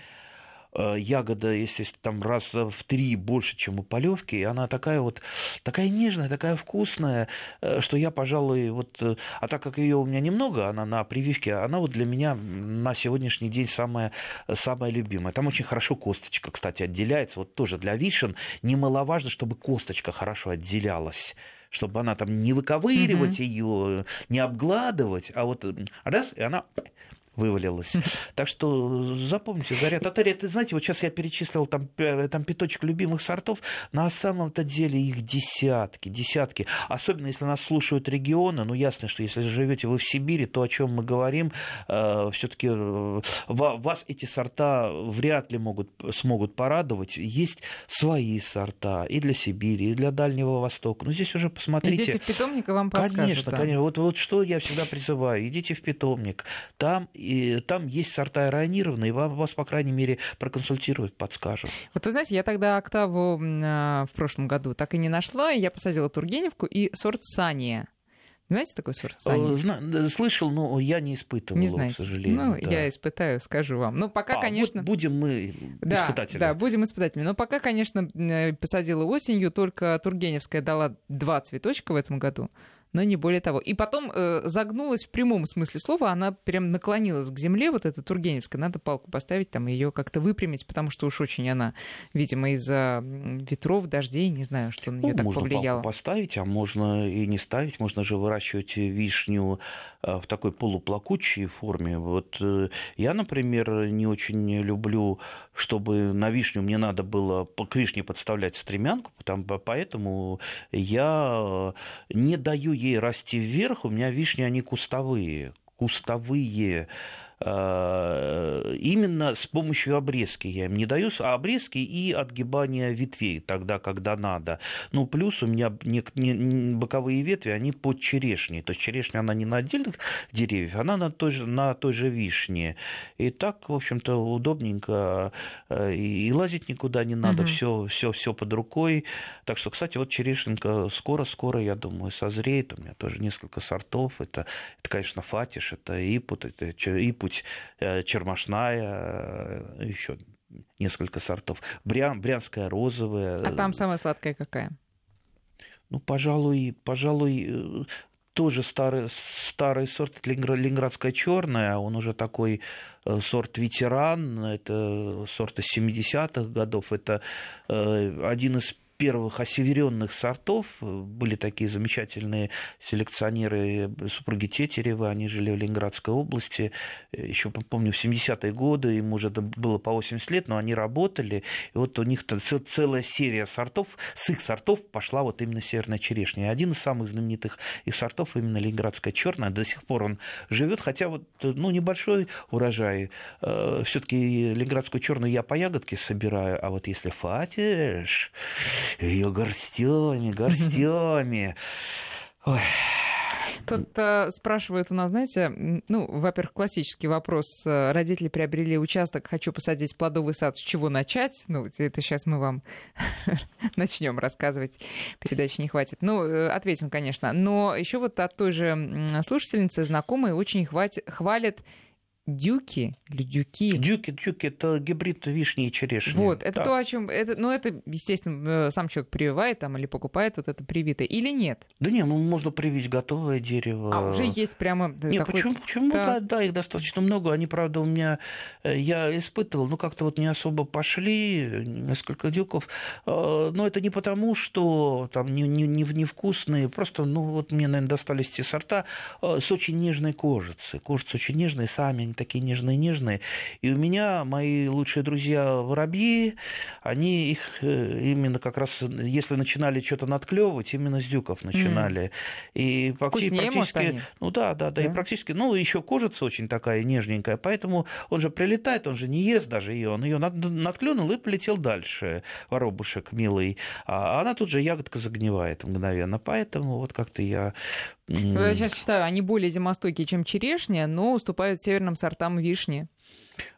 Э, 0.76 0.96
ягода, 0.98 1.52
если 1.54 1.86
там 2.02 2.22
раз 2.22 2.54
в 2.54 2.84
три 2.88 3.16
больше, 3.16 3.56
чем 3.56 3.80
у 3.80 3.84
полевки, 3.84 4.36
и 4.36 4.44
она 4.44 4.68
такая 4.68 5.02
вот, 5.02 5.22
такая 5.62 5.88
нежная, 5.90 6.30
такая 6.30 6.56
вкусная, 6.56 7.28
э, 7.62 7.80
что 7.82 7.96
я, 7.96 8.10
пожалуй, 8.10 8.72
вот, 8.72 8.98
э, 9.02 9.16
а 9.40 9.48
так 9.48 9.62
как 9.62 9.78
ее 9.78 9.98
у 9.98 10.06
меня 10.06 10.20
немного, 10.20 10.68
она 10.70 10.86
на 10.86 11.04
прививке, 11.04 11.54
она 11.56 11.78
вот 11.78 11.92
для 11.92 12.06
меня 12.06 12.34
на 12.36 12.96
сегодняшний 12.96 13.50
день 13.50 13.68
самая, 13.68 14.12
самая 14.52 14.90
любимая. 14.90 15.32
Там 15.32 15.46
очень 15.48 15.66
хорошо 15.66 15.96
косточка, 15.96 16.50
кстати, 16.50 16.84
отделяется, 16.84 17.40
вот 17.40 17.54
тоже 17.54 17.78
для 17.78 17.96
вишен 17.96 18.36
немаловажно, 18.64 19.30
чтобы 19.30 19.56
косточка 19.56 20.12
хорошо 20.12 20.52
отделялась 20.52 21.36
чтобы 21.70 22.02
она 22.02 22.14
там 22.14 22.38
не 22.38 22.54
выковыривать 22.54 23.40
mm-hmm. 23.40 23.44
ее, 23.44 24.06
не 24.30 24.38
обгладывать, 24.38 25.32
а 25.34 25.44
вот 25.44 25.66
раз, 26.04 26.32
и 26.36 26.42
она 26.44 26.66
вывалилось. 27.36 27.94
Так 28.36 28.48
что 28.48 29.16
запомните, 29.16 29.76
Заря 29.76 30.00
Татария, 30.00 30.34
ты 30.34 30.48
знаете, 30.48 30.76
вот 30.76 30.84
сейчас 30.84 31.04
я 31.04 31.10
перечислил 31.10 31.66
там, 31.66 31.88
там 31.88 32.44
пяточек 32.44 32.84
любимых 32.84 33.22
сортов, 33.22 33.60
на 33.92 34.10
самом-то 34.10 34.64
деле 34.64 35.00
их 35.00 35.22
десятки, 35.22 36.10
десятки. 36.10 36.68
Особенно 36.90 37.28
если 37.28 37.46
нас 37.46 37.62
слушают 37.62 38.10
регионы, 38.10 38.64
ну 38.64 38.74
ясно, 38.74 39.08
что 39.08 39.24
если 39.24 39.42
живете 39.42 39.88
вы 39.88 39.98
в 39.98 40.04
Сибири, 40.04 40.46
то 40.46 40.62
о 40.62 40.68
чем 40.68 40.94
мы 40.94 41.04
говорим, 41.04 41.52
э, 41.88 42.30
все-таки 42.34 42.70
э, 42.70 43.22
вас 43.48 44.06
эти 44.08 44.26
сорта 44.26 44.92
вряд 44.92 45.52
ли 45.52 45.58
могут, 45.58 45.90
смогут 46.12 46.56
порадовать. 46.56 47.18
Есть 47.18 47.62
свои 47.88 48.40
сорта 48.40 49.06
и 49.06 49.20
для 49.20 49.34
Сибири, 49.34 49.92
и 49.92 49.94
для 49.94 50.12
Дальнего 50.12 50.60
Востока. 50.60 51.06
Но 51.06 51.10
ну, 51.10 51.14
здесь 51.14 51.34
уже 51.36 51.50
посмотрите. 51.50 52.04
Идите 52.04 52.20
в 52.20 52.26
питомник, 52.26 52.70
и 52.70 52.72
вам 52.72 52.90
подскажут. 52.90 53.18
Конечно, 53.18 53.52
да. 53.52 53.58
конечно. 53.58 53.82
Вот, 53.82 53.98
вот 53.98 54.18
что 54.18 54.44
я 54.44 54.60
всегда 54.60 54.86
призываю. 54.86 55.48
Идите 55.48 55.74
в 55.74 55.82
питомник. 55.82 56.46
Там 56.78 57.10
и 57.24 57.60
там 57.62 57.88
есть 57.88 58.14
сорта 58.14 58.48
иронированные, 58.48 59.10
и 59.10 59.12
вас, 59.12 59.52
по 59.52 59.66
крайней 59.66 59.92
мере, 59.92 60.18
проконсультируют, 60.40 61.16
подскажут. 61.18 61.70
Вот 61.94 62.06
вы 62.06 62.12
знаете, 62.12 62.36
я 62.36 62.44
тогда 62.44 62.78
октаву 62.78 63.40
а, 63.42 64.06
в 64.06 64.12
прошлом 64.12 64.48
году 64.48 64.74
так 64.74 64.94
и 64.94 64.98
не 64.98 65.10
нашла, 65.10 65.52
я 65.52 65.72
посадила 65.72 66.10
Тургеневку 66.10 66.66
и 66.66 66.94
сорт 66.96 67.24
Сания. 67.24 67.88
Знаете 68.50 68.74
такой 68.76 68.94
сорт 68.94 69.20
сани? 69.20 69.56
Зна- 69.56 70.10
слышал, 70.10 70.52
но 70.52 70.80
я 70.80 71.00
не 71.00 71.16
испытывал, 71.16 71.60
не 71.60 71.70
знаете. 71.70 71.96
к 71.96 71.98
сожалению. 71.98 72.46
Ну, 72.46 72.58
да. 72.62 72.70
я 72.70 72.90
испытаю, 72.90 73.40
скажу 73.40 73.78
вам. 73.78 73.96
Ну, 73.96 74.10
пока, 74.10 74.38
а, 74.38 74.42
конечно... 74.42 74.82
Вот 74.82 74.86
будем 74.86 75.18
мы 75.18 75.56
да, 75.82 75.96
испытателями. 75.96 76.40
Да, 76.40 76.54
будем 76.54 76.84
испытателями. 76.84 77.26
Но 77.26 77.34
пока, 77.34 77.60
конечно, 77.60 78.08
посадила 78.60 79.06
осенью, 79.06 79.50
только 79.50 80.00
Тургеневская 80.04 80.62
дала 80.62 80.96
два 81.08 81.42
цветочка 81.42 81.94
в 81.94 81.96
этом 81.96 82.20
году. 82.20 82.50
Но 82.94 83.04
не 83.04 83.16
более 83.16 83.42
того. 83.42 83.60
И 83.60 83.74
потом 83.74 84.12
э, 84.14 84.42
загнулась 84.46 85.06
в 85.06 85.10
прямом 85.10 85.46
смысле 85.46 85.80
слова, 85.80 86.12
она 86.12 86.32
прям 86.32 86.72
наклонилась 86.72 87.30
к 87.30 87.38
земле, 87.38 87.72
вот 87.72 87.86
эта 87.86 88.02
Тургеневская, 88.02 88.60
надо 88.60 88.80
палку 88.80 89.10
поставить, 89.10 89.50
там 89.50 89.68
ее 89.68 89.92
как-то 89.92 90.22
выпрямить, 90.22 90.66
потому 90.66 90.92
что 90.92 91.08
уж 91.08 91.20
очень 91.20 91.50
она, 91.50 91.74
видимо, 92.14 92.52
из-за 92.52 93.04
ветров, 93.04 93.88
дождей, 93.88 94.30
не 94.30 94.44
знаю, 94.44 94.72
что 94.72 94.92
на 94.92 95.00
нее 95.00 95.12
ну, 95.12 95.18
так 95.18 95.26
можно 95.26 95.42
повлияло. 95.42 95.78
Можно 95.78 95.92
поставить, 95.92 96.38
а 96.38 96.46
можно 96.46 97.10
и 97.10 97.26
не 97.26 97.38
ставить, 97.40 97.80
можно 97.80 98.04
же 98.04 98.16
выращивать 98.18 98.78
вишню 98.78 99.60
э, 100.04 100.20
в 100.20 100.28
такой 100.28 100.52
полуплакучей 100.52 101.48
форме. 101.48 101.98
Вот 101.98 102.38
э, 102.42 102.70
я, 102.96 103.14
например, 103.14 103.88
не 103.88 104.06
очень 104.06 104.62
люблю, 104.62 105.20
чтобы 105.54 106.14
на 106.14 106.30
вишню 106.30 106.62
мне 106.62 106.78
надо 106.78 107.02
было 107.04 107.46
к 107.46 107.76
вишне 107.76 108.04
подставлять 108.04 108.56
стремянку, 108.56 109.12
потому, 109.18 109.44
поэтому 109.44 110.40
я 110.72 111.74
не 112.10 112.38
даю 112.38 112.74
ей 112.84 113.00
расти 113.00 113.38
вверх, 113.40 113.86
у 113.86 113.90
меня 113.90 114.12
вишни, 114.12 114.44
они 114.44 114.62
кустовые, 114.62 115.54
кустовые 115.78 116.88
именно 117.40 119.36
с 119.36 119.48
помощью 119.48 119.96
обрезки 119.96 120.48
я 120.48 120.66
им 120.66 120.76
не 120.76 120.86
даю, 120.86 121.10
а 121.20 121.34
обрезки 121.34 121.78
и 121.78 122.12
отгибания 122.14 122.92
ветвей 122.92 123.40
тогда, 123.40 123.80
когда 123.80 124.16
надо. 124.16 124.60
Ну, 124.92 125.06
плюс 125.06 125.44
у 125.44 125.48
меня 125.48 125.74
не, 125.84 126.04
не, 126.16 126.76
боковые 126.76 127.22
ветви, 127.22 127.50
они 127.50 127.72
под 127.72 128.00
черешней. 128.00 128.62
То 128.62 128.72
есть 128.72 128.82
черешня, 128.82 129.20
она 129.20 129.34
не 129.34 129.46
на 129.46 129.58
отдельных 129.58 129.96
деревьях, 130.32 130.76
она 130.76 130.98
на 130.98 131.12
той 131.12 131.32
же, 131.32 131.46
на 131.46 131.74
той 131.74 131.94
же 131.94 132.10
вишне. 132.10 132.76
И 133.18 133.30
так, 133.30 133.70
в 133.70 133.74
общем-то, 133.74 134.16
удобненько. 134.16 135.32
Э, 135.70 135.94
и, 135.94 136.28
и 136.28 136.32
лазить 136.32 136.70
никуда 136.70 137.04
не 137.04 137.16
надо, 137.16 137.44
угу. 137.44 137.50
все, 137.50 137.88
все, 137.88 138.12
все 138.12 138.34
под 138.34 138.54
рукой. 138.54 139.06
Так 139.46 139.58
что, 139.58 139.70
кстати, 139.70 139.98
вот 139.98 140.10
черешенка 140.10 140.90
скоро-скоро, 140.90 141.62
я 141.62 141.76
думаю, 141.76 142.12
созреет. 142.12 142.74
У 142.78 142.82
меня 142.82 142.94
тоже 142.94 143.20
несколько 143.20 143.60
сортов. 143.60 144.22
Это, 144.22 144.46
это 144.80 144.90
конечно, 144.90 145.22
фатиш, 145.22 145.74
это 145.74 145.94
ипут, 146.18 146.46
это 146.46 147.10
ипут 147.10 147.23
быть 147.24 147.44
э, 147.80 148.04
чермашная, 148.04 149.76
э, 149.80 149.86
еще 149.86 150.18
несколько 150.80 151.20
сортов. 151.20 151.62
Брян, 151.86 152.22
брянская 152.22 152.70
розовая. 152.70 153.38
А 153.38 153.52
там 153.52 153.74
самая 153.74 153.98
сладкая 153.98 154.34
какая? 154.34 154.72
Ну, 155.90 156.00
пожалуй, 156.00 156.76
пожалуй, 156.84 157.48
э, 157.50 157.84
тоже 158.34 158.64
старый, 158.64 159.08
старый 159.10 159.88
сорт, 159.88 160.26
ленинградская 160.28 161.12
черная, 161.12 161.78
он 161.78 161.96
уже 161.96 162.14
такой 162.14 162.62
сорт 163.22 163.58
ветеран, 163.60 164.44
это 164.44 165.26
сорт 165.28 165.60
из 165.60 165.78
70-х 165.78 166.50
годов, 166.50 166.92
это 166.92 167.22
один 167.68 168.58
из 168.58 168.76
первых 169.04 169.42
осеверенных 169.42 170.14
сортов. 170.14 170.66
Были 170.80 171.36
такие 171.36 171.70
замечательные 171.70 172.52
селекционеры, 172.80 173.92
супруги 174.08 174.48
Тетерева, 174.48 175.10
они 175.10 175.28
жили 175.28 175.52
в 175.52 175.58
Ленинградской 175.58 176.14
области. 176.14 176.72
Еще, 177.12 177.50
помню, 177.50 177.92
в 177.92 178.02
70-е 178.02 178.54
годы, 178.54 179.00
им 179.00 179.12
уже 179.12 179.30
было 179.30 179.78
по 179.78 179.92
80 179.92 180.32
лет, 180.32 180.48
но 180.48 180.56
они 180.56 180.74
работали. 180.74 181.44
И 181.74 181.78
вот 181.78 182.00
у 182.00 182.04
них 182.04 182.24
целая 182.72 183.02
серия 183.02 183.46
сортов, 183.46 183.88
с 184.16 184.30
их 184.30 184.40
сортов 184.40 184.80
пошла 184.90 185.22
вот 185.22 185.42
именно 185.42 185.60
северная 185.60 186.00
черешня. 186.00 186.46
И 186.46 186.48
один 186.48 186.72
из 186.72 186.78
самых 186.78 187.10
знаменитых 187.10 187.60
их 187.84 187.96
сортов 187.96 188.38
именно 188.38 188.58
ленинградская 188.58 189.12
черная. 189.12 189.50
До 189.50 189.66
сих 189.66 189.84
пор 189.84 190.04
он 190.04 190.18
живет, 190.50 190.80
хотя 190.80 191.10
вот 191.10 191.24
ну, 191.42 191.72
небольшой 191.72 192.30
урожай. 192.52 193.10
Э, 193.42 193.84
Все-таки 193.86 194.54
ленинградскую 194.54 195.02
черную 195.02 195.30
я 195.30 195.44
по 195.44 195.56
ягодке 195.56 195.98
собираю, 195.98 196.66
а 196.66 196.70
вот 196.70 196.88
если 196.88 197.10
фатиш, 197.10 198.32
ее 199.00 199.32
горстями, 199.32 200.32
горстями. 200.32 201.56
Ой. 202.46 202.60
Тут 203.66 203.98
э, 203.98 204.30
спрашивают 204.32 204.92
у 204.92 204.94
нас, 204.94 205.12
знаете, 205.12 205.82
ну, 205.88 206.06
во-первых, 206.08 206.54
классический 206.54 207.08
вопрос. 207.08 207.46
Э, 207.66 207.92
родители 207.92 208.28
приобрели 208.28 208.78
участок, 208.78 209.28
хочу 209.28 209.54
посадить 209.54 209.96
плодовый 209.96 210.34
сад, 210.34 210.58
с 210.58 210.60
чего 210.60 210.90
начать? 210.90 211.46
Ну, 211.48 211.66
это 211.78 212.02
сейчас 212.02 212.26
мы 212.26 212.40
вам 212.40 212.62
начнем 213.76 214.20
рассказывать, 214.20 214.74
передачи 215.20 215.62
не 215.62 215.70
хватит. 215.70 216.00
Ну, 216.02 216.26
э, 216.26 216.50
ответим, 216.50 216.90
конечно. 216.90 217.32
Но 217.32 217.76
еще 217.76 218.00
вот 218.00 218.20
от 218.20 218.36
той 218.36 218.52
же 218.52 219.08
слушательницы 219.26 219.84
знакомые 219.84 220.34
очень 220.34 220.66
хватит, 220.66 221.10
хвалят 221.10 221.60
дюки 222.26 222.96
или 223.10 223.24
дюки. 223.24 223.78
Дюки, 223.78 224.12
дюки, 224.12 224.48
это 224.48 224.80
гибрид 224.80 225.28
вишни 225.28 225.68
и 225.68 225.72
черешни. 225.72 226.18
Вот, 226.18 226.42
это 226.42 226.56
да. 226.56 226.64
то, 226.64 226.76
о 226.76 226.84
чем, 226.84 227.10
это, 227.10 227.36
ну, 227.38 227.52
это, 227.52 227.82
естественно, 227.86 228.68
э, 228.68 228.72
сам 228.72 228.88
человек 228.88 229.10
прививает 229.10 229.60
там 229.60 229.78
или 229.78 229.86
покупает 229.86 230.38
вот 230.38 230.48
это 230.48 230.64
привитое, 230.64 231.06
или 231.06 231.30
нет? 231.30 231.68
Да 231.80 231.92
не, 231.92 232.04
ну, 232.06 232.18
можно 232.18 232.52
привить 232.52 232.90
готовое 232.90 233.40
дерево. 233.40 233.94
А 233.94 234.10
уже 234.10 234.24
есть 234.24 234.56
прямо 234.56 234.88
Нет, 234.88 235.20
такой... 235.20 235.34
почему, 235.34 235.56
почему, 235.56 235.92
да. 235.92 236.20
да, 236.20 236.20
да, 236.22 236.44
их 236.44 236.54
достаточно 236.54 237.02
много, 237.02 237.34
они, 237.34 237.46
правда, 237.46 237.82
у 237.82 237.86
меня, 237.86 238.20
э, 238.64 238.78
я 238.80 239.16
испытывал, 239.18 239.68
ну, 239.68 239.76
как-то 239.76 240.06
вот 240.06 240.18
не 240.18 240.28
особо 240.28 240.64
пошли, 240.64 241.64
несколько 241.66 242.32
дюков, 242.32 242.70
э, 243.06 243.52
но 243.54 243.68
это 243.68 243.82
не 243.82 243.90
потому, 243.90 244.34
что 244.34 245.10
там 245.12 245.36
не, 245.36 245.42
не, 245.42 245.64
не, 245.68 245.84
невкусные, 245.84 246.70
просто, 246.70 247.04
ну, 247.04 247.24
вот 247.24 247.52
мне, 247.52 247.68
наверное, 247.68 247.90
достались 247.90 248.30
те 248.30 248.44
сорта 248.44 248.86
с 249.22 249.52
очень 249.52 249.78
нежной 249.78 250.14
кожицей, 250.14 250.80
кожица 250.80 251.18
очень 251.18 251.36
нежная, 251.36 251.68
сами 251.68 252.13
они 252.14 252.16
такие 252.16 252.44
нежные-нежные. 252.44 253.20
И 253.62 253.72
у 253.72 253.78
меня 253.78 254.24
мои 254.24 254.68
лучшие 254.68 255.04
друзья 255.04 255.56
воробьи, 255.56 256.36
они 256.82 257.32
их 257.32 257.40
э, 257.62 258.00
именно 258.02 258.40
как 258.40 258.58
раз, 258.58 258.82
если 258.82 259.36
начинали 259.36 259.82
что-то 259.82 260.06
надклевывать, 260.06 260.74
именно 260.74 261.00
с 261.00 261.06
дюков 261.06 261.44
начинали. 261.44 262.04
Mm. 262.04 262.12
И 262.54 262.96
практически, 263.00 263.38
практически 263.38 264.02
ну 264.20 264.32
да, 264.32 264.54
да, 264.54 264.72
да, 264.72 264.82
да, 264.82 264.82
и 264.84 264.94
практически, 264.94 265.34
ну 265.34 265.56
еще 265.56 265.82
кожица 265.82 266.26
очень 266.26 266.48
такая 266.48 266.84
нежненькая, 266.84 267.38
поэтому 267.38 267.86
он 268.10 268.22
же 268.22 268.30
прилетает, 268.30 268.88
он 268.88 268.96
же 268.96 269.08
не 269.08 269.22
ест 269.22 269.48
даже 269.48 269.74
ее, 269.74 269.90
он 269.90 270.04
ее 270.04 270.18
надклюнул 270.18 271.12
и 271.12 271.18
полетел 271.18 271.58
дальше, 271.58 272.24
воробушек 272.50 273.12
милый, 273.12 273.58
а 273.86 274.22
она 274.22 274.34
тут 274.36 274.50
же 274.50 274.62
ягодка 274.62 275.00
загнивает 275.00 275.64
мгновенно, 275.64 276.20
поэтому 276.20 276.78
вот 276.78 276.94
как-то 276.94 277.22
я 277.22 277.54
я 278.08 278.56
сейчас 278.56 278.74
читаю, 278.74 279.04
они 279.04 279.22
более 279.22 279.50
зимостойкие, 279.50 280.06
чем 280.06 280.24
черешня, 280.24 280.88
но 280.88 281.14
уступают 281.14 281.62
северным 281.62 281.96
сортам 281.96 282.38
вишни. 282.38 282.88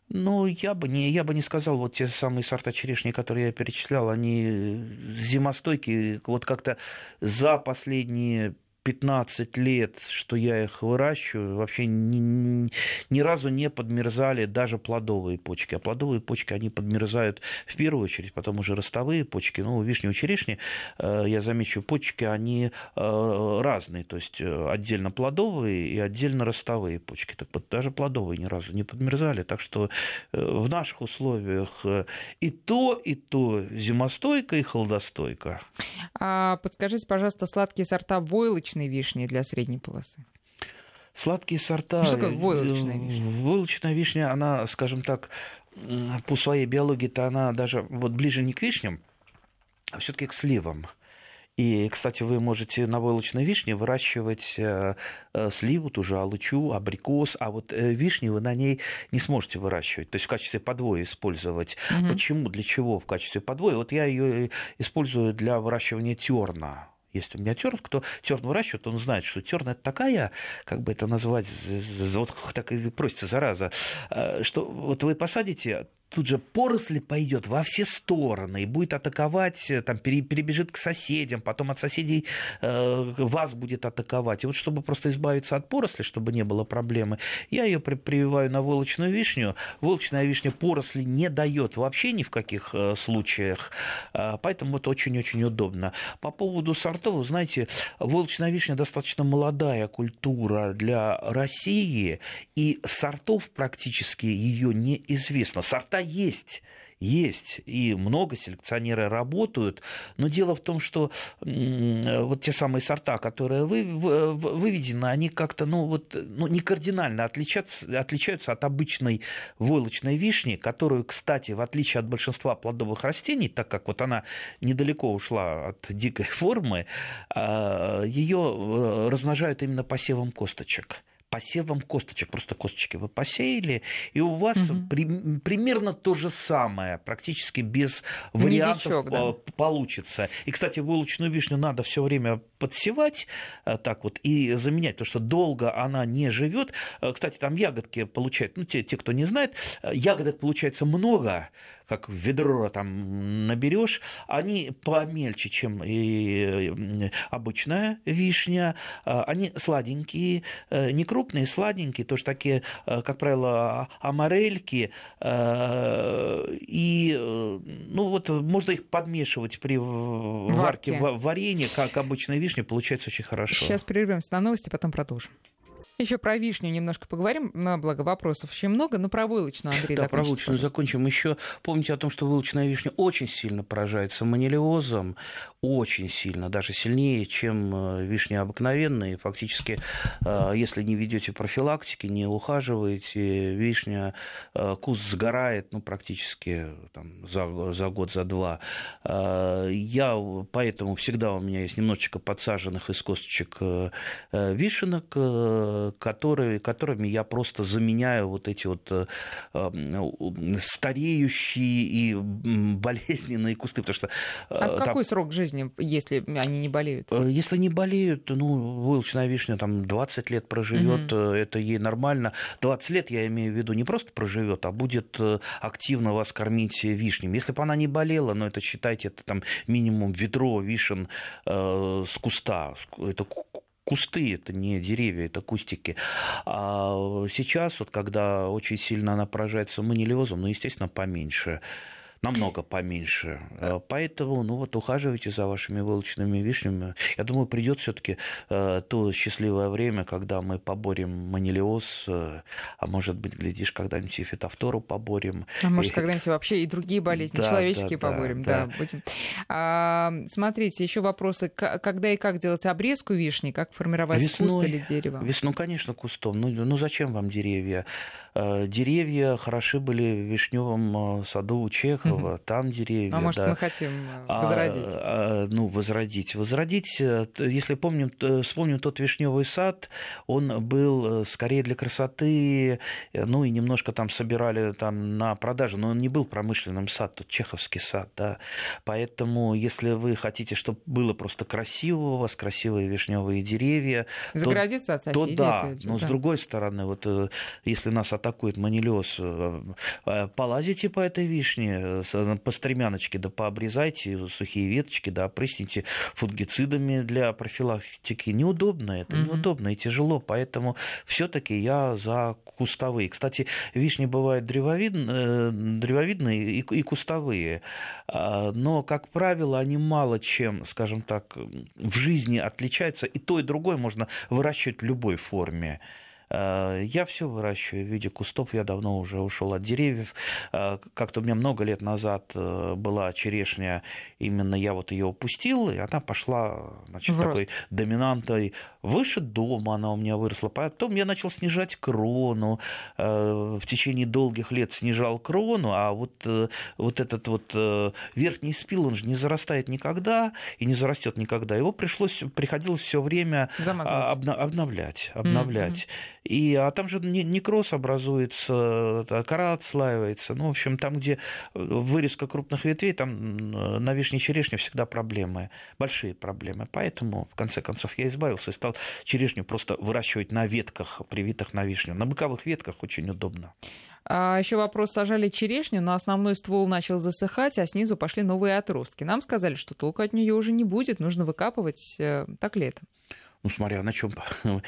Ну, 0.09 0.45
я 0.45 0.75
бы 0.75 0.87
не, 0.87 1.09
я 1.09 1.23
бы 1.23 1.33
не 1.33 1.41
сказал, 1.41 1.77
вот 1.77 1.95
те 1.95 2.07
самые 2.07 2.43
сорта 2.43 2.71
черешни, 2.71 3.11
которые 3.11 3.47
я 3.47 3.51
перечислял, 3.51 4.09
они 4.09 4.85
зимостойкие, 5.17 6.21
вот 6.27 6.45
как-то 6.45 6.77
за 7.21 7.57
последние 7.57 8.53
15 8.85 9.57
лет, 9.57 9.99
что 10.07 10.35
я 10.35 10.63
их 10.63 10.83
выращиваю, 10.83 11.55
вообще 11.55 11.87
ни, 11.87 12.69
ни, 13.09 13.19
разу 13.19 13.49
не 13.49 13.71
подмерзали 13.71 14.45
даже 14.45 14.77
плодовые 14.77 15.39
почки. 15.39 15.73
А 15.73 15.79
плодовые 15.79 16.21
почки, 16.21 16.53
они 16.53 16.69
подмерзают 16.69 17.41
в 17.65 17.75
первую 17.75 18.03
очередь, 18.03 18.31
потом 18.31 18.59
уже 18.59 18.75
ростовые 18.75 19.25
почки. 19.25 19.61
Ну, 19.61 19.81
вишни 19.81 20.11
черешни, 20.11 20.59
э, 20.99 21.23
я 21.27 21.41
замечу, 21.41 21.81
почки, 21.81 22.25
они 22.25 22.71
э, 22.95 23.61
разные. 23.63 24.03
То 24.03 24.17
есть 24.17 24.39
э, 24.39 24.69
отдельно 24.69 25.09
плодовые 25.09 25.87
и 25.87 25.97
отдельно 25.97 26.45
ростовые 26.45 26.99
почки. 26.99 27.33
Так 27.33 27.47
вот, 27.53 27.65
даже 27.71 27.89
плодовые 27.89 28.37
ни 28.37 28.45
разу 28.45 28.71
не 28.71 28.83
подмерзали. 28.83 29.41
Так 29.41 29.61
что 29.61 29.89
в 30.31 30.69
наших 30.69 31.01
условиях 31.01 31.83
и 32.39 32.51
то, 32.51 33.01
и 33.03 33.15
то 33.15 33.65
зимостойко 33.71 34.57
и 34.57 34.61
холодостойко. 34.61 35.59
А, 36.19 36.57
подскажите, 36.57 37.07
пожалуйста, 37.07 37.47
сладкие 37.47 37.85
сорта 37.85 38.19
войлочные 38.19 38.74
войлочной 38.75 38.87
вишни 38.87 39.27
для 39.27 39.43
средней 39.43 39.79
полосы? 39.79 40.25
Сладкие 41.13 41.59
сорта. 41.59 42.03
Что 42.03 42.15
такое 42.15 42.31
войлочная 42.31 42.97
вишня? 42.97 43.29
Войлочная 43.41 43.93
вишня, 43.93 44.31
она, 44.31 44.67
скажем 44.67 45.01
так, 45.01 45.29
по 46.27 46.35
своей 46.35 46.65
биологии-то 46.65 47.25
она 47.25 47.53
даже 47.53 47.81
вот 47.89 48.11
ближе 48.11 48.43
не 48.43 48.53
к 48.53 48.61
вишням, 48.61 48.99
а 49.91 49.99
все-таки 49.99 50.27
к 50.27 50.33
сливам. 50.33 50.87
И, 51.57 51.87
кстати, 51.87 52.23
вы 52.23 52.41
можете 52.41 52.85
на 52.85 52.99
войлочной 52.99 53.45
вишне 53.45 53.75
выращивать 53.75 54.55
э, 54.57 54.95
э, 55.33 55.49
сливу, 55.51 55.89
ту 55.89 56.03
же 56.03 56.17
алычу, 56.17 56.73
абрикос, 56.73 57.37
а 57.39 57.49
вот 57.49 57.71
э, 57.71 57.93
вишни 57.93 58.27
вы 58.27 58.41
на 58.41 58.53
ней 58.53 58.81
не 59.13 59.19
сможете 59.19 59.59
выращивать, 59.59 60.09
то 60.09 60.17
есть 60.17 60.25
в 60.25 60.27
качестве 60.27 60.59
подвоя 60.59 61.03
использовать. 61.03 61.77
Угу. 61.91 62.09
Почему, 62.09 62.49
для 62.49 62.61
чего 62.61 62.99
в 62.99 63.05
качестве 63.05 63.39
подвоя? 63.39 63.75
Вот 63.75 63.93
я 63.93 64.03
ее 64.03 64.49
использую 64.79 65.33
для 65.33 65.61
выращивания 65.61 66.15
терна 66.15 66.89
есть 67.15 67.35
у 67.35 67.39
меня 67.39 67.55
терн, 67.55 67.77
кто 67.77 68.03
терн 68.21 68.41
выращивает, 68.41 68.87
он 68.87 68.99
знает, 68.99 69.23
что 69.23 69.41
терн 69.41 69.69
это 69.69 69.81
такая, 69.81 70.31
как 70.65 70.81
бы 70.81 70.91
это 70.91 71.07
назвать, 71.07 71.47
вот 72.15 72.33
так 72.53 72.71
и 72.71 72.89
просится 72.89 73.27
зараза, 73.27 73.71
э, 74.09 74.43
что 74.43 74.65
вот 74.65 75.03
вы 75.03 75.15
посадите 75.15 75.87
тут 76.09 76.27
же 76.27 76.37
поросль 76.37 77.01
пойдет 77.01 77.47
во 77.47 77.63
все 77.63 77.85
стороны 77.85 78.63
и 78.63 78.65
будет 78.65 78.93
атаковать, 78.93 79.69
э, 79.69 79.81
там, 79.81 79.97
перебежит 79.97 80.71
к 80.71 80.77
соседям, 80.77 81.41
потом 81.41 81.71
от 81.71 81.79
соседей 81.79 82.25
э, 82.61 83.13
вас 83.17 83.53
будет 83.53 83.85
атаковать. 83.85 84.43
И 84.43 84.47
вот 84.47 84.55
чтобы 84.55 84.81
просто 84.81 85.09
избавиться 85.09 85.55
от 85.55 85.69
поросли, 85.69 86.03
чтобы 86.03 86.31
не 86.31 86.43
было 86.43 86.63
проблемы, 86.63 87.17
я 87.49 87.65
ее 87.65 87.79
при, 87.79 87.95
прививаю 87.95 88.49
на 88.49 88.61
волочную 88.61 89.11
вишню. 89.11 89.55
Волочная 89.81 90.23
вишня 90.23 90.51
поросли 90.51 91.03
не 91.03 91.29
дает 91.29 91.77
вообще 91.77 92.11
ни 92.11 92.23
в 92.23 92.29
каких 92.29 92.73
э, 92.73 92.95
случаях, 92.95 93.71
э, 94.13 94.37
поэтому 94.41 94.77
это 94.77 94.89
очень-очень 94.89 95.43
удобно. 95.43 95.93
По 96.21 96.31
поводу 96.31 96.73
сортов, 96.73 97.25
знаете, 97.25 97.67
волочная 97.99 98.51
вишня 98.51 98.75
достаточно 98.75 99.23
молодая 99.23 99.87
культура 99.87 100.73
для 100.73 101.17
России, 101.17 102.19
и 102.55 102.79
сортов 102.85 103.49
практически 103.49 104.25
ее 104.25 104.73
неизвестно. 104.73 105.61
Сорта 105.61 105.94
есть 105.99 106.61
есть, 106.99 107.61
и 107.65 107.93
много 107.93 108.37
селекционеры 108.37 109.09
работают, 109.09 109.81
но 110.17 110.27
дело 110.27 110.55
в 110.55 110.59
том, 110.61 110.79
что 110.79 111.11
вот 111.41 112.41
те 112.41 112.51
самые 112.51 112.81
сорта, 112.81 113.17
которые 113.17 113.65
вы, 113.65 113.83
выведены, 113.83 115.05
они 115.05 115.29
как-то 115.29 115.65
ну, 115.65 115.85
вот, 115.85 116.13
ну, 116.15 116.47
не 116.47 116.61
кардинально 116.61 117.25
отличаются, 117.25 117.99
отличаются 117.99 118.51
от 118.53 118.63
обычной 118.63 119.21
войлочной 119.59 120.17
вишни, 120.17 120.55
которую, 120.55 121.03
кстати, 121.03 121.51
в 121.51 121.61
отличие 121.61 121.99
от 121.99 122.07
большинства 122.07 122.55
плодовых 122.55 123.03
растений, 123.03 123.49
так 123.49 123.67
как 123.67 123.87
вот 123.87 124.01
она 124.01 124.23
недалеко 124.61 125.13
ушла 125.13 125.69
от 125.69 125.85
дикой 125.89 126.25
формы, 126.29 126.85
а, 127.29 128.03
ее 128.03 128.37
э, 128.37 129.09
размножают 129.09 129.63
именно 129.63 129.83
посевом 129.83 130.31
косточек 130.31 131.03
посевом 131.35 131.81
косточек. 131.81 132.29
Просто 132.29 132.55
косточки 132.55 132.95
вы 132.95 133.09
посеяли, 133.09 133.81
и 134.13 134.21
у 134.21 134.35
вас 134.35 134.69
угу. 134.69 134.87
при, 134.89 135.05
примерно 135.39 135.91
то 135.91 136.13
же 136.13 136.29
самое, 136.29 136.97
практически 136.97 137.59
без 137.59 138.03
вариантов 138.31 138.85
Медичок, 138.85 139.09
да. 139.09 139.33
получится. 139.57 140.29
И, 140.45 140.51
кстати, 140.51 140.79
булочную 140.79 141.29
вишню 141.29 141.57
надо 141.57 141.83
все 141.83 142.01
время 142.01 142.39
подсевать 142.57 143.27
э, 143.65 143.77
так 143.77 144.05
вот 144.05 144.17
и 144.23 144.53
заменять, 144.53 144.95
потому 144.95 145.07
что 145.07 145.19
долго 145.19 145.75
она 145.75 146.05
не 146.05 146.29
живет. 146.29 146.71
Э, 147.01 147.11
кстати, 147.11 147.37
там 147.37 147.55
ягодки 147.55 148.05
получают, 148.05 148.55
ну, 148.55 148.63
те, 148.63 148.81
те, 148.81 148.95
кто 148.95 149.11
не 149.11 149.25
знает, 149.25 149.55
ягодок 149.83 150.39
получается 150.39 150.85
много, 150.85 151.49
как 151.87 152.09
ведро 152.09 152.69
там 152.69 153.47
наберешь, 153.47 154.01
они 154.27 154.71
помельче, 154.83 155.49
чем 155.49 155.81
и 155.83 157.11
обычная 157.29 157.99
вишня. 158.05 158.75
А, 159.03 159.23
они 159.23 159.51
сладенькие, 159.55 160.43
э, 160.69 160.91
не 160.91 161.03
крупные, 161.03 161.45
сладенькие, 161.45 162.05
тоже 162.05 162.23
такие, 162.23 162.63
э, 162.85 163.01
как 163.01 163.17
правило, 163.17 163.89
амарельки. 163.99 164.91
Э, 165.19 166.45
и, 166.51 167.15
ну 167.17 168.09
вот, 168.09 168.29
можно 168.29 168.71
их 168.71 168.85
подмешивать 168.87 169.59
при 169.59 169.77
варке 169.77 170.97
варенья, 170.99 171.67
как 171.73 171.97
обычная 171.97 172.37
вишня, 172.37 172.63
получается 172.63 173.09
очень 173.09 173.25
хорошо. 173.25 173.65
Сейчас 173.65 173.83
прервемся 173.83 174.29
на 174.31 174.41
новости, 174.41 174.69
потом 174.69 174.91
продолжим. 174.91 175.31
Еще 175.97 176.17
про 176.17 176.37
вишню 176.37 176.71
немножко 176.71 177.07
поговорим, 177.07 177.51
на 177.53 177.77
благо 177.77 178.01
вопросов 178.01 178.51
очень 178.51 178.67
много, 178.67 178.97
но 178.97 179.07
про 179.07 179.27
вылочную, 179.27 179.77
Андрей, 179.77 179.95
Да, 179.95 180.09
про 180.09 180.23
вылочную 180.23 180.59
закончим. 180.59 181.05
Еще 181.05 181.37
помните 181.63 181.93
о 181.93 181.97
том, 181.97 182.09
что 182.09 182.27
вылочная 182.27 182.67
вишня 182.67 182.91
очень 182.97 183.29
сильно 183.29 183.63
поражается 183.63 184.25
манилиозом, 184.25 185.15
очень 185.61 186.09
сильно, 186.09 186.49
даже 186.49 186.73
сильнее, 186.73 187.25
чем 187.25 187.73
э, 187.73 188.05
вишня 188.05 188.41
обыкновенная. 188.41 189.17
фактически, 189.17 189.79
э, 190.25 190.51
если 190.53 190.83
не 190.83 190.95
ведете 190.95 191.31
профилактики, 191.31 192.07
не 192.07 192.27
ухаживаете, 192.27 193.53
вишня, 193.55 194.13
э, 194.53 194.75
куст 194.81 195.09
сгорает 195.09 195.71
ну, 195.71 195.81
практически 195.81 196.67
там, 196.91 197.25
за, 197.25 197.71
за 197.73 197.87
год, 197.87 198.11
за 198.11 198.25
два. 198.25 198.59
Я 199.05 200.45
поэтому 200.51 200.95
всегда 200.95 201.33
у 201.33 201.39
меня 201.39 201.61
есть 201.61 201.77
немножечко 201.77 202.19
подсаженных 202.19 202.89
из 202.89 203.01
косточек 203.01 203.59
вишенок, 204.31 205.15
которые, 205.99 206.59
которыми 206.59 207.07
я 207.07 207.23
просто 207.23 207.63
заменяю 207.63 208.29
вот 208.29 208.47
эти 208.47 208.67
вот 208.67 208.91
стареющие 210.59 211.81
и 211.81 212.15
болезненные 212.15 213.55
кусты. 213.55 213.81
Потому 213.81 213.93
что, 213.93 214.09
а 214.49 214.67
в 214.67 214.83
какой 214.83 215.05
срок 215.05 215.31
жизни 215.31 215.71
если 215.77 216.23
они 216.37 216.59
не 216.59 216.69
болеют? 216.69 217.07
Э, 217.11 217.27
если 217.29 217.57
не 217.57 217.69
болеют, 217.69 218.29
ну, 218.29 218.81
вылочная 218.81 219.27
вишня 219.27 219.57
там 219.57 219.85
20 219.85 220.29
лет 220.29 220.47
проживет, 220.47 221.11
угу. 221.11 221.21
это 221.21 221.59
ей 221.59 221.77
нормально. 221.77 222.33
20 222.61 222.89
лет, 222.89 223.11
я 223.11 223.27
имею 223.27 223.53
в 223.53 223.55
виду, 223.55 223.73
не 223.73 223.83
просто 223.83 224.11
проживет, 224.13 224.65
а 224.65 224.71
будет 224.71 225.17
э, 225.19 225.39
активно 225.61 226.13
вас 226.13 226.31
кормить 226.33 226.83
вишнями. 226.83 227.35
Если 227.35 227.51
бы 227.51 227.63
она 227.63 227.75
не 227.75 227.87
болела, 227.87 228.33
ну, 228.33 228.45
это 228.45 228.61
считайте, 228.61 229.09
это 229.09 229.23
там 229.23 229.43
минимум 229.67 230.11
ведро 230.11 230.61
вишен 230.61 231.07
э, 231.45 232.03
с 232.07 232.17
куста. 232.17 232.73
Это 232.97 233.25
кусты, 233.85 234.33
это 234.33 234.51
не 234.51 234.81
деревья, 234.81 235.27
это 235.27 235.41
кустики. 235.41 235.95
А 236.45 237.25
сейчас, 237.31 237.79
вот, 237.79 237.91
когда 237.91 238.49
очень 238.49 238.77
сильно 238.77 239.13
она 239.13 239.25
поражается 239.25 239.81
манилиозом, 239.81 240.41
ну, 240.41 240.47
естественно, 240.47 240.89
поменьше 240.89 241.61
намного 242.25 242.61
поменьше. 242.63 243.39
Э, 243.59 243.79
поэтому, 243.87 244.43
ну 244.43 244.55
вот, 244.55 244.75
ухаживайте 244.75 245.29
за 245.29 245.47
вашими 245.47 245.81
волочными 245.81 246.39
вишнями. 246.39 246.95
Я 247.17 247.23
думаю, 247.23 247.45
придет 247.45 247.79
все-таки 247.79 248.17
э, 248.49 248.81
то 248.87 249.11
счастливое 249.11 249.69
время, 249.69 250.03
когда 250.03 250.41
мы 250.41 250.59
поборем 250.59 251.09
манилиоз, 251.29 252.05
э, 252.07 252.41
а 252.77 252.87
может 252.87 253.15
быть, 253.15 253.35
глядишь, 253.35 253.71
когда-нибудь 253.71 254.19
и 254.19 254.23
фитофтору 254.23 254.81
поборем. 254.81 255.45
А 255.63 255.69
может, 255.69 255.91
и... 255.91 255.95
когда-нибудь 255.95 256.27
вообще 256.27 256.63
и 256.63 256.65
другие 256.65 257.01
болезни 257.01 257.37
да, 257.37 257.49
человеческие 257.49 257.97
да, 257.97 258.11
поборем. 258.11 258.43
Да. 258.43 258.65
да 258.65 258.73
будем. 258.77 259.03
А, 259.47 260.13
смотрите, 260.27 260.83
еще 260.83 261.01
вопросы. 261.01 261.49
Когда 261.49 262.11
и 262.11 262.17
как 262.17 262.39
делать 262.39 262.65
обрезку 262.65 263.13
вишни? 263.13 263.51
Как 263.51 263.73
формировать 263.73 264.21
Весной, 264.21 264.49
куст 264.49 264.65
или 264.65 264.83
дерево? 264.87 265.23
Весну, 265.23 265.53
конечно, 265.53 265.93
кустом. 265.93 266.39
Ну, 266.41 266.49
ну 266.49 266.77
зачем 266.77 267.13
вам 267.13 267.29
деревья? 267.29 267.85
Деревья 268.35 269.37
хороши 269.37 269.79
были 269.79 270.03
в 270.03 270.31
вишневом 270.31 271.23
саду 271.25 271.59
у 271.59 271.69
Чехова 271.69 272.14
угу. 272.15 272.39
там 272.43 272.71
деревья. 272.71 273.15
А 273.15 273.19
может, 273.19 273.43
да. 273.43 273.49
мы 273.49 273.55
хотим 273.55 273.89
э, 273.89 274.25
а, 274.27 274.41
возродить? 274.41 274.83
А, 274.95 275.45
а, 275.45 275.47
ну, 275.49 275.67
возродить. 275.67 276.35
Возродить, 276.35 276.97
э, 276.99 277.27
если 277.39 277.75
помним, 277.75 278.11
вспомним 278.43 278.79
тот 278.79 278.99
вишневый 278.99 279.45
сад, 279.45 279.89
он 280.27 280.63
был 280.65 281.21
э, 281.21 281.25
скорее 281.25 281.63
для 281.63 281.75
красоты, 281.75 282.79
ну 283.13 283.43
и 283.43 283.49
немножко 283.49 283.91
там 283.91 284.09
собирали 284.09 284.73
там 284.73 285.17
на 285.17 285.35
продажу, 285.35 285.77
но 285.77 285.89
он 285.89 285.99
не 285.99 286.09
был 286.09 286.25
промышленным 286.25 286.87
сад, 286.87 287.15
тот 287.15 287.27
чеховский 287.27 287.79
сад, 287.79 288.09
да. 288.15 288.37
Поэтому, 288.83 289.53
если 289.53 289.91
вы 289.91 290.15
хотите, 290.15 290.55
чтобы 290.55 290.79
было 290.85 291.13
просто 291.13 291.45
красиво 291.45 291.99
у 291.99 292.17
вас, 292.17 292.35
красивые 292.35 292.87
вишневые 292.87 293.41
деревья, 293.43 294.05
Заградиться 294.33 294.87
то, 294.87 294.93
от 294.93 295.03
соседей, 295.03 295.35
то 295.35 295.43
да. 295.43 295.69
Же, 295.69 295.87
но 295.87 295.97
да. 295.97 296.05
с 296.05 296.07
другой 296.07 296.37
стороны, 296.37 296.85
вот 296.85 297.07
если 297.63 297.89
нас 297.89 298.13
атакует 298.13 298.57
манилиоз, 298.57 299.19
полазите 300.35 300.89
по 300.89 300.99
этой 300.99 301.25
вишне, 301.25 301.94
по 302.43 302.51
стремяночке, 302.51 303.17
да 303.17 303.29
пообрезайте 303.29 304.27
сухие 304.27 304.67
веточки, 304.67 305.09
да 305.09 305.25
опрысните 305.25 305.83
фунгицидами 306.15 307.01
для 307.01 307.31
профилактики. 307.33 308.29
Неудобно 308.31 309.01
это, 309.01 309.13
mm-hmm. 309.13 309.25
неудобно 309.25 309.73
и 309.73 309.75
тяжело, 309.75 310.19
поэтому 310.19 310.75
все-таки 311.05 311.57
я 311.57 311.95
за 311.95 312.35
кустовые. 312.57 313.09
Кстати, 313.09 313.47
вишни 313.73 314.05
бывают 314.05 314.45
древовидные, 314.45 315.07
э, 315.09 315.51
древовидные 315.51 316.51
и, 316.51 316.59
и 316.61 316.81
кустовые, 316.81 317.61
а, 318.07 318.51
но, 318.51 318.83
как 318.83 319.09
правило, 319.09 319.59
они 319.59 319.77
мало 319.77 320.19
чем, 320.19 320.65
скажем 320.65 321.01
так, 321.01 321.37
в 321.75 321.97
жизни 321.97 322.37
отличаются, 322.37 323.05
и 323.05 323.19
то, 323.19 323.39
и 323.39 323.43
другое 323.43 323.77
можно 323.77 324.07
выращивать 324.29 324.81
в 324.81 324.85
любой 324.85 325.17
форме. 325.17 325.79
Э, 326.35 326.83
я 326.83 327.05
все 327.05 327.27
выращиваю 327.29 327.85
в 327.85 327.87
виде 327.87 328.09
кустов, 328.09 328.53
я 328.53 328.63
давно 328.63 328.99
уже 328.99 329.19
ушел 329.21 329.53
от 329.53 329.61
деревьев. 329.61 330.13
Э, 330.51 330.77
как-то 330.93 331.21
у 331.21 331.23
меня 331.23 331.35
много 331.35 331.63
лет 331.63 331.81
назад 331.81 332.31
э, 332.35 332.73
была 332.75 333.13
черешня, 333.13 333.83
именно 334.19 334.55
я 334.55 334.73
вот 334.73 334.91
ее 334.91 335.05
упустил, 335.05 335.69
и 335.69 335.77
она 335.77 335.99
пошла 335.99 336.73
значит, 336.89 337.17
такой 337.17 337.47
доминантой 337.69 338.53
выше 338.81 339.21
дома, 339.21 339.75
она 339.75 339.93
у 339.93 339.95
меня 339.95 340.17
выросла. 340.17 340.49
Потом 340.49 340.95
я 340.95 341.05
начал 341.05 341.31
снижать 341.31 341.75
крону, 341.75 342.59
в 342.97 343.61
течение 343.65 344.05
долгих 344.05 344.51
лет 344.51 344.73
снижал 344.73 345.17
крону, 345.17 345.71
а 345.73 345.91
вот, 345.91 346.27
вот 346.77 346.99
этот 346.99 347.27
вот 347.27 347.55
верхний 348.15 348.53
спил, 348.53 348.85
он 348.85 348.95
же 348.95 349.07
не 349.07 349.15
зарастает 349.15 349.69
никогда 349.69 350.33
и 350.59 350.65
не 350.65 350.75
зарастет 350.75 351.17
никогда. 351.17 351.55
Его 351.55 351.71
пришлось, 351.71 352.23
приходилось 352.35 352.81
все 352.81 353.01
время 353.01 353.49
обновлять, 353.57 355.11
обновлять. 355.15 355.87
Mm-hmm. 355.87 356.24
И, 356.25 356.55
а 356.55 356.71
там 356.71 356.89
же 356.89 356.99
некроз 356.99 357.71
образуется, 357.71 359.05
кора 359.27 359.53
отслаивается. 359.53 360.33
Ну, 360.33 360.47
в 360.47 360.49
общем, 360.51 360.77
там, 360.77 360.95
где 360.95 361.19
вырезка 361.53 362.27
крупных 362.27 362.65
ветвей, 362.65 362.93
там 362.93 363.37
на 363.37 363.93
вишне 363.93 364.17
черешне 364.17 364.57
всегда 364.57 364.87
проблемы, 364.87 365.51
большие 365.77 366.15
проблемы. 366.15 366.67
Поэтому, 366.71 367.27
в 367.31 367.35
конце 367.35 367.61
концов, 367.61 367.97
я 367.97 368.07
избавился 368.07 368.51
и 368.51 368.53
стал 368.53 368.75
черешню 369.03 369.43
просто 369.43 369.77
выращивать 369.79 370.31
на 370.31 370.47
ветках, 370.47 371.01
привитых 371.09 371.53
на 371.53 371.63
вишню. 371.63 371.93
На 371.93 372.07
боковых 372.07 372.45
ветках 372.47 372.75
очень 372.81 373.07
удобно. 373.09 373.53
А 374.07 374.37
еще 374.37 374.55
вопрос, 374.55 374.91
сажали 374.91 375.29
черешню, 375.29 375.81
но 375.81 375.93
основной 375.93 376.35
ствол 376.35 376.67
начал 376.67 376.99
засыхать, 376.99 377.57
а 377.57 377.65
снизу 377.65 377.97
пошли 377.97 378.21
новые 378.21 378.57
отростки. 378.57 379.03
Нам 379.03 379.21
сказали, 379.21 379.55
что 379.55 379.73
толку 379.73 380.03
от 380.03 380.13
нее 380.13 380.33
уже 380.33 380.51
не 380.51 380.63
будет, 380.63 380.99
нужно 380.99 381.25
выкапывать. 381.25 381.95
Э, 381.99 382.27
так 382.39 382.55
ли 382.55 382.67
это? 382.67 382.81
Ну, 383.45 383.51
смотря 383.51 383.83
на 383.83 383.93
чем. 383.93 384.09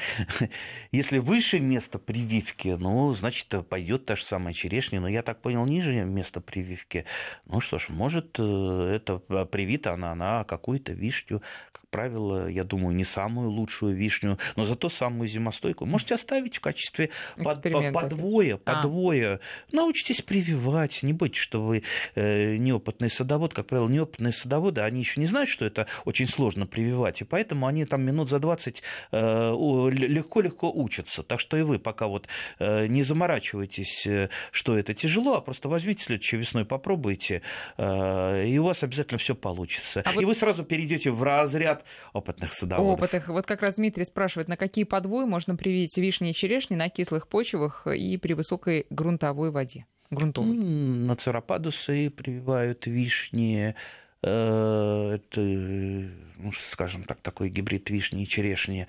Если 0.92 1.18
выше 1.18 1.58
место 1.58 1.98
прививки, 1.98 2.76
ну, 2.78 3.12
значит, 3.12 3.52
пойдет 3.68 4.06
та 4.06 4.14
же 4.14 4.22
самая 4.22 4.54
черешня. 4.54 5.00
Но 5.00 5.08
я 5.08 5.22
так 5.22 5.42
понял, 5.42 5.66
ниже 5.66 6.04
место 6.04 6.40
прививки. 6.40 7.04
Ну 7.46 7.60
что 7.60 7.80
ж, 7.80 7.88
может, 7.88 8.36
э, 8.38 8.92
это 8.94 9.18
привита 9.46 9.94
она 9.94 10.14
на 10.14 10.44
какую-то 10.44 10.92
вишню. 10.92 11.42
Правило, 11.90 12.48
я 12.48 12.64
думаю, 12.64 12.94
не 12.94 13.04
самую 13.04 13.50
лучшую 13.50 13.94
вишню, 13.94 14.38
но 14.56 14.64
зато 14.64 14.90
самую 14.90 15.28
зимостойкую. 15.28 15.88
Можете 15.88 16.14
оставить 16.14 16.58
в 16.58 16.60
качестве 16.60 17.10
под, 17.36 17.62
подвоя, 17.92 18.56
подвоя. 18.56 19.34
А. 19.34 19.40
Научитесь 19.72 20.22
прививать. 20.22 21.02
Не 21.02 21.12
бойтесь, 21.12 21.40
что 21.40 21.62
вы 21.62 21.82
э, 22.14 22.56
неопытный 22.56 23.10
садовод. 23.10 23.54
Как 23.54 23.66
правило, 23.66 23.88
неопытные 23.88 24.32
садоводы, 24.32 24.82
они 24.82 25.00
еще 25.00 25.20
не 25.20 25.26
знают, 25.26 25.48
что 25.48 25.64
это 25.64 25.86
очень 26.04 26.28
сложно 26.28 26.66
прививать. 26.66 27.20
И 27.22 27.24
поэтому 27.24 27.66
они 27.66 27.84
там 27.84 28.02
минут 28.02 28.28
за 28.28 28.38
20 28.38 28.58
20 28.58 28.82
э, 29.12 29.90
легко-легко 29.92 30.70
учатся. 30.72 31.22
Так 31.22 31.40
что 31.40 31.56
и 31.56 31.62
вы 31.62 31.78
пока 31.78 32.06
вот 32.06 32.28
э, 32.58 32.86
не 32.86 33.02
заморачивайтесь, 33.02 34.06
э, 34.06 34.28
что 34.50 34.76
это 34.76 34.94
тяжело, 34.94 35.34
а 35.34 35.40
просто 35.40 35.68
возьмите 35.68 36.04
следующей 36.04 36.36
весной, 36.36 36.64
попробуйте, 36.64 37.42
и 37.78 38.58
у 38.58 38.64
вас 38.64 38.82
обязательно 38.82 39.18
все 39.18 39.34
получится. 39.34 40.02
А 40.04 40.12
и 40.12 40.14
вот... 40.16 40.24
вы 40.24 40.34
сразу 40.34 40.64
перейдете 40.64 41.10
в 41.10 41.22
разряд 41.22 41.77
опытных 42.12 42.52
садоводов. 42.52 42.98
Опытных. 42.98 43.28
Вот 43.28 43.46
как 43.46 43.62
раз 43.62 43.74
Дмитрий 43.76 44.04
спрашивает, 44.04 44.48
на 44.48 44.56
какие 44.56 44.84
подвои 44.84 45.24
можно 45.24 45.56
привить 45.56 45.96
вишни 45.96 46.30
и 46.30 46.34
черешни 46.34 46.74
на 46.74 46.88
кислых 46.88 47.28
почвах 47.28 47.86
и 47.86 48.16
при 48.16 48.32
высокой 48.32 48.86
грунтовой 48.90 49.50
воде? 49.50 49.86
Грунтовой. 50.10 50.56
На 50.56 51.16
церападусы 51.16 52.10
прививают 52.10 52.86
вишни, 52.86 53.74
Э, 54.22 55.12
это, 55.14 55.40
ну, 55.40 56.52
скажем 56.70 57.04
так, 57.04 57.20
такой 57.20 57.50
гибрид 57.50 57.88
вишни 57.90 58.24
и 58.24 58.28
черешни. 58.28 58.86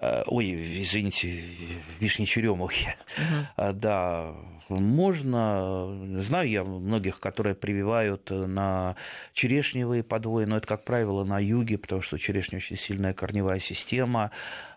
Э, 0.00 0.22
ой, 0.26 0.82
извините, 0.82 1.42
вишни 2.00 2.24
черемухи. 2.24 2.94
Uh-huh. 3.56 3.72
Да, 3.74 4.34
можно. 4.70 6.20
Знаю 6.20 6.48
я 6.48 6.64
многих, 6.64 7.18
которые 7.18 7.54
прививают 7.54 8.30
на 8.30 8.96
черешневые 9.32 10.02
подвои, 10.02 10.44
но 10.44 10.56
это, 10.56 10.66
как 10.66 10.84
правило, 10.84 11.24
на 11.24 11.38
юге, 11.40 11.76
потому 11.76 12.02
что 12.02 12.18
черешня 12.18 12.56
очень 12.56 12.76
сильная 12.76 13.12
корневая 13.12 13.60
система. 13.60 14.30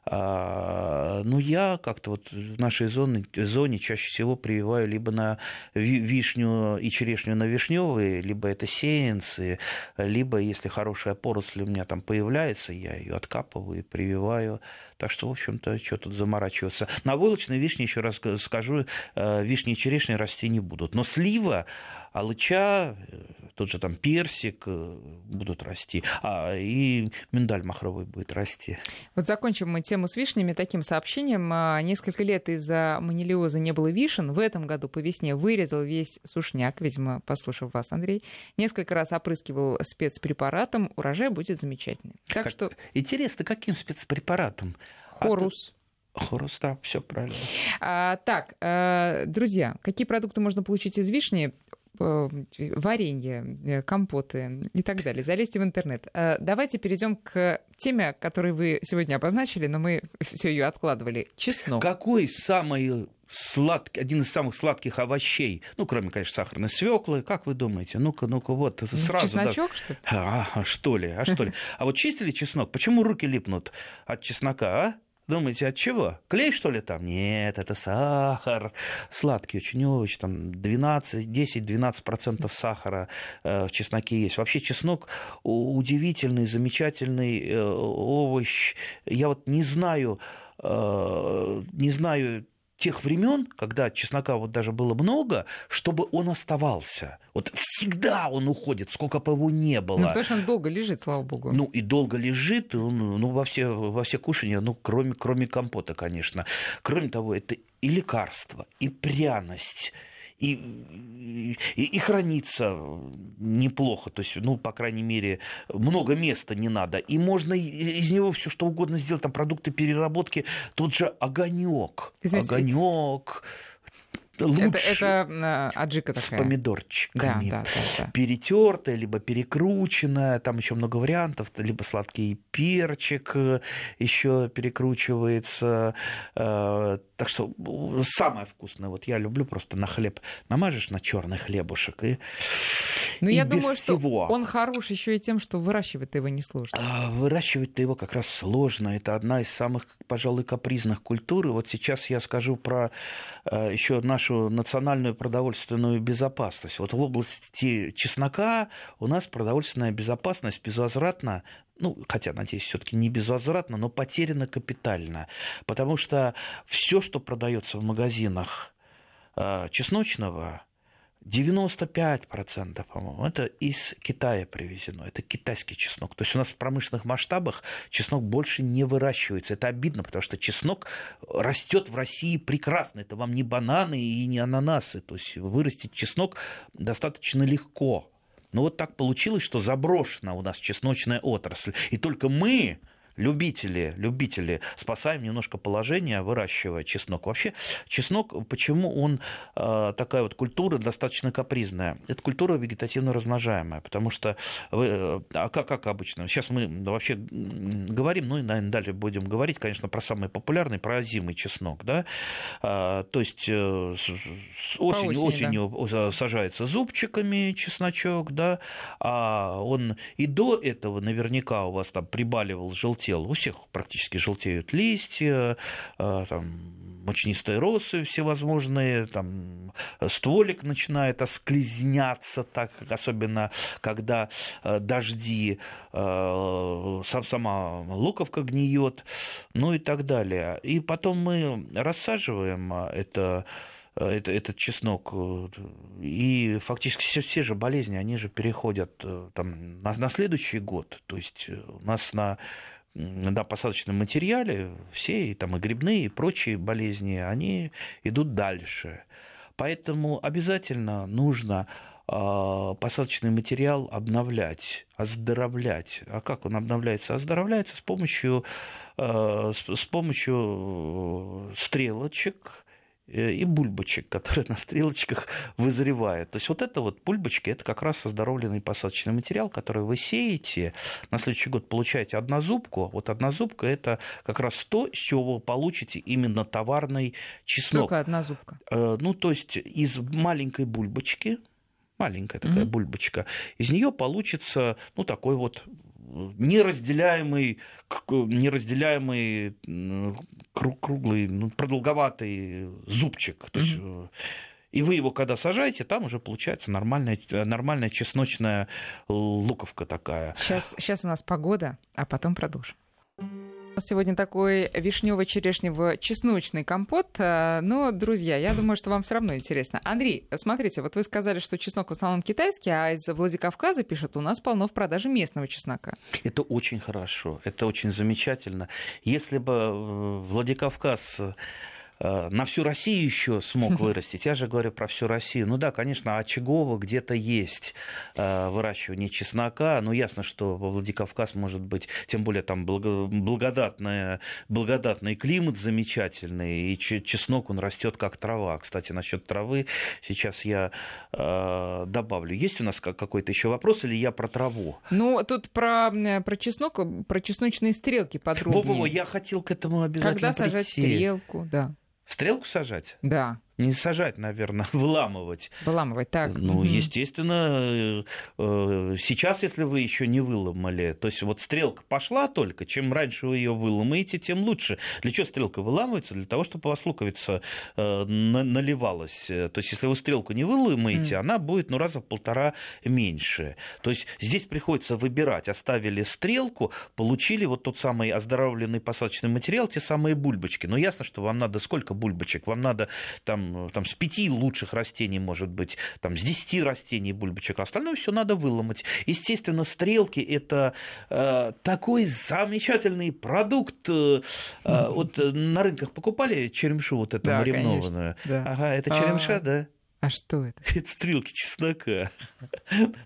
А, 0.06 1.22
ну, 1.24 1.40
я 1.40 1.80
как-то 1.82 2.12
вот 2.12 2.30
в 2.32 2.60
нашей 2.60 2.88
зоне, 2.88 3.26
зоне 3.36 3.80
чаще 3.80 4.10
всего 4.10 4.36
прививаю 4.36 4.88
либо 4.88 5.12
на 5.12 5.38
вишню 5.74 6.78
и 6.78 6.90
черешню 6.90 7.36
на 7.36 7.46
вишневые, 7.46 8.22
либо 8.22 8.50
это 8.50 8.68
сеянцы, 8.68 9.60
либо, 9.98 10.40
если 10.40 10.68
хорошая 10.68 11.16
поросль 11.16 11.62
у 11.62 11.66
меня 11.66 11.86
там 11.86 12.02
появляется, 12.02 12.74
я 12.74 12.96
ее 12.96 13.16
откапываю 13.16 13.80
и 13.80 13.84
прививаю. 13.84 14.60
Так 15.04 15.12
что, 15.12 15.28
в 15.28 15.32
общем-то, 15.32 15.80
что 15.80 15.98
тут 15.98 16.14
заморачиваться. 16.14 16.88
На 17.04 17.18
войлочной 17.18 17.58
вишне, 17.58 17.84
еще 17.84 18.00
раз 18.00 18.22
скажу, 18.40 18.86
э, 19.16 19.44
вишни 19.44 19.74
и 19.74 19.76
черешни 19.76 20.14
расти 20.14 20.48
не 20.48 20.62
будут. 20.62 20.96
Но 20.96 21.04
слива, 21.04 21.66
алыча, 22.14 22.96
э, 23.10 23.18
тот 23.56 23.70
же 23.70 23.80
там 23.80 23.96
персик 23.96 24.64
э, 24.66 24.98
будут 25.26 25.62
расти, 25.62 26.04
а 26.22 26.56
и 26.56 27.12
миндаль 27.34 27.64
махровый 27.64 28.06
будет 28.06 28.32
расти. 28.32 28.78
Вот 29.16 29.28
закончим 29.28 29.70
мы 29.70 29.82
тему 29.82 30.08
с 30.08 30.16
вишнями 30.16 30.54
таким 30.54 30.84
сообщением. 30.84 31.52
А, 31.52 31.82
несколько 31.82 32.24
лет 32.24 32.48
из-за 32.48 33.00
манилиоза 33.02 33.60
не 33.60 33.74
было 33.74 33.92
вишен. 33.92 34.32
В 34.32 34.40
этом 34.40 34.68
году 34.68 34.88
по 34.88 35.00
весне 35.00 35.36
вырезал 35.36 35.84
весь 35.84 36.22
сушняк, 36.24 36.80
видимо, 36.80 37.20
послушав 37.26 37.74
вас, 37.74 37.92
Андрей. 37.92 38.22
Несколько 38.56 38.96
раз 38.96 39.12
опрыскивал 39.12 39.78
спецпрепаратом. 39.84 40.94
Урожай 40.96 41.30
будет 41.30 41.60
замечательный. 41.60 42.16
Так 42.28 42.44
как... 42.44 42.52
что... 42.52 42.72
Интересно, 42.94 43.44
каким 43.44 43.76
спецпрепаратом? 43.76 44.78
Хорус. 45.20 45.74
Хорус, 46.14 46.60
да, 46.62 46.78
все 46.82 47.02
правильно. 47.02 47.36
А, 47.80 48.18
так, 48.18 48.54
э, 48.62 49.24
друзья, 49.26 49.76
какие 49.82 50.06
продукты 50.06 50.42
можно 50.42 50.62
получить 50.62 50.98
из 50.98 51.10
вишни? 51.10 51.54
Э, 52.00 52.28
варенье, 52.76 53.58
э, 53.66 53.82
компоты 53.82 54.70
и 54.74 54.84
так 54.84 55.04
далее. 55.04 55.24
Залезьте 55.24 55.60
в 55.60 55.64
интернет. 55.64 56.08
Давайте 56.40 56.78
перейдем 56.78 57.16
к 57.16 57.62
теме, 57.78 58.14
которую 58.20 58.56
вы 58.56 58.80
сегодня 58.84 59.16
обозначили, 59.16 59.68
но 59.68 59.80
мы 59.80 60.02
все 60.22 60.50
ее 60.50 60.66
откладывали. 60.66 61.30
Чеснок. 61.36 61.82
Какой 61.82 62.28
самый 62.28 63.08
сладкий, 63.30 64.00
один 64.00 64.22
из 64.22 64.32
самых 64.32 64.56
сладких 64.56 65.00
овощей, 65.00 65.64
ну, 65.78 65.86
кроме, 65.86 66.10
конечно, 66.10 66.34
сахарной 66.34 66.70
свеклы, 66.70 67.22
как 67.22 67.46
вы 67.46 67.54
думаете? 67.54 68.00
Ну-ка, 68.00 68.28
ну-ка, 68.28 68.54
вот 68.54 68.84
сразу. 68.92 69.28
Чесночок, 69.28 69.72
да. 69.72 69.78
что 69.78 69.94
ли? 69.94 70.00
А, 70.06 70.48
а 70.54 70.64
что 70.64 70.98
ли, 70.98 71.10
а 71.10 71.26
что 71.26 71.44
ли? 71.44 71.54
А 71.78 71.86
вот 71.86 71.96
чистили 71.96 72.32
чеснок? 72.32 72.72
Почему 72.72 73.04
руки 73.04 73.26
липнут 73.26 73.72
от 74.06 74.22
чеснока, 74.22 74.68
а? 74.68 74.94
Думаете, 75.28 75.68
от 75.68 75.76
чего? 75.76 76.20
Клей, 76.28 76.52
что 76.52 76.70
ли, 76.70 76.82
там? 76.82 77.06
Нет, 77.06 77.58
это 77.58 77.76
сахар. 77.76 78.74
Сладкий 79.10 79.58
очень-очень. 79.58 80.20
Там 80.20 80.52
12, 80.54 81.28
10-12% 81.28 82.50
сахара 82.50 83.08
э, 83.44 83.68
в 83.68 83.72
чесноке 83.72 84.22
есть. 84.22 84.38
Вообще 84.38 84.60
чеснок 84.60 85.08
удивительный, 85.44 86.46
замечательный 86.46 87.40
э, 87.40 87.64
овощ. 87.64 88.76
Я 89.06 89.30
вот 89.30 89.48
не 89.48 89.64
знаю, 89.64 90.20
э, 90.62 91.64
не 91.72 91.92
знаю 91.92 92.46
тех 92.84 93.06
времен, 93.06 93.46
когда 93.46 93.90
чеснока 93.90 94.36
вот 94.36 94.52
даже 94.52 94.74
было 94.74 94.94
много, 94.94 95.46
чтобы 95.70 96.06
он 96.12 96.28
оставался. 96.28 97.18
Вот 97.34 97.50
всегда 97.56 98.28
он 98.30 98.50
уходит, 98.50 98.92
сколько 98.92 99.20
бы 99.20 99.32
его 99.32 99.50
не 99.50 99.80
было. 99.80 99.98
Ну, 99.98 100.08
потому 100.08 100.26
что 100.26 100.34
он 100.34 100.46
долго 100.46 100.70
лежит, 100.70 101.02
слава 101.02 101.24
богу. 101.24 101.54
Ну, 101.54 101.66
и 101.66 101.82
долго 101.82 102.18
лежит, 102.18 102.76
он, 102.76 103.22
ну, 103.22 103.30
во 103.30 103.46
все, 103.46 103.68
во 103.68 104.04
все 104.04 104.18
кушания, 104.18 104.60
ну, 104.60 104.74
кроме, 104.76 105.14
кроме 105.14 105.48
компота, 105.48 105.94
конечно. 105.94 106.46
Кроме 106.82 107.08
того, 107.08 107.34
это 107.34 107.56
и 107.56 107.88
лекарство, 107.88 108.66
и 108.82 108.90
пряность, 108.90 109.94
и, 110.44 111.58
и, 111.76 111.84
и 111.84 112.00
хранится 112.00 112.78
неплохо, 113.40 114.10
то 114.10 114.22
есть, 114.22 114.36
ну, 114.36 114.58
по 114.58 114.72
крайней 114.72 115.04
мере, 115.04 115.40
много 115.70 116.16
места 116.16 116.54
не 116.54 116.70
надо. 116.70 116.98
И 116.98 117.18
можно 117.18 117.54
из 117.54 118.12
него 118.12 118.32
все 118.32 118.50
что 118.50 118.66
угодно 118.66 118.98
сделать, 118.98 119.24
там 119.24 119.32
продукты 119.32 119.72
переработки, 119.72 120.46
тот 120.76 120.94
же 120.94 121.08
огонек, 121.20 122.14
огонек 122.24 123.44
лучше 124.40 124.78
это, 124.78 125.28
это 125.30 125.72
аджика 125.76 126.14
такая. 126.14 126.40
С 126.40 126.42
помидорчиками. 126.42 127.50
Да, 127.50 127.62
да, 127.62 127.64
да, 127.64 128.04
да. 128.06 128.12
Перетертая, 128.12 128.96
либо 128.96 129.20
перекрученная. 129.20 130.40
Там 130.40 130.58
еще 130.58 130.76
много 130.76 130.98
вариантов. 130.98 131.52
Либо 131.58 131.84
сладкий 131.84 132.40
перчик 132.52 133.32
э, 133.36 133.60
еще 134.00 134.50
перекручивается. 134.50 135.96
Э, 136.36 136.98
так 137.16 137.30
что 137.30 137.54
самое 138.04 138.46
вкусное. 138.46 138.90
Вот 138.90 139.06
я 139.06 139.18
люблю 139.18 139.46
просто 139.46 139.78
на 139.78 139.88
хлеб 139.88 140.20
намажешь 140.50 140.90
на 140.90 141.00
черный 141.00 141.38
хлебушек 141.38 142.04
и 142.04 142.20
но 143.24 143.30
ну, 143.30 143.36
я 143.36 143.46
думаю, 143.46 143.76
всего. 143.78 144.26
что 144.26 144.34
он 144.34 144.44
хорош 144.44 144.88
еще 144.88 145.16
и 145.16 145.20
тем, 145.20 145.40
что 145.40 145.58
выращивать 145.58 146.14
его 146.14 146.28
не 146.28 146.42
сложно. 146.42 146.78
А, 146.78 147.10
выращивать-то 147.10 147.82
его 147.82 147.96
как 147.96 148.12
раз 148.12 148.28
сложно. 148.28 148.90
Это 148.90 149.16
одна 149.16 149.40
из 149.40 149.48
самых, 149.48 149.88
пожалуй, 150.08 150.44
капризных 150.44 151.02
культур. 151.02 151.48
И 151.48 151.50
вот 151.50 151.70
сейчас 151.70 152.10
я 152.10 152.20
скажу 152.20 152.58
про 152.58 152.92
э, 153.46 153.72
еще 153.72 154.02
нашу 154.02 154.50
национальную 154.50 155.16
продовольственную 155.16 156.02
безопасность. 156.02 156.80
Вот 156.80 156.92
в 156.92 157.00
области 157.00 157.92
чеснока 157.92 158.68
у 159.00 159.08
нас 159.08 159.26
продовольственная 159.26 159.92
безопасность 159.92 160.62
безвозвратно 160.62 161.44
ну, 161.80 161.98
хотя, 162.08 162.34
надеюсь, 162.34 162.64
все-таки 162.64 162.96
не 162.96 163.10
безвозвратно, 163.10 163.78
но 163.78 163.90
потеряна 163.90 164.48
капитально. 164.48 165.28
Потому 165.66 165.98
что 165.98 166.36
все, 166.66 167.02
что 167.02 167.20
продается 167.20 167.80
в 167.80 167.84
магазинах 167.84 168.74
э, 169.36 169.68
чесночного, 169.72 170.62
95%, 171.26 172.86
по-моему, 172.86 173.26
это 173.26 173.46
из 173.46 173.96
Китая 174.02 174.46
привезено. 174.46 175.04
Это 175.04 175.22
китайский 175.22 175.76
чеснок. 175.78 176.16
То 176.16 176.24
есть 176.24 176.36
у 176.36 176.38
нас 176.38 176.50
в 176.50 176.56
промышленных 176.56 177.06
масштабах 177.06 177.64
чеснок 177.90 178.24
больше 178.24 178.62
не 178.62 178.84
выращивается. 178.84 179.54
Это 179.54 179.68
обидно, 179.68 180.04
потому 180.04 180.22
что 180.22 180.38
чеснок 180.38 180.88
растет 181.30 181.90
в 181.90 181.96
России 181.96 182.38
прекрасно. 182.38 183.00
Это 183.00 183.16
вам 183.16 183.34
не 183.34 183.44
бананы 183.44 184.00
и 184.00 184.26
не 184.26 184.40
ананасы. 184.40 185.02
То 185.02 185.16
есть 185.16 185.38
вырастить 185.38 185.94
чеснок 185.94 186.38
достаточно 186.74 187.44
легко. 187.44 188.10
Но 188.52 188.62
вот 188.62 188.78
так 188.78 188.96
получилось, 188.96 189.44
что 189.44 189.60
заброшена 189.60 190.34
у 190.34 190.42
нас 190.42 190.58
чесночная 190.58 191.20
отрасль. 191.20 191.74
И 191.90 191.98
только 191.98 192.30
мы 192.30 192.80
любители, 193.16 193.94
любители, 193.98 194.62
спасаем 194.76 195.24
немножко 195.24 195.58
положение, 195.58 196.22
выращивая 196.22 196.84
чеснок. 196.84 197.28
Вообще, 197.28 197.54
чеснок, 197.88 198.48
почему 198.48 198.94
он 199.02 199.20
э, 199.56 199.94
такая 199.96 200.24
вот 200.24 200.36
культура 200.36 200.78
достаточно 200.78 201.32
капризная? 201.32 201.98
Это 202.08 202.22
культура 202.22 202.56
вегетативно 202.56 203.14
размножаемая, 203.14 203.82
потому 203.82 204.10
что, 204.10 204.36
вы, 204.72 204.88
э, 204.90 205.22
а 205.34 205.50
как, 205.50 205.68
как 205.68 205.88
обычно, 205.88 206.28
сейчас 206.28 206.50
мы 206.50 206.68
вообще 206.84 207.16
говорим, 207.16 208.28
ну 208.30 208.40
и, 208.40 208.42
наверное, 208.42 208.72
далее 208.72 208.94
будем 208.94 209.26
говорить, 209.26 209.60
конечно, 209.60 209.88
про 209.88 210.02
самый 210.02 210.30
популярный, 210.30 210.80
про 210.80 210.98
озимый 210.98 211.36
чеснок, 211.36 211.84
да, 211.84 212.06
а, 212.62 213.04
то 213.04 213.20
есть 213.20 213.46
э, 213.48 213.96
с 213.98 214.80
осенью, 214.80 215.22
осенью 215.22 215.88
да. 215.92 216.12
сажается 216.12 216.66
зубчиками 216.66 217.54
чесночок, 217.54 218.32
да, 218.32 218.60
а 219.00 219.60
он 219.62 219.98
и 220.18 220.26
до 220.26 220.58
этого 220.58 221.00
наверняка 221.00 221.66
у 221.66 221.72
вас 221.72 221.92
там 221.92 222.06
прибаливал 222.06 222.72
желтый 222.72 223.03
желтел. 223.04 223.30
У 223.30 223.34
всех 223.34 223.56
практически 223.72 224.18
желтеют 224.18 224.74
листья, 224.74 225.58
э, 225.98 226.26
там, 226.30 227.04
мучнистые 227.06 227.60
росы 227.60 228.04
всевозможные, 228.04 229.06
там, 229.06 229.74
стволик 230.08 230.64
начинает 230.64 231.22
осклизняться, 231.22 232.44
так, 232.44 232.72
особенно 232.90 233.52
когда 233.82 234.30
э, 234.64 234.80
дожди, 234.80 235.60
э, 235.92 237.02
сама 237.04 237.82
луковка 237.82 238.42
гниет, 238.42 239.04
ну 239.54 239.74
и 239.74 239.80
так 239.80 240.06
далее. 240.06 240.60
И 240.64 240.80
потом 240.80 241.18
мы 241.18 241.66
рассаживаем 241.76 242.74
это 242.74 243.46
это, 243.96 244.32
этот 244.32 244.56
чеснок. 244.56 245.14
И 246.02 246.58
фактически 246.62 247.06
все, 247.06 247.22
все 247.22 247.44
же 247.44 247.56
болезни, 247.56 247.96
они 247.96 248.18
же 248.18 248.30
переходят 248.30 248.98
там, 249.34 249.82
на, 249.82 249.94
на 249.94 250.10
следующий 250.10 250.60
год. 250.60 251.02
То 251.06 251.18
есть 251.18 251.50
у 251.50 251.86
нас 251.86 252.14
на 252.14 252.38
на 252.96 253.44
посадочном 253.44 253.98
материале 253.98 254.72
все, 254.92 255.32
и, 255.32 255.34
там, 255.34 255.56
и 255.56 255.60
грибные, 255.60 256.06
и 256.06 256.10
прочие 256.10 256.58
болезни, 256.58 257.16
они 257.16 257.72
идут 258.04 258.36
дальше. 258.36 259.04
Поэтому 259.56 260.20
обязательно 260.24 261.06
нужно 261.06 261.68
а, 262.08 262.74
посадочный 262.76 263.32
материал 263.32 263.88
обновлять, 263.92 264.86
оздоровлять. 264.96 266.02
А 266.08 266.22
как 266.22 266.46
он 266.46 266.56
обновляется? 266.56 267.16
Оздоровляется 267.16 267.76
с 267.76 267.82
помощью, 267.82 268.44
а, 268.98 269.52
с 269.54 269.86
помощью 269.86 271.52
стрелочек, 271.56 272.63
Э, 272.63 272.63
и 273.08 273.44
бульбочек, 273.46 274.08
которые 274.10 274.46
на 274.50 274.56
стрелочках 274.56 275.28
вызревают. 275.58 276.32
То 276.32 276.38
есть 276.38 276.50
вот 276.50 276.62
это 276.62 276.82
вот 276.82 277.04
бульбочки, 277.04 277.50
это 277.50 277.64
как 277.64 277.82
раз 277.82 278.06
оздоровленный 278.06 278.62
посадочный 278.62 279.14
материал, 279.14 279.50
который 279.50 279.84
вы 279.84 279.98
сеете, 279.98 280.74
на 281.12 281.18
следующий 281.18 281.50
год 281.50 281.68
получаете 281.68 282.18
однозубку. 282.18 282.88
Вот 282.88 283.10
однозубка– 283.10 283.68
это 283.68 284.00
как 284.24 284.40
раз 284.40 284.66
то, 284.68 284.88
с 284.88 284.98
чего 284.98 285.36
вы 285.36 285.40
получите 285.40 286.00
именно 286.00 286.46
товарный 286.46 287.14
чеснок. 287.46 287.84
Только 287.84 288.00
однозубка? 288.00 288.60
Э, 288.72 288.98
ну, 289.00 289.14
то 289.14 289.32
есть 289.32 289.58
из 289.58 289.98
маленькой 289.98 290.66
бульбочки, 290.66 291.40
маленькая 291.98 292.40
такая 292.40 292.64
mm-hmm. 292.64 292.66
бульбочка, 292.66 293.26
из 293.58 293.70
нее 293.70 293.92
получится, 293.92 294.78
ну, 294.96 295.04
такой 295.04 295.36
вот 295.36 295.66
неразделяемый, 296.38 297.60
неразделяемый 298.10 299.58
круглый, 300.54 301.28
ну, 301.28 301.50
продолговатый 301.50 302.70
зубчик. 302.88 303.50
То 303.52 303.60
есть, 303.60 303.76
mm-hmm. 303.76 304.10
И 304.74 304.82
вы 304.82 304.96
его, 304.96 305.12
когда 305.12 305.38
сажаете, 305.38 305.84
там 305.84 306.06
уже 306.06 306.20
получается 306.20 306.72
нормальная, 306.72 307.20
нормальная 307.30 307.92
чесночная 307.92 308.68
луковка 309.08 309.86
такая. 309.86 310.34
Сейчас, 310.36 310.74
сейчас 310.80 311.06
у 311.06 311.08
нас 311.08 311.22
погода, 311.22 311.78
а 311.94 312.08
потом 312.08 312.34
продолжим. 312.34 312.76
Сегодня 313.80 314.16
такой 314.16 314.68
вишнево-черешнево-чесночный 314.68 316.64
компот. 316.64 317.08
Э, 317.18 317.60
но, 317.62 317.92
друзья, 317.92 318.38
я 318.38 318.54
думаю, 318.54 318.78
что 318.78 318.90
вам 318.90 319.02
все 319.02 319.16
равно 319.16 319.36
интересно. 319.36 319.82
Андрей, 319.84 320.28
смотрите, 320.36 320.82
вот 320.82 320.96
вы 320.96 321.04
сказали, 321.04 321.40
что 321.40 321.58
чеснок 321.58 321.90
в 321.90 321.94
основном 321.94 322.22
китайский, 322.22 322.70
а 322.70 322.92
из 322.92 323.08
Владикавказа 323.08 323.84
пишут, 323.84 324.16
у 324.16 324.22
нас 324.22 324.40
полно 324.40 324.68
в 324.68 324.74
продаже 324.74 325.10
местного 325.10 325.48
чеснока. 325.48 325.96
Это 326.24 326.44
очень 326.44 326.80
хорошо, 326.80 327.42
это 327.44 327.66
очень 327.66 327.92
замечательно. 327.92 328.70
Если 329.04 329.40
бы 329.40 329.54
э, 329.54 329.72
Владикавказ 330.30 331.20
на 332.04 332.46
всю 332.46 332.64
Россию 332.64 333.06
еще 333.06 333.42
смог 333.42 333.80
вырастить. 333.80 334.26
Я 334.26 334.36
же 334.36 334.48
говорю 334.48 334.72
про 334.72 334.88
всю 334.88 335.08
Россию. 335.08 335.48
Ну 335.48 335.58
да, 335.58 335.72
конечно, 335.72 336.18
очагово 336.18 336.78
где-то 336.78 337.14
есть 337.14 337.74
э, 338.16 338.50
выращивание 338.50 339.10
чеснока. 339.10 339.80
Но 339.82 339.94
ясно, 339.94 340.22
что 340.22 340.58
во 340.58 340.70
Владикавказ 340.70 341.36
может 341.36 341.62
быть, 341.62 341.88
тем 342.08 342.24
более 342.24 342.44
там 342.44 342.66
благодатный, 342.66 344.20
благодатный 344.50 345.16
климат 345.16 345.58
замечательный, 345.58 346.74
и 346.74 346.78
чеснок 346.78 347.50
он 347.50 347.60
растет 347.60 347.96
как 347.96 348.18
трава. 348.18 348.58
Кстати, 348.58 348.92
насчет 348.92 349.26
травы 349.26 349.68
сейчас 350.02 350.44
я 350.44 350.72
э, 351.14 351.84
добавлю. 351.88 352.36
Есть 352.36 352.60
у 352.60 352.64
нас 352.66 352.82
какой-то 352.82 353.32
еще 353.32 353.48
вопрос 353.48 353.86
или 353.86 353.96
я 353.96 354.12
про 354.12 354.28
траву? 354.28 354.78
Ну, 354.90 355.24
тут 355.24 355.50
про, 355.50 355.90
про 356.26 356.36
чеснок, 356.36 356.80
про 357.08 357.22
чесночные 357.22 357.74
стрелки 357.74 358.18
подробнее. 358.18 358.64
Во-во, 358.64 358.86
я 358.86 359.06
хотел 359.06 359.42
к 359.42 359.52
этому 359.52 359.84
обязательно 359.84 360.14
Когда 360.14 360.34
прийти. 360.34 360.52
сажать 360.52 360.70
стрелку, 360.70 361.48
да. 361.50 361.74
Стрелку 362.06 362.46
сажать? 362.46 362.98
Да 363.02 363.40
не 363.58 363.74
сажать, 363.74 364.18
наверное, 364.18 364.68
выламывать. 364.74 365.52
Выламывать, 365.66 366.10
так. 366.10 366.36
Ну, 366.36 366.58
угу. 366.58 366.64
естественно, 366.64 368.04
э, 368.38 368.96
сейчас, 369.00 369.44
если 369.44 369.64
вы 369.64 369.82
еще 369.82 370.08
не 370.08 370.22
выломали, 370.22 370.94
то 370.94 371.08
есть 371.08 371.22
вот 371.22 371.42
стрелка 371.42 371.84
пошла 371.88 372.28
только, 372.28 372.66
чем 372.66 372.92
раньше 372.92 373.28
вы 373.28 373.38
ее 373.38 373.54
выломаете, 373.54 374.18
тем 374.18 374.44
лучше. 374.44 374.78
Для 375.02 375.12
чего 375.12 375.26
стрелка 375.26 375.62
выламывается? 375.62 376.14
Для 376.14 376.26
того, 376.26 376.44
чтобы 376.44 376.68
у 376.68 376.70
вас 376.70 376.86
луковица 376.86 377.42
э, 377.76 378.04
наливалась. 378.06 379.26
То 379.28 379.52
есть, 379.56 379.72
если 379.72 379.88
вы 379.88 379.96
стрелку 379.96 380.34
не 380.34 380.44
выломаете, 380.44 381.16
mm. 381.16 381.20
она 381.20 381.38
будет, 381.38 381.70
ну, 381.70 381.78
раза 381.78 382.00
в 382.00 382.06
полтора 382.06 382.54
меньше. 382.84 383.56
То 383.82 383.90
есть, 383.90 384.08
здесь 384.20 384.46
приходится 384.46 384.98
выбирать. 384.98 385.50
Оставили 385.50 386.04
стрелку, 386.04 386.72
получили 386.96 387.46
вот 387.46 387.64
тот 387.64 387.80
самый 387.80 388.10
оздоровленный 388.10 388.80
посадочный 388.80 389.30
материал, 389.30 389.68
те 389.68 389.80
самые 389.80 390.16
бульбочки. 390.16 390.66
Но 390.66 390.78
ясно, 390.78 391.06
что 391.06 391.22
вам 391.22 391.38
надо 391.38 391.60
сколько 391.60 391.94
бульбочек? 391.94 392.48
Вам 392.48 392.62
надо 392.62 392.88
там 393.24 393.43
там, 393.52 393.84
там 393.84 393.86
с 393.86 393.96
пяти 393.96 394.30
лучших 394.30 394.74
растений, 394.74 395.20
может 395.20 395.50
быть, 395.50 395.78
там, 396.00 396.18
с 396.18 396.22
десяти 396.22 396.62
растений 396.62 397.14
бульбочек, 397.14 397.60
а 397.60 397.64
остальное 397.64 397.96
все 397.96 398.12
надо 398.12 398.36
выломать. 398.36 398.84
Естественно, 399.06 399.64
стрелки– 399.64 400.20
это 400.22 400.74
э, 401.10 401.52
такой 401.62 402.06
замечательный 402.06 403.12
продукт. 403.12 403.90
Э, 403.90 404.22
э 404.64 404.90
вот 404.90 405.18
на 405.18 405.64
рынках 405.64 405.92
покупали 405.92 406.48
черемшу 406.48 406.98
вот 406.98 407.14
эту 407.14 407.26
да, 407.26 407.40
маринованную? 407.40 408.16
да. 408.26 408.44
Ага, 408.46 408.74
это 408.76 408.90
черемша, 408.90 409.38
а... 409.38 409.40
да? 409.40 409.68
А 410.04 410.10
что 410.10 410.44
это? 410.44 410.62
Это 410.78 410.90
стрелки 410.90 411.32
чеснока. 411.32 412.12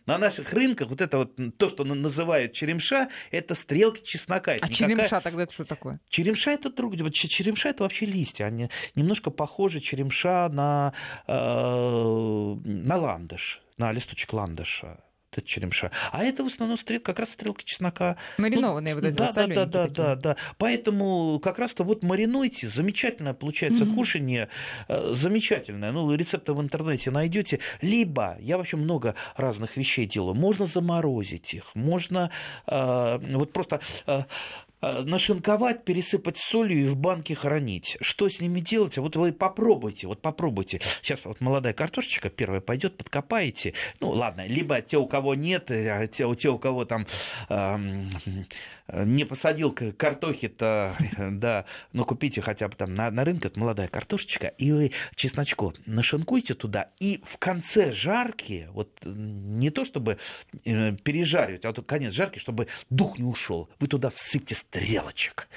На 0.08 0.18
наших 0.18 0.52
рынках 0.52 0.90
вот 0.90 1.00
это 1.00 1.20
вот 1.20 1.58
то, 1.58 1.70
что 1.70 1.84
называют 1.84 2.54
черемша, 2.54 3.10
это 3.30 3.54
стрелки 3.54 4.04
чеснока. 4.04 4.56
Это 4.56 4.66
а 4.66 4.70
никакая... 4.70 4.96
черемша 4.96 5.22
тогда 5.22 5.44
это 5.44 5.54
что 5.54 5.66
такое? 5.66 6.00
Черемша 6.10 6.50
это 6.50 6.72
друг, 6.72 6.96
черемша 7.14 7.70
это 7.70 7.84
вообще 7.84 8.08
листья, 8.08 8.46
они 8.46 8.72
немножко 8.96 9.30
похожи 9.30 9.80
черемша 9.80 10.50
на 10.50 10.94
э, 11.28 11.34
на 11.34 12.98
ландыш, 12.98 13.62
на 13.78 13.92
листочек 13.92 14.34
ландыша 14.34 14.98
это 15.38 15.48
черемша. 15.48 15.92
А 16.12 16.24
это 16.24 16.44
в 16.44 16.48
основном 16.48 16.78
стрел, 16.78 17.00
как 17.00 17.20
раз 17.20 17.30
стрелки 17.30 17.64
чеснока. 17.64 18.18
Маринованные 18.38 18.96
ну, 18.96 19.02
вот 19.02 19.10
эти 19.10 19.18
да, 19.18 19.26
вот 19.28 19.36
да, 19.36 19.48
да, 19.48 19.66
да, 19.66 19.88
да, 19.88 20.16
да. 20.16 20.36
Поэтому 20.58 21.40
как 21.44 21.60
раз-то 21.60 21.84
вот 21.84 22.04
маринуйте, 22.04 22.68
замечательное 22.68 23.34
получается 23.34 23.84
mm-hmm. 23.84 23.96
кушанье, 23.96 24.50
э, 24.88 25.14
замечательное. 25.14 25.92
Ну, 25.92 26.14
рецепты 26.14 26.54
в 26.54 26.62
интернете 26.62 27.12
найдете. 27.12 27.60
Либо, 27.82 28.38
я 28.40 28.58
вообще 28.58 28.78
много 28.78 29.16
разных 29.36 29.78
вещей 29.78 30.06
делаю, 30.06 30.36
можно 30.36 30.66
заморозить 30.66 31.54
их, 31.54 31.76
можно 31.76 32.32
э, 32.68 33.20
вот 33.34 33.54
просто 33.54 33.82
Э, 34.08 34.24
нашинковать, 34.82 35.84
пересыпать 35.86 36.38
солью 36.38 36.86
и 36.86 36.88
в 36.88 36.96
банке 36.96 37.36
хранить. 37.36 37.98
Что 38.02 38.30
с 38.30 38.40
ними 38.40 38.60
делать? 38.60 38.98
Вот 38.98 39.16
вы 39.16 39.34
попробуйте, 39.34 40.08
вот 40.08 40.22
попробуйте. 40.22 40.80
Сейчас 41.02 41.26
вот 41.26 41.42
молодая 41.42 41.74
картошечка 41.74 42.30
первая 42.30 42.62
пойдет, 42.62 42.98
подкопаете. 42.98 43.74
Ну, 44.00 44.10
ладно, 44.12 44.46
либо 44.46 44.82
те, 44.82 44.98
у 44.98 45.08
кого 45.08 45.36
нет, 45.36 45.72
а 45.72 46.08
те, 46.08 46.34
те 46.36 46.50
у 46.50 46.60
кого 46.60 46.86
там 46.86 47.08
э, 47.50 47.78
не 48.94 49.26
посадил 49.26 49.72
картохи-то, 49.72 50.96
да, 51.32 51.66
ну, 51.94 52.06
купите 52.06 52.42
хотя 52.42 52.68
бы 52.68 52.76
там 52.76 52.94
на, 52.96 53.12
на 53.12 53.24
рынке 53.24 53.52
молодая 53.56 53.88
картошечка, 53.88 54.48
и 54.48 54.72
вы 54.72 54.92
чесночку 55.16 55.74
нашинкуйте 55.86 56.54
туда, 56.54 56.90
и 57.00 57.22
в 57.26 57.38
конце 57.38 57.92
жарки, 57.92 58.68
вот 58.72 58.90
не 59.06 59.70
то 59.70 59.86
чтобы 59.86 60.18
э, 60.66 60.94
пережаривать, 61.04 61.66
а 61.66 61.72
вот 61.72 61.86
конец 61.86 62.14
жарки, 62.14 62.40
чтобы 62.40 62.68
дух 62.90 63.18
не 63.20 63.26
ушел, 63.26 63.70
вы 63.80 63.88
туда 63.88 64.10
всыпьте 64.10 64.56
стрелочек. 64.56 65.48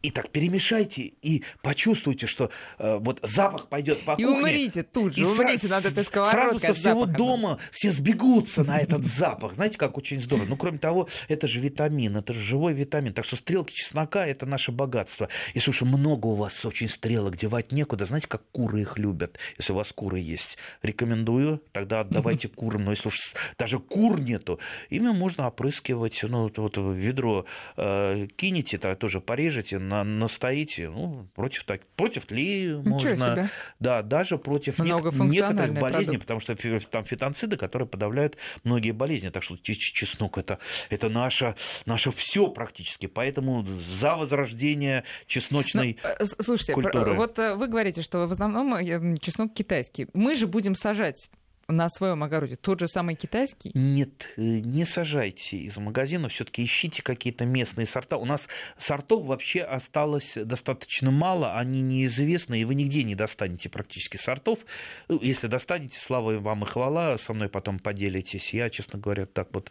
И 0.00 0.10
так 0.10 0.30
перемешайте 0.30 1.12
и 1.22 1.42
почувствуйте, 1.62 2.26
что 2.26 2.50
э, 2.78 2.98
вот 3.00 3.18
запах 3.22 3.68
пойдет 3.68 4.00
по 4.04 4.12
и 4.12 4.24
кухне. 4.24 4.24
И 4.24 4.26
умрите 4.28 4.82
тут 4.84 5.16
же, 5.16 5.22
и 5.22 5.24
умрите 5.24 5.66
сра- 5.66 5.70
над 5.70 5.86
этой 5.86 6.04
сковородкой 6.04 6.40
Сразу 6.40 6.58
со 6.60 6.74
всего 6.74 7.00
запаха. 7.00 7.18
дома 7.18 7.58
все 7.72 7.90
сбегутся 7.90 8.62
на 8.62 8.78
этот 8.78 9.06
запах. 9.06 9.54
Знаете, 9.54 9.76
как 9.76 9.98
очень 9.98 10.20
здорово. 10.20 10.46
Ну, 10.48 10.56
кроме 10.56 10.78
того, 10.78 11.08
это 11.26 11.48
же 11.48 11.58
витамин, 11.58 12.16
это 12.16 12.32
же 12.32 12.40
живой 12.40 12.74
витамин. 12.74 13.12
Так 13.12 13.24
что 13.24 13.36
стрелки 13.36 13.72
чеснока– 13.74 14.24
это 14.26 14.46
наше 14.46 14.70
богатство. 14.70 15.28
И, 15.54 15.58
слушай, 15.58 15.82
много 15.82 16.26
у 16.26 16.34
вас 16.34 16.64
очень 16.64 16.88
стрелок, 16.88 17.36
девать 17.36 17.72
некуда. 17.72 18.04
Знаете, 18.04 18.28
как 18.28 18.42
куры 18.52 18.82
их 18.82 18.98
любят, 18.98 19.38
если 19.58 19.72
у 19.72 19.76
вас 19.76 19.92
куры 19.92 20.20
есть. 20.20 20.58
Рекомендую, 20.82 21.60
тогда 21.72 22.00
отдавайте 22.00 22.48
курам. 22.48 22.84
Но 22.84 22.92
если 22.92 23.08
уж 23.08 23.34
даже 23.58 23.80
кур 23.80 24.20
нету, 24.20 24.60
ими 24.90 25.10
можно 25.10 25.48
опрыскивать. 25.48 26.20
Ну, 26.22 26.44
вот, 26.44 26.58
вот 26.58 26.76
ведро 26.76 27.46
э, 27.76 28.28
кинете, 28.36 28.78
то 28.78 28.94
тоже 28.94 29.20
порежете, 29.20 29.78
на, 29.88 30.04
настоите, 30.04 30.88
ну, 30.88 31.28
против, 31.34 31.64
так, 31.64 31.86
против 31.96 32.26
Ничего 32.30 32.82
можно. 32.90 33.50
Да, 33.80 34.02
даже 34.02 34.38
против 34.38 34.78
нек- 34.80 35.24
некоторых 35.26 35.74
болезней, 35.74 36.18
продукт. 36.18 36.20
потому 36.22 36.40
что 36.40 36.56
там 36.90 37.04
фитонциды, 37.04 37.56
которые 37.56 37.88
подавляют 37.88 38.36
многие 38.64 38.92
болезни. 38.92 39.30
Так 39.30 39.42
что 39.42 39.56
чеснок 39.56 40.38
это, 40.38 40.58
это 40.90 41.08
наше, 41.08 41.54
наше 41.86 42.10
все 42.12 42.48
практически. 42.48 43.06
Поэтому 43.06 43.64
за 43.78 44.16
возрождение 44.16 45.04
чесночной 45.26 45.98
Ну, 46.02 46.08
э, 46.08 46.26
Слушайте, 46.42 46.74
культуры. 46.74 47.14
вот 47.14 47.38
э, 47.38 47.54
вы 47.54 47.68
говорите, 47.68 48.02
что 48.02 48.26
в 48.26 48.32
основном 48.32 48.74
э, 48.74 49.16
чеснок 49.20 49.54
китайский. 49.54 50.06
Мы 50.12 50.34
же 50.34 50.46
будем 50.46 50.74
сажать 50.74 51.30
на 51.68 51.90
своем 51.90 52.22
огороде 52.24 52.56
тот 52.56 52.80
же 52.80 52.88
самый 52.88 53.14
китайский. 53.14 53.70
Нет, 53.74 54.26
э, 54.36 54.40
не 54.40 54.86
сажайте 54.86 55.58
из 55.58 55.76
магазина, 55.76 56.30
все-таки 56.30 56.64
ищите 56.64 57.02
какие-то 57.02 57.44
местные 57.44 57.86
сорта. 57.86 58.16
У 58.16 58.24
нас 58.24 58.48
сортов 58.78 59.26
вообще 59.26 59.60
осталось 59.60 60.32
достаточно 60.34 61.10
мало, 61.10 61.58
они 61.58 61.82
неизвестны, 61.82 62.58
и 62.60 62.64
вы 62.64 62.74
нигде 62.74 63.04
не 63.04 63.14
достанете 63.14 63.68
практически 63.68 64.16
сортов. 64.16 64.60
Ну, 65.08 65.20
Если 65.20 65.46
достанете, 65.46 66.00
слава 66.00 66.38
вам 66.38 66.64
и 66.64 66.66
хвала, 66.66 67.18
со 67.18 67.34
мной 67.34 67.50
потом 67.50 67.78
поделитесь. 67.78 68.54
Я, 68.54 68.70
честно 68.70 68.98
говоря, 68.98 69.26
так 69.26 69.48
вот, 69.52 69.70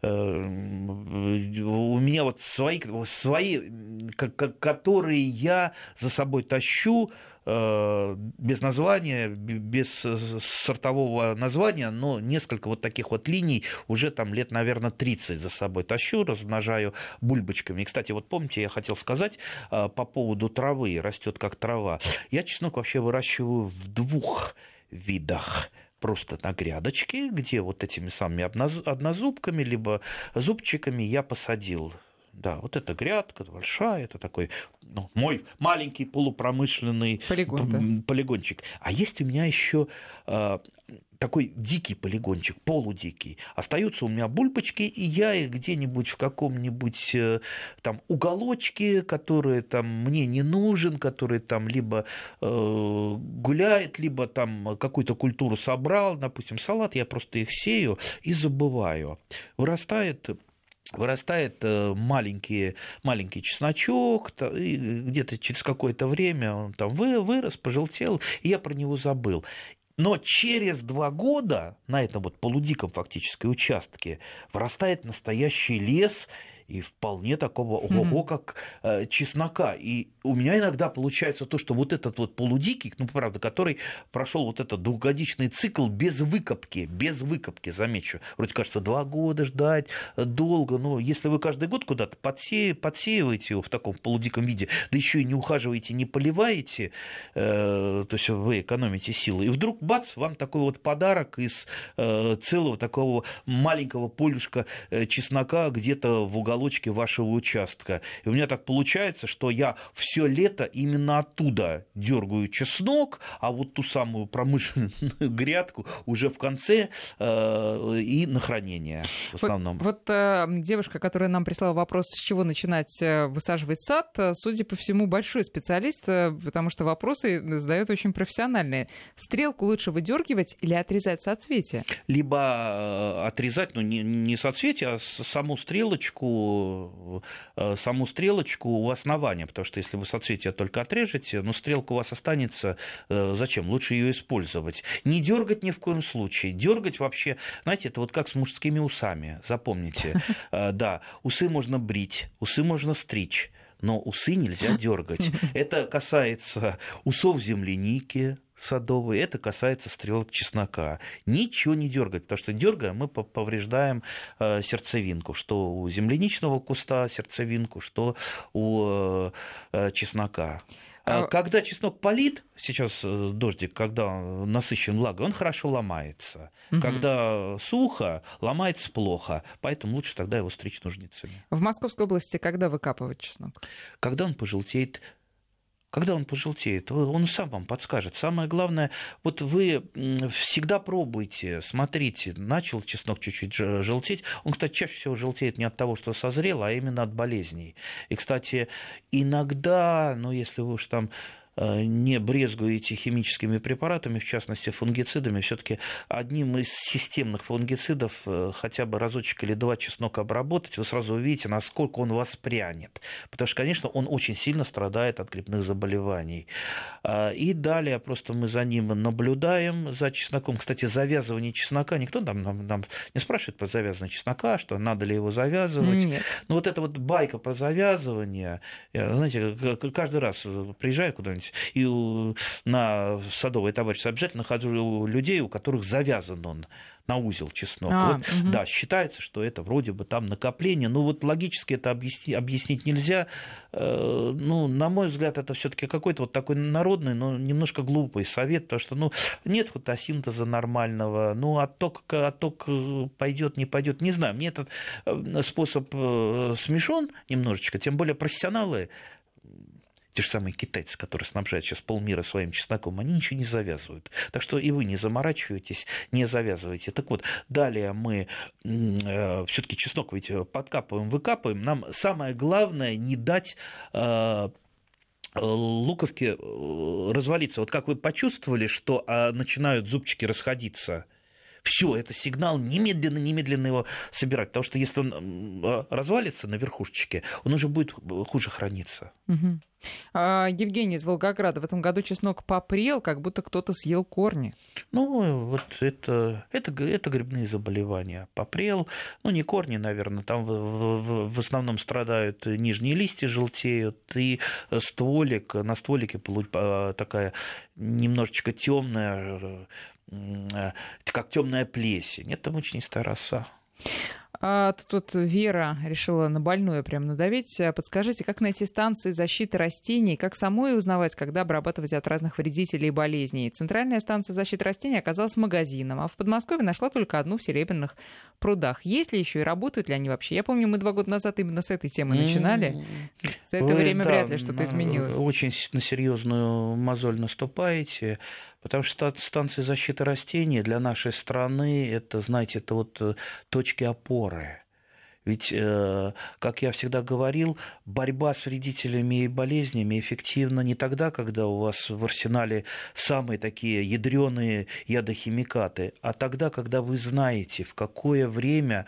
э, 0.00 0.08
у 0.08 1.98
меня 1.98 2.24
вот 2.24 2.40
свои, 2.40 2.80
свои 3.06 3.60
которые 4.16 5.22
я 5.22 5.74
за 5.98 6.08
собой 6.08 6.42
тащу, 6.42 7.12
без 7.46 8.60
названия, 8.60 9.28
без 9.28 10.04
э, 10.04 10.16
сортового 10.40 11.34
названия, 11.34 11.90
но 11.90 12.20
несколько 12.20 12.68
вот 12.68 12.80
таких 12.80 13.10
вот 13.10 13.28
линий 13.28 13.64
уже 13.86 14.10
там 14.10 14.32
лет, 14.32 14.50
наверное, 14.50 14.90
30 14.90 15.40
за 15.40 15.50
собой 15.50 15.84
тащу, 15.84 16.24
размножаю 16.24 16.94
бульбочками. 17.20 17.82
И, 17.82 17.84
кстати, 17.84 18.12
вот 18.12 18.28
помните, 18.28 18.62
я 18.62 18.68
хотел 18.68 18.96
сказать 18.96 19.38
э, 19.70 19.88
по 19.88 20.04
поводу 20.04 20.48
травы, 20.48 21.00
растет 21.02 21.38
как 21.38 21.56
трава. 21.56 22.00
Я 22.30 22.42
чеснок 22.42 22.76
вообще 22.76 23.00
выращиваю 23.00 23.66
в 23.66 23.88
двух 23.88 24.56
видах 24.90 25.70
просто 26.00 26.38
на 26.42 26.52
грядочке, 26.52 27.30
где 27.30 27.60
вот 27.60 27.82
этими 27.82 28.10
самыми 28.10 28.42
одноз- 28.44 28.84
однозубками, 28.84 29.62
либо 29.62 30.00
зубчиками 30.34 31.02
я 31.02 31.22
посадил. 31.22 31.94
Да, 32.36 32.58
вот 32.60 32.76
эта 32.76 32.94
грядка 32.94 33.44
большая, 33.44 34.04
это 34.04 34.18
такой 34.18 34.50
ну, 34.82 35.10
мой 35.14 35.44
маленький 35.58 36.04
полупромышленный 36.04 37.22
Полигон, 37.28 37.68
да. 37.68 38.02
полигончик. 38.06 38.62
А 38.80 38.92
есть 38.92 39.20
у 39.20 39.24
меня 39.24 39.44
еще 39.46 39.86
э, 40.26 40.58
такой 41.18 41.52
дикий 41.56 41.94
полигончик, 41.94 42.60
полудикий. 42.64 43.38
Остаются 43.56 44.04
у 44.04 44.08
меня 44.08 44.28
бульбочки, 44.28 44.82
и 44.82 45.02
я 45.02 45.34
их 45.34 45.50
где-нибудь 45.50 46.08
в 46.08 46.16
каком-нибудь 46.16 47.14
э, 47.14 47.40
там 47.82 48.02
уголочке, 48.08 49.02
который 49.02 49.62
там 49.62 49.86
мне 49.86 50.26
не 50.26 50.42
нужен, 50.42 50.98
который 50.98 51.38
там 51.38 51.66
либо 51.66 52.04
э, 52.40 53.16
гуляет, 53.16 53.98
либо 53.98 54.26
там 54.26 54.76
какую-то 54.76 55.14
культуру 55.14 55.56
собрал, 55.56 56.16
допустим, 56.16 56.58
салат, 56.58 56.94
я 56.94 57.06
просто 57.06 57.38
их 57.38 57.48
сею 57.50 57.98
и 58.22 58.32
забываю. 58.32 59.18
Вырастает 59.56 60.28
вырастает 60.96 61.58
э, 61.62 61.94
маленький, 61.94 62.74
маленький 63.02 63.42
чесночок, 63.42 64.30
и 64.54 64.76
где-то 64.76 65.38
через 65.38 65.62
какое-то 65.62 66.06
время 66.06 66.54
он 66.54 66.72
там 66.72 66.90
вы- 66.90 67.20
вырос, 67.20 67.56
пожелтел, 67.56 68.20
и 68.42 68.48
я 68.48 68.58
про 68.58 68.74
него 68.74 68.96
забыл. 68.96 69.44
Но 69.96 70.16
через 70.18 70.80
два 70.80 71.10
года 71.10 71.76
на 71.86 72.02
этом 72.02 72.22
вот 72.22 72.38
полудиком 72.38 72.90
фактически 72.90 73.46
участке 73.46 74.18
вырастает 74.52 75.04
настоящий 75.04 75.78
лес, 75.78 76.28
и 76.68 76.80
вполне 76.80 77.36
такого 77.36 77.78
ого-го, 77.78 78.24
как 78.24 78.56
э, 78.82 79.06
чеснока. 79.06 79.74
И 79.74 80.08
у 80.22 80.34
меня 80.34 80.58
иногда 80.58 80.88
получается 80.88 81.46
то, 81.46 81.58
что 81.58 81.74
вот 81.74 81.92
этот 81.92 82.18
вот 82.18 82.34
полудикий, 82.34 82.92
ну, 82.98 83.06
правда, 83.06 83.38
который 83.38 83.78
прошел 84.12 84.44
вот 84.46 84.60
этот 84.60 84.82
двухгодичный 84.82 85.48
цикл 85.48 85.88
без 85.88 86.20
выкопки, 86.20 86.86
без 86.90 87.22
выкопки, 87.22 87.70
замечу. 87.70 88.20
Вроде 88.36 88.54
кажется, 88.54 88.80
два 88.80 89.04
года 89.04 89.44
ждать 89.44 89.88
э, 90.16 90.24
долго, 90.24 90.78
но 90.78 90.98
если 90.98 91.28
вы 91.28 91.38
каждый 91.38 91.68
год 91.68 91.84
куда-то 91.84 92.16
подсе... 92.16 92.74
подсеиваете 92.74 93.46
его 93.50 93.62
в 93.62 93.68
таком 93.68 93.94
полудиком 93.94 94.44
виде, 94.44 94.68
да 94.90 94.96
еще 94.96 95.20
и 95.20 95.24
не 95.24 95.34
ухаживаете, 95.34 95.94
не 95.94 96.06
поливаете, 96.06 96.92
э, 97.34 98.04
то 98.08 98.16
есть 98.16 98.28
вы 98.28 98.60
экономите 98.60 99.12
силы, 99.12 99.46
и 99.46 99.48
вдруг, 99.50 99.82
бац, 99.82 100.16
вам 100.16 100.34
такой 100.34 100.62
вот 100.62 100.80
подарок 100.80 101.38
из 101.38 101.66
э, 101.96 102.36
целого 102.42 102.76
такого 102.76 103.24
маленького 103.46 104.08
полюшка 104.08 104.66
э, 104.90 105.06
чеснока 105.06 105.68
где-то 105.70 106.26
в 106.26 106.36
уголочке 106.54 106.90
вашего 106.90 107.28
участка. 107.30 108.00
И 108.24 108.28
у 108.28 108.32
меня 108.32 108.46
так 108.46 108.64
получается, 108.64 109.26
что 109.26 109.50
я 109.50 109.76
все 109.92 110.26
лето 110.26 110.64
именно 110.64 111.18
оттуда 111.18 111.86
дергаю 111.94 112.48
чеснок, 112.48 113.20
а 113.40 113.50
вот 113.50 113.74
ту 113.74 113.82
самую 113.82 114.26
промышленную 114.26 114.92
грядку 115.20 115.86
уже 116.06 116.28
в 116.28 116.38
конце 116.38 116.88
э, 117.18 117.98
и 118.00 118.26
на 118.26 118.40
хранение 118.40 119.04
в 119.32 119.36
основном. 119.36 119.78
Вот, 119.78 119.84
вот, 119.84 120.10
э, 120.10 120.46
девушка, 120.48 120.98
которая 120.98 121.28
нам 121.28 121.44
прислала 121.44 121.72
вопрос, 121.72 122.06
с 122.08 122.20
чего 122.20 122.44
начинать 122.44 123.02
э, 123.02 123.26
высаживать 123.26 123.82
сад, 123.82 124.10
э, 124.16 124.32
судя 124.34 124.64
по 124.64 124.76
всему, 124.76 125.06
большой 125.06 125.44
специалист, 125.44 126.08
э, 126.08 126.32
потому 126.44 126.70
что 126.70 126.84
вопросы 126.84 127.42
задает 127.58 127.90
очень 127.90 128.12
профессиональные. 128.12 128.88
Стрелку 129.16 129.66
лучше 129.66 129.90
выдергивать 129.90 130.56
или 130.60 130.74
отрезать 130.74 131.22
соцветие? 131.22 131.84
либо 132.06 133.26
отрезать, 133.26 133.74
ну, 133.74 133.80
не, 133.80 134.02
не 134.02 134.36
соцветие, 134.36 134.90
а 134.90 134.98
саму 134.98 135.56
стрелочку, 135.56 136.26
э, 137.56 137.76
саму 137.76 138.06
стрелочку 138.06 138.68
у 138.68 138.90
основания, 138.90 139.46
потому 139.46 139.64
что 139.64 139.78
если 139.78 139.96
вы 139.96 140.06
соцветие 140.06 140.52
только 140.52 140.80
отрежете, 140.80 141.42
ну, 141.42 141.52
стрелка 141.52 141.92
у 141.92 141.96
вас 141.96 142.12
останется, 142.12 142.76
э, 143.08 143.34
зачем? 143.36 143.68
Лучше 143.70 143.94
ее 143.94 144.10
использовать. 144.10 144.84
Не 145.04 145.20
дергать 145.20 145.62
ни 145.62 145.70
в 145.70 145.78
коем 145.78 146.02
случае. 146.02 146.52
Дергать 146.52 147.00
вообще, 147.00 147.36
знаете, 147.64 147.88
это 147.88 148.00
вот 148.00 148.12
как 148.12 148.28
с 148.28 148.34
мужскими 148.34 148.78
усами, 148.78 149.40
запомните. 149.46 150.20
Э, 150.52 150.72
Да, 150.72 151.00
усы 151.22 151.48
можно 151.48 151.78
брить, 151.78 152.26
усы 152.40 152.62
можно 152.62 152.94
стричь, 152.94 153.50
но 153.80 153.98
усы 154.00 154.34
нельзя 154.34 154.76
дергать. 154.76 155.30
Это 155.54 155.86
касается 155.86 156.78
усов 157.04 157.40
земляники, 157.40 158.38
садовой, 158.56 159.18
это 159.18 159.38
касается 159.38 159.88
стрелок 159.88 160.30
чеснока. 160.30 161.00
Ничего 161.26 161.74
не 161.74 161.88
дергать, 161.88 162.22
потому 162.22 162.38
что 162.38 162.52
дергая 162.52 162.92
мы 162.92 163.08
по- 163.08 163.24
повреждаем 163.24 164.02
э, 164.38 164.62
сердцевинку, 164.62 165.34
что 165.34 165.74
у 165.74 165.88
земляничного 165.90 166.60
куста 166.60 167.08
сердцевинку, 167.08 167.80
что 167.80 168.16
у 168.52 169.30
э, 169.72 169.90
чеснока. 169.92 170.62
А 171.04 171.24
А- 171.24 171.26
Когда 171.26 171.60
чеснок 171.60 172.00
полит, 172.00 172.42
сейчас 172.56 173.00
э, 173.04 173.30
дождик, 173.34 173.74
когда 173.74 174.06
он 174.06 174.50
насыщен 174.50 174.96
влагой, 174.96 175.26
он 175.26 175.32
хорошо 175.32 175.68
ломается. 175.68 176.50
Мгм. 176.70 176.80
Когда 176.80 177.56
сухо, 177.58 178.22
ломается 178.40 178.90
плохо, 178.90 179.42
поэтому 179.60 179.96
лучше 179.96 180.14
тогда 180.14 180.38
его 180.38 180.48
стричь 180.48 180.82
ножницами. 180.82 181.44
В 181.50 181.60
Московской 181.60 182.06
области 182.06 182.38
когда 182.38 182.68
выкапывать 182.70 183.18
чеснок? 183.20 183.60
Когда 184.00 184.24
он 184.24 184.34
пожелтеет, 184.34 185.02
когда 185.94 186.16
он 186.16 186.24
пожелтеет, 186.24 186.90
он 186.90 187.28
сам 187.28 187.50
вам 187.50 187.66
подскажет. 187.66 188.16
Самое 188.16 188.48
главное, 188.48 188.90
вот 189.22 189.42
вы 189.42 189.84
всегда 190.28 190.80
пробуйте, 190.80 191.62
смотрите, 191.62 192.34
начал 192.36 192.82
чеснок 192.82 193.20
чуть-чуть 193.20 193.54
же- 193.54 193.80
желтеть. 193.84 194.24
Он, 194.42 194.50
кстати, 194.50 194.72
чаще 194.72 194.92
всего 194.92 195.14
желтеет 195.14 195.56
не 195.56 195.62
от 195.62 195.76
того, 195.76 195.94
что 195.94 196.12
созрел, 196.12 196.64
а 196.64 196.72
именно 196.72 197.04
от 197.04 197.14
болезней. 197.14 197.76
И, 198.08 198.16
кстати, 198.16 198.66
иногда, 199.12 200.16
ну, 200.18 200.32
если 200.32 200.62
вы 200.62 200.72
уж 200.72 200.86
там 200.86 201.10
не 201.56 202.18
брезгуете 202.18 202.94
химическими 202.94 203.58
препаратами, 203.58 204.18
в 204.18 204.24
частности 204.24 204.70
фунгицидами, 204.70 205.40
все-таки 205.40 205.78
одним 206.08 206.56
из 206.58 206.68
системных 206.72 207.44
фунгицидов 207.44 208.22
э, 208.26 208.52
хотя 208.54 208.86
бы 208.86 208.98
разочек 208.98 209.44
или 209.44 209.54
два 209.54 209.76
чеснок 209.76 210.18
обработать, 210.18 210.78
вы 210.78 210.84
сразу 210.84 211.14
увидите, 211.14 211.48
насколько 211.48 212.00
он 212.00 212.12
воспрянет. 212.12 213.00
Потому 213.30 213.46
что, 213.46 213.56
конечно, 213.56 213.88
он 213.88 214.06
очень 214.08 214.34
сильно 214.34 214.64
страдает 214.64 215.20
от 215.20 215.30
грибных 215.30 215.62
заболеваний. 215.62 216.46
А, 217.02 217.30
и 217.30 217.52
далее 217.52 217.98
просто 217.98 218.32
мы 218.32 218.48
за 218.48 218.64
ним 218.64 218.88
наблюдаем, 218.88 219.92
за 219.92 220.10
чесноком. 220.10 220.56
Кстати, 220.56 220.86
завязывание 220.86 221.52
чеснока, 221.52 221.98
никто 221.98 222.20
нам, 222.20 222.42
нам, 222.42 222.66
нам 222.66 222.84
не 223.14 223.20
спрашивает 223.20 223.58
про 223.58 223.66
завязывание 223.66 224.10
чеснока, 224.10 224.58
что 224.58 224.78
надо 224.78 225.04
ли 225.04 225.14
его 225.14 225.30
завязывать. 225.30 226.04
Нет. 226.04 226.22
Но 226.48 226.56
вот 226.56 226.66
эта 226.66 226.80
вот 226.80 226.98
байка 226.98 227.38
про 227.38 227.54
завязывание, 227.54 228.60
знаете, 228.92 229.56
каждый 229.92 230.20
раз 230.20 230.38
приезжаю 230.78 231.12
куда-нибудь 231.12 231.43
и 231.74 231.84
на 232.64 233.20
садовое 233.32 233.72
товарищество 233.72 234.10
обязательно 234.10 234.44
хожу 234.44 234.70
у 234.84 235.06
людей, 235.06 235.40
у 235.40 235.48
которых 235.48 235.84
завязан 235.84 236.44
он 236.46 236.66
на 237.06 237.18
узел 237.18 237.50
чеснок. 237.50 237.92
А, 237.92 238.12
вот, 238.16 238.28
угу. 238.28 238.50
Да, 238.50 238.64
считается, 238.64 239.20
что 239.20 239.44
это 239.44 239.62
вроде 239.62 239.92
бы 239.92 240.04
там 240.04 240.26
накопление. 240.26 240.88
Но 240.88 241.02
вот 241.02 241.22
логически 241.22 241.74
это 241.74 241.90
объяснить, 241.90 242.34
объяснить 242.34 242.86
нельзя. 242.86 243.26
Э, 243.72 244.32
ну, 244.34 244.68
на 244.68 244.88
мой 244.88 245.08
взгляд, 245.08 245.36
это 245.36 245.52
все-таки 245.52 245.86
какой-то 245.86 246.22
вот 246.22 246.32
такой 246.32 246.56
народный, 246.56 247.14
но 247.14 247.36
немножко 247.36 247.82
глупый 247.82 248.24
совет, 248.24 248.64
потому 248.64 248.80
что 248.80 248.94
ну, 248.94 249.12
нет 249.44 249.68
фотосинтеза 249.68 250.46
нормального, 250.46 251.34
ну, 251.34 251.58
отток, 251.58 252.02
отток 252.08 252.64
э, 252.66 253.08
пойдет, 253.18 253.58
не 253.58 253.66
пойдет, 253.66 254.00
не 254.00 254.10
знаю. 254.10 254.34
Мне 254.34 254.48
этот 254.48 254.68
э, 255.04 255.42
способ 255.42 255.90
смешон 255.90 257.10
немножечко, 257.28 257.78
тем 257.78 257.98
более 257.98 258.14
профессионалы 258.14 258.88
те 260.14 260.22
же 260.22 260.28
самые 260.28 260.52
китайцы, 260.52 260.96
которые 260.96 261.26
снабжают 261.26 261.64
сейчас 261.64 261.80
полмира 261.80 262.22
своим 262.22 262.52
чесноком, 262.52 263.00
они 263.00 263.14
ничего 263.14 263.38
не 263.38 263.44
завязывают. 263.44 264.10
Так 264.30 264.42
что 264.42 264.58
и 264.58 264.70
вы 264.70 264.84
не 264.84 264.96
заморачивайтесь, 264.96 265.86
не 266.12 266.24
завязывайте. 266.26 266.92
Так 266.92 267.10
вот, 267.10 267.22
далее 267.48 267.92
мы 267.92 268.28
э, 268.64 269.44
все-таки 269.46 269.76
чеснок 269.76 270.12
ведь 270.12 270.30
подкапываем, 270.52 271.10
выкапываем. 271.10 271.62
Нам 271.62 271.84
самое 271.90 272.32
главное 272.32 272.96
не 272.96 273.16
дать 273.16 273.56
э, 273.92 274.48
луковке 275.34 276.36
э, 276.38 277.12
развалиться. 277.12 277.60
Вот 277.60 277.70
как 277.70 277.88
вы 277.88 277.96
почувствовали, 277.96 278.66
что 278.66 279.04
а, 279.06 279.32
начинают 279.32 279.88
зубчики 279.88 280.24
расходиться, 280.24 281.06
все, 281.62 281.96
это 281.96 282.12
сигнал 282.12 282.58
немедленно, 282.58 283.18
немедленно 283.18 283.66
его 283.66 283.86
собирать. 284.10 284.48
Потому 284.48 284.64
что 284.64 284.78
если 284.78 285.00
он 285.00 285.64
э, 285.64 285.84
развалится 285.90 286.46
на 286.46 286.56
верхушечке, 286.56 287.22
он 287.42 287.54
уже 287.54 287.68
будет 287.68 287.92
хуже 288.28 288.50
храниться. 288.50 289.12
Угу. 289.28 289.60
А, 290.12 290.48
Евгений 290.50 290.96
из 290.96 291.04
Волгограда. 291.04 291.60
В 291.60 291.64
этом 291.64 291.80
году 291.82 292.02
чеснок 292.02 292.44
попрел, 292.44 293.00
как 293.00 293.20
будто 293.20 293.42
кто-то 293.42 293.72
съел 293.72 294.04
корни. 294.04 294.54
Ну, 294.92 295.46
вот 295.46 295.64
это, 295.80 296.46
это, 296.52 296.72
это 296.84 297.10
грибные 297.10 297.46
заболевания. 297.46 298.28
Попрел, 298.34 298.88
ну, 299.22 299.30
не 299.30 299.42
корни, 299.42 299.76
наверное, 299.76 300.22
там 300.22 300.44
в, 300.44 300.50
в, 300.50 301.34
в 301.34 301.38
основном 301.38 301.78
страдают 301.78 302.46
нижние 302.46 302.94
листья, 302.94 303.28
желтеют, 303.28 303.98
и 304.14 304.40
стволик, 304.78 305.54
на 305.54 305.74
стволике 305.74 306.20
а, 306.54 306.92
такая 306.92 307.32
немножечко 307.76 308.52
темная, 308.52 309.66
э, 310.10 310.72
как 311.04 311.28
темная 311.28 311.64
плесень. 311.64 312.32
Это 312.32 312.50
мучнистая 312.50 313.04
роса. 313.04 313.48
А, 314.40 314.72
тут 314.88 315.14
Вера 315.14 315.76
решила 315.86 316.28
на 316.28 316.40
больное 316.40 316.82
прям 316.82 317.04
надавить. 317.04 317.60
Подскажите, 317.74 318.24
как 318.24 318.40
найти 318.40 318.66
станции 318.66 319.10
защиты 319.10 319.58
растений, 319.58 320.16
как 320.16 320.34
самой 320.34 320.76
узнавать, 320.76 321.14
когда 321.14 321.42
обрабатывать 321.42 321.92
от 321.92 322.06
разных 322.08 322.38
вредителей 322.38 322.88
и 322.88 322.90
болезней? 322.90 323.50
Центральная 323.50 324.00
станция 324.00 324.34
защиты 324.34 324.64
растений 324.64 324.98
оказалась 324.98 325.36
магазином, 325.36 326.00
а 326.00 326.08
в 326.08 326.16
Подмосковье 326.16 326.64
нашла 326.64 326.90
только 326.90 327.18
одну 327.18 327.38
в 327.38 327.42
Серебряных 327.42 327.96
прудах. 328.38 328.84
Есть 328.84 329.12
ли 329.12 329.18
еще 329.18 329.40
и 329.40 329.42
работают 329.44 329.88
ли 329.88 329.94
они 329.94 330.08
вообще? 330.08 330.34
Я 330.34 330.42
помню, 330.42 330.68
мы 330.68 330.78
два 330.78 330.92
года 330.92 331.10
назад 331.10 331.38
именно 331.38 331.62
с 331.62 331.70
этой 331.70 331.88
темы 331.88 332.16
начинали. 332.16 332.84
За 333.50 333.58
это 333.58 333.74
время 333.74 334.04
вряд 334.04 334.30
ли 334.30 334.36
что-то 334.36 334.64
изменилось. 334.64 335.14
Очень 335.16 335.52
на 335.72 335.80
серьезную 335.80 336.76
мозоль 336.76 337.20
наступаете. 337.20 338.18
Потому 338.64 338.82
что 338.82 339.12
станции 339.18 339.60
защиты 339.60 340.04
растений 340.04 340.62
для 340.62 340.80
нашей 340.80 341.12
страны 341.12 341.86
это, 341.90 342.22
знаете, 342.22 342.60
это 342.60 342.74
вот 342.74 342.98
э, 343.02 343.14
точки 343.50 343.84
опоры. 343.84 344.63
Ведь, 345.24 345.50
э, 345.52 346.12
как 346.38 346.60
я 346.60 346.70
всегда 346.72 347.00
говорил, 347.00 347.56
борьба 347.86 348.34
с 348.34 348.44
вредителями 348.44 349.24
и 349.24 349.28
болезнями 349.28 349.98
эффективна 349.98 350.60
не 350.60 350.74
тогда, 350.74 351.10
когда 351.10 351.46
у 351.46 351.60
вас 351.60 351.88
в 351.88 352.04
арсенале 352.04 352.64
самые 352.92 353.38
такие 353.38 353.82
ядреные 353.82 354.66
ядохимикаты, 354.86 355.94
а 356.02 356.12
тогда, 356.12 356.50
когда 356.50 356.82
вы 356.82 356.98
знаете, 356.98 357.64
в 357.64 357.74
какое 357.74 358.28
время 358.28 358.84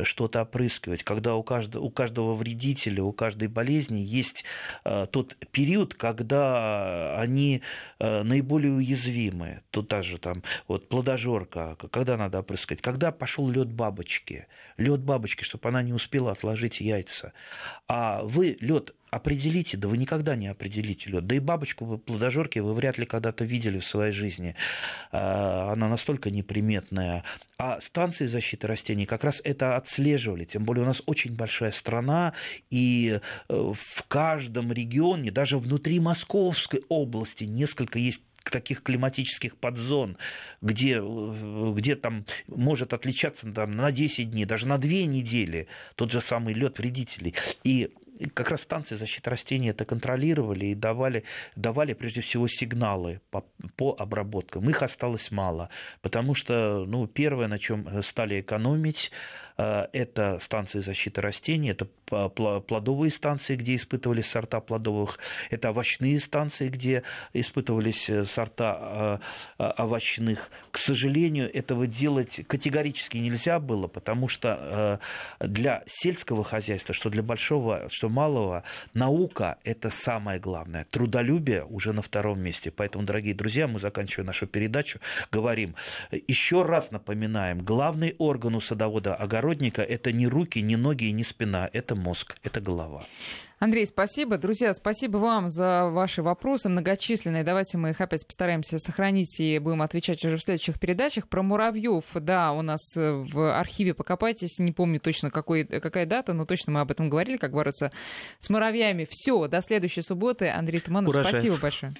что-то 0.00 0.42
опрыскивать, 0.42 1.02
когда 1.02 1.34
у 1.34 1.42
каждого, 1.42 1.82
у 1.82 1.90
каждого 1.90 2.36
вредителя, 2.36 3.02
у 3.02 3.12
каждой 3.12 3.48
болезни 3.48 3.98
есть 3.98 4.44
э, 4.84 5.06
тот 5.10 5.36
период, 5.50 5.94
когда 5.94 7.18
они 7.18 7.62
э, 7.98 8.22
наиболее 8.22 8.74
уязвимы. 8.74 9.62
Тут 9.72 9.88
даже 9.88 10.18
там 10.18 10.44
вот 10.68 10.88
плодожорка, 10.88 11.76
когда 11.90 12.16
надо 12.16 12.38
опрыскать, 12.38 12.80
когда 12.80 13.10
пошел 13.10 13.48
лед 13.50 13.72
бабочки, 13.72 14.46
лед 14.76 15.00
бабочки, 15.00 15.42
чтобы 15.42 15.68
она 15.68 15.79
не 15.82 15.92
успела 15.92 16.32
отложить 16.32 16.80
яйца. 16.80 17.32
А 17.88 18.22
вы 18.22 18.56
лед 18.60 18.94
определите, 19.10 19.76
да 19.76 19.88
вы 19.88 19.98
никогда 19.98 20.36
не 20.36 20.46
определите 20.46 21.10
лед. 21.10 21.26
Да 21.26 21.34
и 21.34 21.40
бабочку 21.40 21.98
плодожорки 21.98 22.58
вы 22.60 22.74
вряд 22.74 22.98
ли 22.98 23.06
когда-то 23.06 23.44
видели 23.44 23.80
в 23.80 23.84
своей 23.84 24.12
жизни. 24.12 24.54
А, 25.10 25.72
она 25.72 25.88
настолько 25.88 26.30
неприметная. 26.30 27.24
А 27.58 27.80
станции 27.80 28.26
защиты 28.26 28.66
растений 28.66 29.06
как 29.06 29.24
раз 29.24 29.40
это 29.44 29.76
отслеживали. 29.76 30.44
Тем 30.44 30.64
более 30.64 30.84
у 30.84 30.86
нас 30.86 31.02
очень 31.06 31.34
большая 31.34 31.72
страна, 31.72 32.32
и 32.70 33.20
э, 33.48 33.54
в 33.54 34.02
каждом 34.08 34.72
регионе, 34.72 35.30
даже 35.30 35.58
внутри 35.58 36.00
Московской 36.00 36.82
области, 36.88 37.44
несколько 37.44 37.98
есть 37.98 38.22
таких 38.44 38.82
климатических 38.82 39.56
подзон, 39.56 40.16
где, 40.60 41.00
где 41.00 41.96
там 41.96 42.24
может 42.46 42.92
отличаться 42.92 43.50
там, 43.52 43.72
на 43.72 43.92
10 43.92 44.30
дней, 44.30 44.44
даже 44.44 44.66
на 44.66 44.78
2 44.78 44.90
недели 44.90 45.68
тот 45.94 46.10
же 46.10 46.20
самый 46.20 46.54
лед 46.54 46.78
вредителей. 46.78 47.34
И 47.64 47.90
как 48.34 48.50
раз 48.50 48.62
станции 48.62 48.96
защиты 48.96 49.30
растений 49.30 49.70
это 49.70 49.84
контролировали 49.84 50.66
и 50.66 50.74
давали, 50.74 51.24
давали 51.56 51.94
прежде 51.94 52.20
всего 52.20 52.48
сигналы 52.48 53.20
по, 53.30 53.44
по 53.76 53.94
обработкам. 53.98 54.68
Их 54.68 54.82
осталось 54.82 55.30
мало, 55.30 55.70
потому 56.02 56.34
что 56.34 56.84
ну, 56.86 57.06
первое, 57.06 57.48
на 57.48 57.58
чем 57.58 58.02
стали 58.02 58.40
экономить, 58.40 59.10
это 59.60 60.38
станции 60.40 60.80
защиты 60.80 61.20
растений, 61.20 61.70
это 61.70 61.86
плодовые 62.06 63.10
станции, 63.10 63.56
где 63.56 63.76
испытывались 63.76 64.26
сорта 64.26 64.60
плодовых, 64.60 65.18
это 65.50 65.70
овощные 65.70 66.20
станции, 66.20 66.68
где 66.68 67.02
испытывались 67.32 68.08
э, 68.10 68.24
сорта 68.24 69.20
э, 69.58 69.72
овощных. 69.78 70.50
К 70.70 70.78
сожалению, 70.78 71.52
этого 71.52 71.86
делать 71.86 72.40
категорически 72.46 73.18
нельзя 73.18 73.60
было, 73.60 73.86
потому 73.86 74.28
что 74.28 75.00
для 75.40 75.82
сельского 75.86 76.44
хозяйства, 76.44 76.94
что 76.94 77.10
для 77.10 77.22
большого, 77.22 77.88
что 77.90 78.08
малого, 78.08 78.64
наука– 78.94 79.58
это 79.64 79.90
самое 79.90 80.40
главное. 80.40 80.86
Трудолюбие 80.90 81.64
уже 81.64 81.92
на 81.92 82.02
втором 82.02 82.40
месте. 82.40 82.70
Поэтому, 82.70 83.04
дорогие 83.04 83.34
друзья, 83.34 83.68
мы 83.68 83.80
заканчиваем 83.80 84.26
нашу 84.26 84.46
передачу, 84.46 85.00
говорим, 85.30 85.74
еще 86.28 86.62
раз 86.62 86.90
напоминаем, 86.90 87.64
главный 87.64 88.14
орган 88.18 88.54
у 88.54 88.60
садовода 88.60 89.14
огород 89.14 89.49
огородника 89.50 89.82
это 89.82 90.12
не 90.12 90.26
руки, 90.26 90.60
не 90.60 90.76
ноги 90.76 91.04
и 91.04 91.12
не 91.12 91.24
спина, 91.24 91.68
это 91.72 91.94
мозг, 91.94 92.36
это 92.42 92.60
голова. 92.60 93.02
Андрей, 93.58 93.84
спасибо. 93.84 94.38
Друзья, 94.38 94.72
спасибо 94.72 95.18
вам 95.18 95.50
за 95.50 95.90
ваши 95.90 96.22
вопросы 96.22 96.70
многочисленные. 96.70 97.44
Давайте 97.44 97.76
мы 97.76 97.90
их 97.90 98.00
опять 98.00 98.26
постараемся 98.26 98.78
сохранить 98.78 99.38
и 99.38 99.58
будем 99.58 99.82
отвечать 99.82 100.24
уже 100.24 100.38
в 100.38 100.42
следующих 100.42 100.80
передачах. 100.80 101.28
Про 101.28 101.42
муравьев, 101.42 102.04
да, 102.14 102.52
у 102.52 102.62
нас 102.62 102.80
э, 102.96 103.12
в 103.12 103.58
архиве 103.58 103.92
покопайтесь. 103.92 104.58
Не 104.58 104.72
помню 104.72 104.98
точно, 104.98 105.30
какой, 105.30 105.64
какая 105.64 106.06
дата, 106.06 106.32
но 106.32 106.46
точно 106.46 106.72
мы 106.72 106.80
об 106.80 106.90
этом 106.90 107.10
говорили, 107.10 107.36
как 107.36 107.52
бороться 107.52 107.90
с 108.38 108.48
муравьями. 108.48 109.06
Все, 109.10 109.46
до 109.46 109.60
следующей 109.60 110.00
субботы. 110.00 110.48
Андрей 110.48 110.80
Туманов, 110.80 111.10
Урожаев. 111.10 111.36
спасибо 111.36 111.56
большое. 111.60 111.92